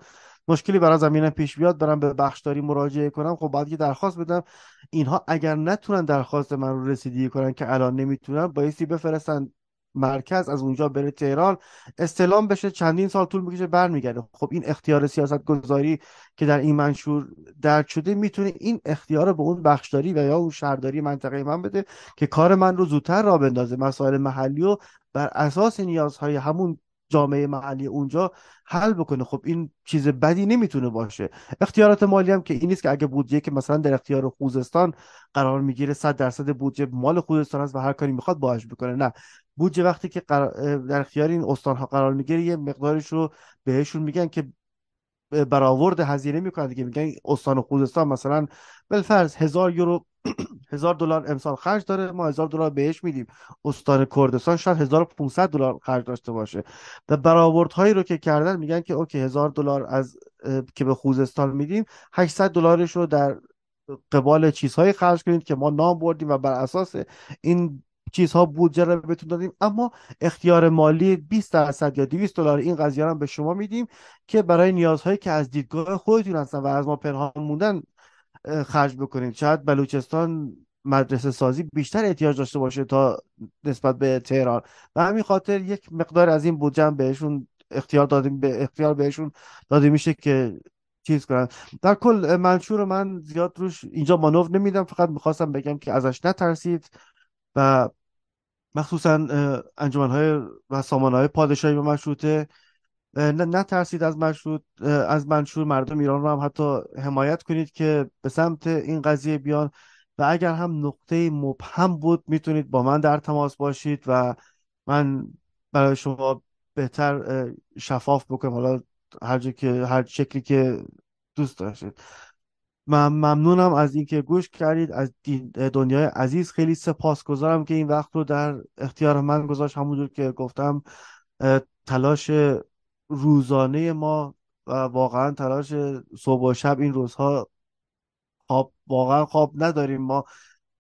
[0.49, 3.37] مشکلی برای زمینم پیش بیاد برم به بخشداری مراجعه کنم.
[3.37, 4.43] خب باید یه درخواست بدم.
[4.91, 9.49] اینها اگر نتونن درخواست من رو رسیدگی کنن که الان نمی‌تونن بایستی بفرستن
[9.95, 11.57] مرکز از اونجا بره تهران
[11.99, 14.23] استلام بشه چندین سال طول می‌کشه برمیگرده.
[14.33, 15.99] خب این اختیار سیاست گذاری
[16.37, 17.27] که در این منشور
[17.63, 21.85] درد شده می‌تونه این اختیار به اون بخشداری و یا اون شهرداری منطقه من بده
[22.17, 23.77] که کار من رو زودتر را بندازه.
[23.77, 24.77] مسائل محلی و
[25.13, 26.79] بر اساس نیازهای همون
[27.11, 28.33] جامعه محلی اونجا
[28.67, 29.25] حل بکنه.
[29.25, 31.31] خب این چیز بدی نمی‌تونه باشه.
[31.61, 34.95] اختیارات مالی هم که این نیست که اگه بودجه که مثلا در اختیار خوزستان
[35.35, 38.93] قرار می‌گیره 100 درصد بودجه مال خوزستان است و هر کاری می‌خواد باهاش بکنه.
[38.97, 39.13] نه.
[39.57, 40.23] بودجه وقتی که
[40.89, 43.33] در اختیار این استان ها قرار می‌گیره یه مقدارش رو
[43.65, 44.49] بهشون میگن که
[45.31, 46.85] برآورد هزینه می‌کنن دیگه.
[46.85, 48.47] میگن استان خوزستان مثلا
[48.91, 50.05] بالفرض هزار یورو
[50.73, 52.13] هزار دلار امسال خرج داره.
[52.13, 53.27] ما هزار دلار بهش میدیم.
[53.65, 56.65] استان کردستان شاید 1500 دلار خرج داشته باشه.
[57.09, 60.17] و برآوردهایی رو که کردن میگن که اوکی هزار دلار از
[60.75, 63.39] که به خوزستان میدیم 800 دلارش رو در
[64.13, 66.95] قبال چیزهایی خرج کنید که ما نام بردیم و بر اساس
[67.41, 67.83] این
[68.13, 69.53] چیزها بودجه رو بهتون دادیم.
[69.61, 73.87] اما اختیار مالی 20 درصد یا 200 دلار این قضیه رو به شما میدیم
[74.27, 77.83] که برای نیازهایی که از دیدگاه خودتون هستن و از ما پنهان موندن
[78.67, 79.35] خرج بکنید.
[79.35, 83.19] شاید بلوچستان مدرسه سازی بیشتر احتیاج داشته باشه تا
[83.65, 84.61] نسبت به تهران.
[84.97, 89.33] و همین خاطر یک مقدار از این بودجه بهشون اختیار دادیم به اختیار بهشون
[89.69, 90.61] داده میشه که
[91.03, 91.49] چیز کنن.
[91.83, 96.91] در کل منشور من زیاد روش اینجا مانور نمیدم فقط می‌خواستم بگم که ازش نترسید
[97.57, 97.89] و
[98.75, 99.27] مخصوصا
[99.79, 100.41] انجمنهای
[100.71, 102.49] و های پادشاهی و مشروطه
[103.69, 108.67] ترسید از مشروط از منشور مردم ایران رو هم حتی حمایت کنید که به سمت
[108.67, 109.71] این قضیه بیان.
[110.19, 114.35] و اگر هم نقطه مبهم بود می‌تونید با من در تماس باشید و
[114.87, 115.27] من
[115.73, 116.43] برای شما
[116.75, 117.47] بهتر
[117.79, 118.53] شفاف بکنم.
[118.53, 118.81] حالا
[119.23, 120.85] هر که هر شکلی که
[121.35, 122.01] دوست داشتید.
[122.87, 124.93] من ممنونم از اینکه گوش کردید.
[124.93, 125.13] از
[125.73, 129.79] دنیای عزیز خیلی سپاسگزارم که این وقت رو در اختیار من گذاشت.
[129.79, 130.83] همونجور که گفتم
[131.87, 132.31] تلاش
[133.09, 134.35] روزانه ما
[134.67, 135.75] و واقعا تلاش
[136.19, 137.49] صبح و شب این روزها
[138.47, 140.25] خواب واقعا خواب نداریم ما.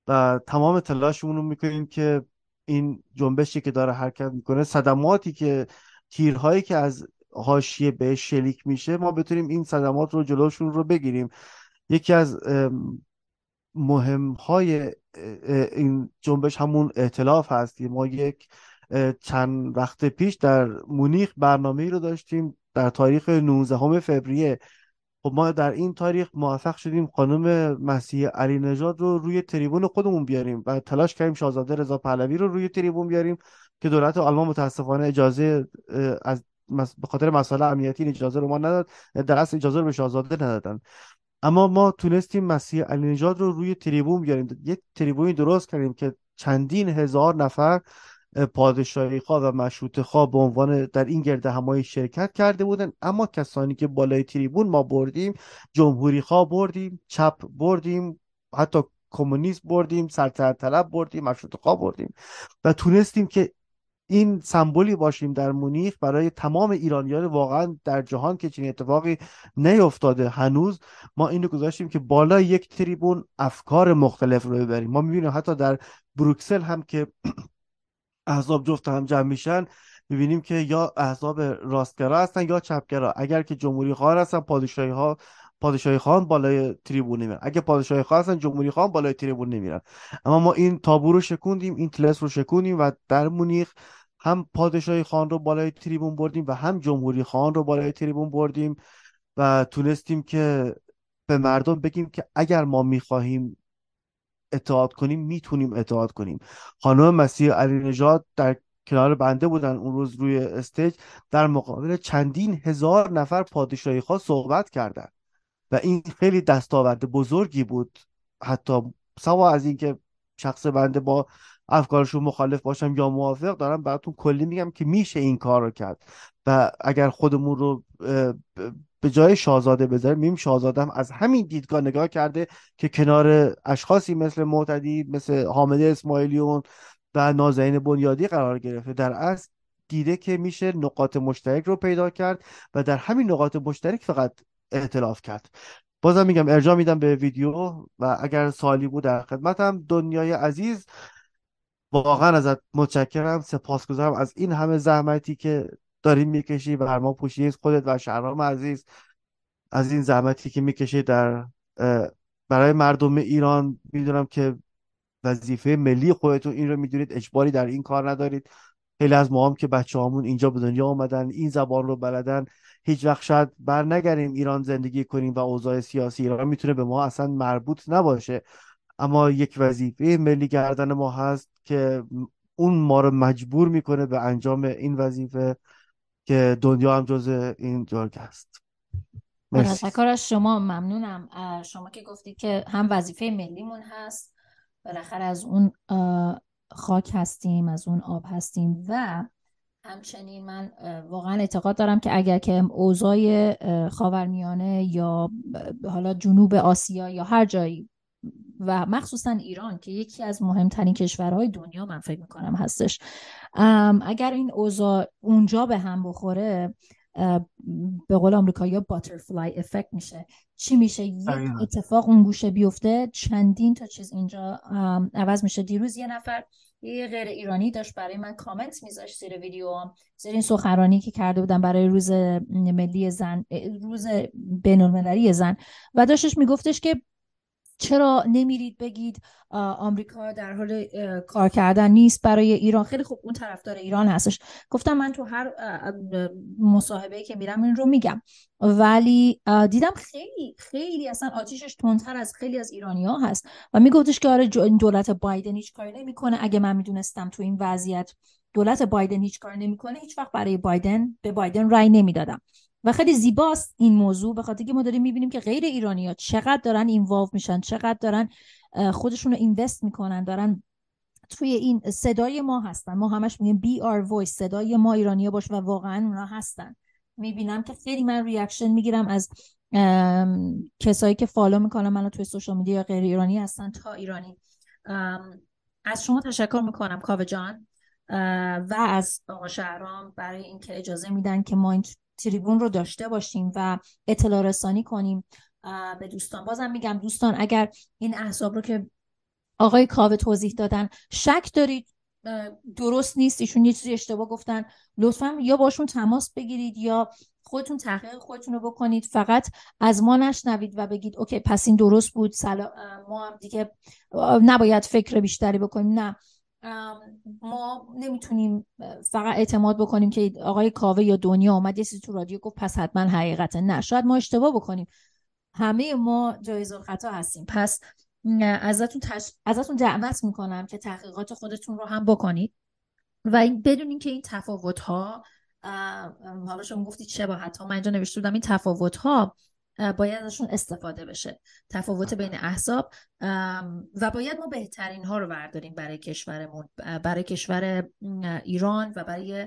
[0.08, 2.24] و تمام تلاشمون رو می‌کنیم که
[2.64, 5.66] این جنبشی که داره حرکت می‌کنه صدماتی که
[6.10, 11.28] تیرهایی که از حاشیه به شلیک میشه ما بتونیم این صدمات رو جلوشون رو بگیریم.
[11.90, 12.38] یکی از
[13.74, 14.94] مهم های
[15.72, 18.48] این جنبش همون اعتلاف هست ما یک
[19.20, 24.58] چند وقت پیش در مونیخ برنامه رو داشتیم در تاریخ 19 فوریه.
[25.22, 30.24] خب ما در این تاریخ موفق شدیم خانم مسیح علی نژاد رو روی تریبون خودمون
[30.24, 33.36] بیاریم و تلاش کردیم شاهزاده رضا پهلوی رو روی تریبون بیاریم
[33.80, 35.68] که دولت آلمان متاسفانه اجازه
[36.22, 38.90] از به خاطر مسائل امنیتی اجازه رو ما نداد
[39.26, 40.80] در اصل اجازه رو به شاهزاده ندادن.
[41.42, 44.60] اما ما تونستیم مسیح علی نژاد رو روی تریبون بیاریم.
[44.64, 47.80] یک تریبونی درست کردیم که چندین هزار نفر
[48.54, 52.92] پادشاهی خواه و مشروط خواه به عنوان در این گرد همایی شرکت کرده بودن.
[53.02, 55.34] اما کسانی که بالای تریبون ما بردیم
[55.72, 58.20] جمهوری خواه بردیم چپ بردیم
[58.54, 62.14] حتی کمونیست بردیم سرتر طلب بردیم مشروط خواه بردیم.
[62.64, 63.52] و تونستیم که
[64.10, 69.18] این سمبولی باشیم در مونیخ برای تمام ایرانیان واقعا در جهان که چنین اتفاقی
[69.56, 70.28] نیفتاده.
[70.28, 70.80] هنوز
[71.16, 74.90] ما اینو گذاشتیم که بالا یک تریبون افکار مختلف رو ببریم.
[74.90, 75.78] ما می‌بینیم حتی در
[76.16, 77.06] بروکسل هم که
[78.26, 79.66] احزاب جفت هم جمع میشن
[80.08, 83.12] می‌بینیم که یا احزاب راستگرا هستن یا چپگرا.
[83.16, 85.16] اگر که جمهوری خواهر هستن پادشاهی ها
[85.60, 87.38] پادشاهی خان بالای تریبون نمیرن.
[87.42, 89.80] اگه پادشاهی خان هستن جمهوری خان بالای تریبون نمیرن.
[90.24, 93.72] اما ما این تابو رو شکوندیم این تلس رو شکوندیم و در مونیخ
[94.20, 98.76] هم پادشاهی خان رو بالای تریبون بردیم و هم جمهوری خان رو بالای تریبون بردیم
[99.36, 100.74] و تونستیم که
[101.26, 103.56] به مردم بگیم که اگر ما می‌خواهیم
[104.52, 106.38] اطاعت کنیم می‌تونیم اطاعت کنیم.
[106.78, 108.56] خانم مسیح علی نژاد در
[108.86, 110.94] کنار بنده بودن اون روز روی استیج
[111.30, 115.08] در مقابل چندین هزار نفر پادشاهی خواه صحبت کردن
[115.70, 117.98] و این خیلی دستاورد بزرگی بود.
[118.42, 118.80] حتی
[119.20, 119.98] سوا از اینکه
[120.36, 121.26] شخص بنده با
[121.70, 126.02] افکارشون مخالف باشم یا موافق دارم براتون کلی میگم که میشه این کار رو کرد.
[126.46, 127.84] و اگر خودمون رو
[129.00, 134.14] به جای شاهزاده بذاریم میم شاهزاده هم از همین دیدگاه نگاه کرده که کنار اشخاصی
[134.14, 136.62] مثل معتدی مثل حامد اسماعیلیون
[137.14, 138.92] و نازنین بنیادی قرار گرفته.
[138.92, 139.48] در اصل
[139.88, 142.44] دیده که میشه نقاط مشترک رو پیدا کرد
[142.74, 144.40] و در همین نقاط مشترک فقط
[144.72, 145.50] اعتلاف کرد.
[146.02, 147.52] بازم میگم ارجاع میدم به ویدیو
[147.98, 149.84] و اگر سوالی بود در خدمتم.
[149.88, 150.86] دنیای عزیز
[151.92, 154.12] واقعا ازت متشکرم سپاسگزارم.
[154.12, 155.68] از این همه زحمتی که
[156.02, 158.84] داری می‌کشی بر ما پوشی خودت و شهرام عزیز
[159.72, 161.46] از این زحمتی که می‌کشی در
[162.48, 164.56] برای مردم ایران می‌دونم که
[165.24, 168.50] وظیفه ملی خودتون این رو می‌دونید اجباری در این کار ندارید.
[168.98, 172.44] خیلی از ما هم که بچه همون اینجا به دنیا آمدن این زبان رو بلدن
[172.84, 177.04] هیچ وقت شاید بر نگریم ایران زندگی کنیم و اوضاع سیاسی ایران می‌تونه به ما
[177.04, 178.42] اصلا مربوط نباشه.
[179.00, 182.02] اما یک وظیفه ملی گردن ما هست که
[182.56, 185.56] اون ما رو مجبور می‌کنه به انجام این وظیفه
[186.24, 187.28] که دنیا هم جز
[187.58, 188.62] این جرگ است
[189.54, 191.28] تشکر از شما ممنونم.
[191.62, 194.34] شما که گفتی که هم وظیفه ملیمون هست
[194.84, 195.72] بالاخره از اون
[196.70, 199.24] خاک هستیم از اون آب هستیم و
[199.84, 200.72] همچنین من
[201.08, 205.30] واقعا اعتقاد دارم که اگر که اوضاع خاورمیانه یا
[205.84, 207.88] حالا جنوب آسیا یا هر جایی
[208.60, 212.98] و مخصوصا ایران که یکی از مهمترین کشورهای دنیا من فکر می‌کنم هستش.
[214.02, 216.74] اگر این اوضاع اونجا به هم بخوره
[218.08, 220.26] به قول آمریکا یا باترفلای افکت میشه.
[220.56, 221.28] چی میشه؟ یک
[221.60, 224.60] اتفاق اون گوشه بیفته چندین تا چیز اینجا
[225.14, 225.62] عوض میشه.
[225.62, 226.44] دیروز یه نفر
[226.82, 229.74] یه غیر ایرانی داشت برای من کامنت میذاشت زیر ویدیو
[230.16, 232.10] زیر این سخنرانی که کرده بودم برای روز
[232.50, 233.44] ملی زن
[233.82, 235.56] روز بین زن.
[235.94, 237.02] و داشتش میگفتش که
[237.80, 240.84] چرا نمیرید بگید آمریکا در حال
[241.26, 244.38] کار کردن نیست برای ایران؟ خیلی خوب اون طرفدار ایران هستش.
[244.70, 245.52] گفتم من تو هر
[246.58, 248.22] مصاحبه که میرم این رو میگم.
[248.60, 249.40] ولی
[249.70, 253.46] دیدم خیلی خیلی اصلا آتیشش تندتر از خیلی از ایرانی ها هست.
[253.72, 254.46] و میگفتش که آره
[254.80, 256.38] دولت بایدن هیچ کاری نمی‌کنه.
[256.40, 258.12] اگه من می‌دونستم تو این وضعیت
[258.54, 262.40] دولت بایدن هیچ کار نمی‌کنه هیچ وقت برای بایدن به بایدن رای نمی‌دادم.
[262.84, 266.14] و خیلی زیباست این موضوع به خاطر که ما داریم می‌بینیم که غیر ایرانی ها
[266.14, 268.28] چقدر دارن اینوالو میشن چقدر دارن
[268.92, 270.62] خودشون رو invest می‌کنن دارن
[271.30, 272.94] توی این صدای ما هستن.
[272.94, 276.76] ما همش میگیم be our voice صدای ما ایرانی باش و واقعا اونا هستن.
[277.16, 279.28] می‌بینم که خیلی من reaction می‌گیرم از
[280.80, 284.36] کسایی که follow می‌کنم منو توی social media یا غیر ایرانی هستن تا ایرانی.
[285.84, 287.66] از شما تشکر می‌کنم کاوه جان.
[288.70, 291.82] و از آقا شهرام برای اینکه اجازه میدن که ما این
[292.22, 295.24] تریبون رو داشته باشیم و اطلاع رسانی کنیم
[296.00, 296.44] به دوستان.
[296.44, 297.68] بازم میگم دوستان اگر
[297.98, 298.86] این احساب رو که
[299.58, 301.88] آقای کاوه توضیح دادن شک دارید
[302.76, 304.64] درست نیست ایشون یه چیزی اشتباه گفتن
[304.98, 307.10] لطفا یا باشون تماس بگیرید یا
[307.42, 309.04] خودتون تحقیق خودتون رو بکنید.
[309.04, 309.48] فقط
[309.80, 312.72] از ما نشنوید و بگید اوکی پس این درست بود سلا...
[313.08, 313.70] ما هم دیگه
[314.42, 315.98] نباید فکر بیشتری بکنیم.
[315.98, 316.16] نه.
[317.42, 318.66] ما نمی‌تونیم
[319.10, 323.02] فقط اعتماد بکنیم که آقای کاوه یا دنیا آمد یه تو رادیو گفت پس حتما
[323.02, 323.80] حقیقته نه.
[323.80, 324.86] شاید ما اشتباه بکنیم.
[325.54, 327.44] همه ما جایز خطا هستیم.
[327.48, 327.80] پس
[328.42, 329.32] ازتون, تش...
[329.46, 332.54] ازتون دعوت می‌کنم که تحقیقات خودتون رو هم بکنید.
[333.24, 335.24] و بدونین که این تفاوت ها
[336.46, 339.34] حالا شما گفتید شباهت ها من اینجا نوشته بودم این تفاوت ها
[339.98, 341.40] باید ازشون استفاده بشه.
[341.70, 342.90] تفاوت بین احزاب.
[344.00, 346.68] و باید ما بهترین ها رو برداریم برای کشورمون.
[347.02, 347.88] برای کشور
[348.44, 349.46] ایران و برای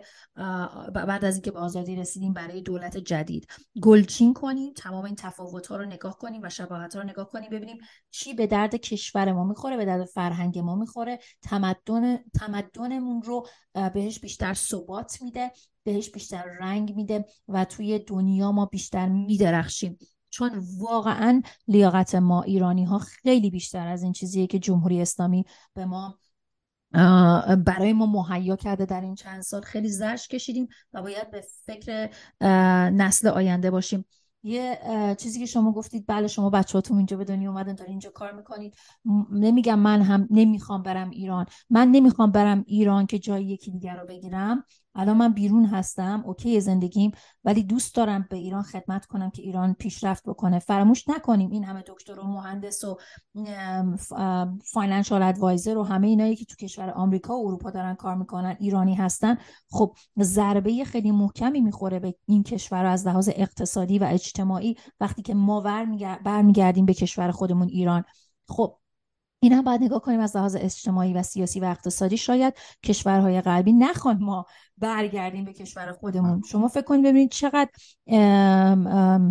[0.94, 3.48] بعد از اینکه به آزادی رسیدیم برای دولت جدید.
[3.82, 7.50] گلچین کنیم تمام این تفاوت ها رو نگاه کنیم و شباهت ها رو نگاه کنیم
[7.50, 7.78] ببینیم
[8.12, 11.20] چی به درد کشور ما می‌خوره به درد فرهنگ ما می‌خوره.
[11.42, 13.48] تمدن تمدنمون رو
[13.94, 15.52] بهش بیشتر ثبات میده
[15.84, 19.98] بهش بیشتر رنگ میده و توی دنیا ما بیشتر میدرخشیم.
[20.34, 25.86] چون واقعا لیاقت ما ایرانی ها خیلی بیشتر از این چیزیه که جمهوری اسلامی به
[25.86, 26.20] ما
[27.66, 29.62] برای ما مهیا کرده در این چند سال.
[29.62, 32.10] خیلی زرش کشیدیم و باید به فکر
[32.90, 34.06] نسل آینده باشیم.
[34.44, 34.80] یه
[35.20, 38.76] چیزی که شما گفتید بله شما بچهاتون اینجا به دنیا اومدن دارین اینجا کار می‌کنید.
[39.32, 41.46] نمیگم من هم نمی‌خوام برم ایران.
[41.70, 44.66] من نمی‌خوام برم ایران که جای یکی دیگر رو بگیرم.
[44.96, 47.12] الان من بیرون هستم اوکی زندگیم
[47.44, 50.60] ولی دوست دارم به ایران خدمت کنم که ایران پیشرفت بکنه.
[50.60, 52.98] فراموش نکنیم این همه دکتر و مهندس و
[54.66, 58.96] فاینانشال ادوایزر و همه اینایی که تو کشور آمریکا و اروپا دارن کار می‌کنن ایرانی
[58.96, 59.38] هستن.
[59.70, 65.34] خب ضربه خیلی محکمی می‌خوره به این کشور از لحاظ اقتصادی و اجتماعی وقتی که
[65.34, 65.62] ما
[66.26, 68.04] برمیگردیم به کشور خودمون ایران.
[68.48, 68.78] خب
[69.44, 72.54] این هم باید نگاه کنیم از لحاظ اجتماعی و سیاسی و اقتصادی شاید
[72.84, 74.46] کشورهای غربی نخوان ما
[74.78, 76.42] برگردیم به کشور خودمون.
[76.42, 77.70] شما فکر کنید ببینید چقدر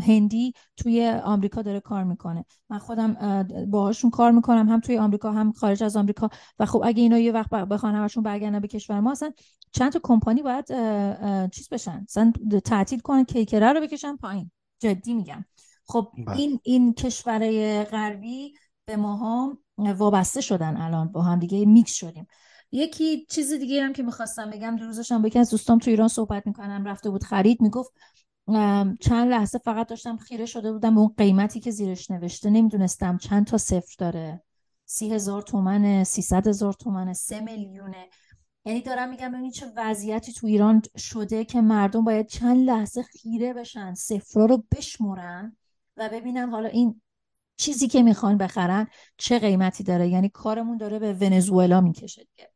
[0.06, 2.44] هندی توی آمریکا داره کار می‌کنه.
[2.70, 6.28] من خودم باهاشون کار می‌کنم هم توی آمریکا هم خارج از آمریکا.
[6.58, 9.32] و خب اگه اینا یه وقت بخوان همشون برگردن به کشور ما اصلا
[9.72, 10.66] چند تا کمپانی باید
[11.50, 12.04] چیز بشن.
[12.08, 12.32] اصلا
[12.64, 14.50] تعطیل کنن کیکره رو بکشن پایین.
[14.78, 15.44] جدی میگم.
[15.86, 16.36] خب بله.
[16.36, 22.26] این این کشورهای غربی به ماها وابسته شدن الان با هم دیگه میکس شدیم.
[22.72, 26.46] یکی چیز دیگه هم که می‌خواستم بگم دو روزشم با از دوستام تو ایران صحبت
[26.46, 27.92] می‌کنم رفته بود خرید می‌گفت
[29.00, 33.46] چند لحظه فقط داشتم خیره شده بودم به اون قیمتی که زیرش نوشته نمی‌دونستم چند
[33.46, 34.42] تا صفر داره.
[34.84, 38.08] سی هزار تومنه سیصد هزار تومنه سه میلیونه.
[38.64, 43.52] یعنی دارم میگم ببینید چه وضعیتی تو ایران شده که مردم باید چند لحظه خیره
[43.52, 45.56] بشن صفرا رو بشمرن
[45.96, 47.00] و ببینن حالا این
[47.62, 48.86] چیزی که می‌خوان بخرن
[49.16, 52.50] چه قیمتی داره؟ یعنی کارمون داره به ونزوئلا می‌کشه دیگه.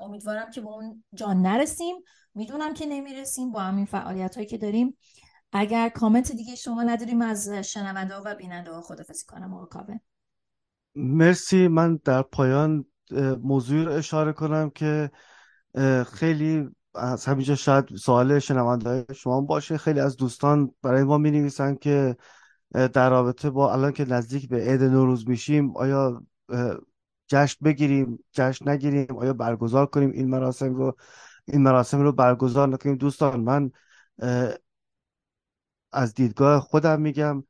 [0.00, 1.96] امیدوارم که به اون جان نرسیم.
[2.34, 4.98] می‌دونم که نمی‌رسیم با همین فعالیت هایی که داریم.
[5.52, 9.84] اگر کامنت دیگه شما نداریم از شنونده و بیننده ها خدافزی کنم آقا
[10.94, 11.68] مرسی.
[11.68, 12.84] من در پایان
[13.42, 15.10] موضوع رو اشاره کنم که
[16.12, 19.78] خیلی از همینجا شاید سوال شنونده شما باشه.
[19.78, 22.16] خیلی از دوستان برای ما می نویسن که
[22.72, 26.22] در رابطه با الان که نزدیک به عید نوروز میشیم آیا
[27.28, 30.96] جشن بگیریم جشن نگیریم؟ آیا برگزار کنیم این مراسم رو؟
[31.44, 33.70] این مراسم رو برگزار نکنیم؟ دوستان من
[35.92, 37.44] از دیدگاه خودم میگم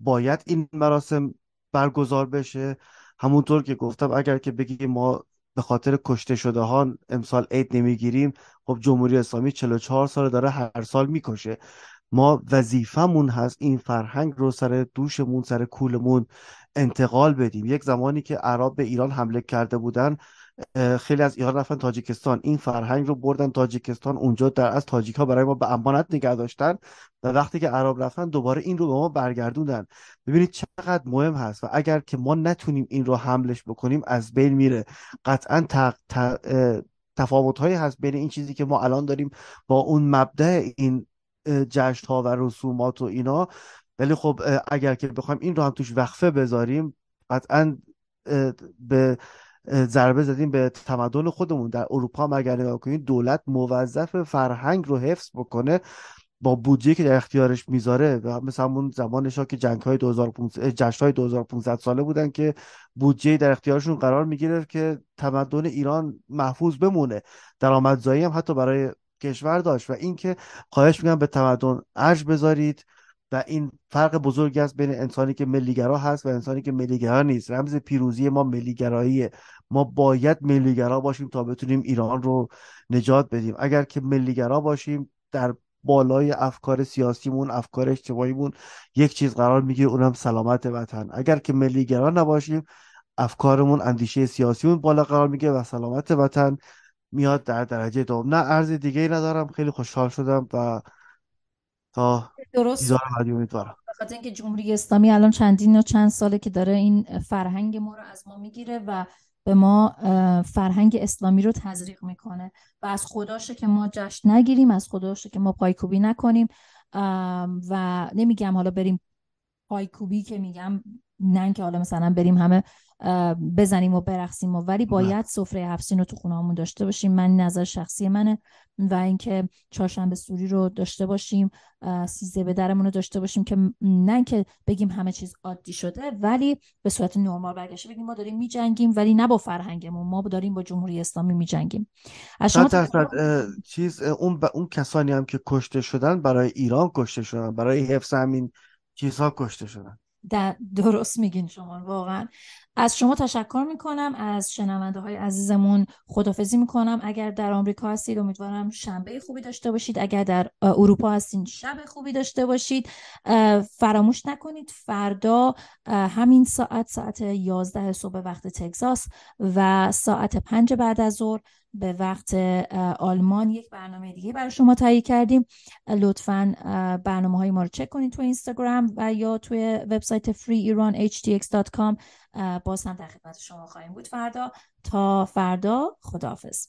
[0.00, 1.34] باید این مراسم
[1.72, 2.76] برگزار بشه.
[3.18, 5.24] همونطور که گفتم اگر که بگیم ما
[5.54, 8.32] به خاطر کشته شده ها امسال عید نمی‌گیریم
[8.64, 11.58] خب جمهوری اسلامی 44 سال داره هر سال می‌کشه.
[12.14, 16.26] ما وظیفمون هست این فرهنگ رو سر دوشمون سر کولمون
[16.76, 17.66] انتقال بدیم.
[17.66, 20.16] یک زمانی که عرب به ایران حمله کرده بودن
[21.00, 22.40] خیلی از ایران رفتن تاجیکستان.
[22.42, 26.34] این فرهنگ رو بردن تاجیکستان اونجا در از تاجیک ها برای ما به امانت نگه
[26.34, 26.74] داشتن
[27.22, 29.86] و وقتی که عرب رفتن دوباره این رو به ما برگردوندن.
[30.26, 34.54] ببینید چقدر مهم هست و اگر که ما نتونیم این رو حملش بکنیم از بین
[34.54, 34.84] میره.
[35.24, 35.66] قطعا
[37.16, 39.30] تفاوت هایی هست بین این چیزی که ما الان داریم
[39.66, 41.06] با اون مبدع این
[41.46, 43.48] جشن ها و رسومات و اینا.
[43.98, 46.96] ولی خب اگر که بخوایم این رو هم توش وقفه بذاریم
[47.30, 47.76] قطعا
[48.78, 49.18] به
[49.68, 51.70] ضربه زدیم به تمدن خودمون.
[51.70, 55.80] در اروپا هم اگر نگاه کنید دولت موظف فرهنگ رو حفظ بکنه
[56.40, 58.16] با بودجه که در اختیارش می‌ذاره.
[58.16, 62.54] و مثل همون زمانش که جنگ های 2015 جشن های 2500 ساله بودن که
[62.94, 67.22] بودجه در اختیارشون قرار می‌گیره که تمدن ایران محفوظ بمونه.
[67.60, 68.90] درآمدزایی هم حتی برای
[69.24, 70.36] کشور داشت و اینکه
[70.70, 72.84] خواهش میگم به تمدن ارج بذارید
[73.32, 77.50] و این فرق بزرگی است بین انسانی که ملیگرا هست و انسانی که ملیگرا نیست.
[77.50, 79.30] رمز پیروزی ما ملیگراییه.
[79.70, 82.48] ما باید ملیگرا باشیم تا بتونیم ایران رو
[82.90, 83.54] نجات بدیم.
[83.58, 88.50] اگر که ملیگرا باشیم در بالای افکار سیاسیمون افکار اجتماعیمون
[88.96, 91.08] یک چیز قرار می‌گیره اونم سلامت وطن.
[91.12, 92.64] اگر که ملیگرا نباشیم
[93.18, 96.56] افکارمون اندیشه سیاسیمون بالا قرار می‌گیره و سلامت وطن
[97.14, 98.34] میاد در درجه دوم.
[98.34, 99.48] نه ارز دیگه ای ندارم.
[99.48, 100.80] خیلی خوشحال شدم و
[101.92, 102.92] تا درست.
[103.20, 103.76] امیدوارم.
[103.88, 108.02] بخاطر اینکه جمهوری اسلامی الان چندین و چند ساله که داره این فرهنگ ما رو
[108.12, 109.04] از ما می‌گیره و
[109.44, 109.96] به ما
[110.46, 112.52] فرهنگ اسلامی رو تزریق می‌کنه.
[112.82, 116.48] و از خداشه که ما جشن نگیریم از خداشه که ما پایکوبی نکنیم.
[117.68, 119.00] و نمیگم حالا بریم
[119.68, 120.82] پایکوبی که میگم
[121.20, 122.64] نه که حالا مثلا بریم همه
[123.56, 124.60] بزنیم و برقصیم و.
[124.60, 127.12] ولی باید سفره هفسین رو تو خونه داشته باشیم.
[127.12, 128.38] من نظر شخصی منه.
[128.78, 131.50] و اینکه چهارشنبه سوری رو داشته باشیم
[132.08, 136.60] سیزه به درمون رو داشته باشیم که نه که بگیم همه چیز عادی شده ولی
[136.82, 140.06] به صورت نرمال برگشته بگیم ما داریم میجنگیم ولی نه با فرهنگمون.
[140.06, 141.90] ما داریم با جمهوری اسلامی میجنگیم.
[142.40, 142.68] از شما
[143.64, 148.52] چیز اون اون کسانی هم که کشته شدن برای ایران کشته شدن برای حفظ همین
[148.94, 149.98] چیزها کشته شدن.
[150.74, 152.28] درست میگین شما واقعا.
[152.76, 157.00] از شما تشکر می‌کنم از شنونده های عزیزمون خدافزی می‌کنم.
[157.02, 159.98] اگر در آمریکا هستید امیدوارم شنبه خوبی داشته باشید.
[159.98, 162.88] اگر در اروپا هستید شب خوبی داشته باشید.
[163.70, 165.54] فراموش نکنید فردا
[165.86, 169.06] همین ساعت ساعت 11 صبح وقت تگزاس
[169.38, 171.40] و ساعت 5 بعد از ظهر
[171.74, 172.34] به وقت
[172.98, 175.46] آلمان یک برنامه دیگه برای شما تهیه کردیم.
[175.88, 176.54] لطفا
[177.04, 181.96] برنامه های ما رو چک کنید تو اینستاگرام و یا توی وبسایت freeiranhtx.com
[182.64, 184.52] باز هم در خدمت شما خواهیم بود فردا.
[184.84, 186.66] تا فردا خداحافظ.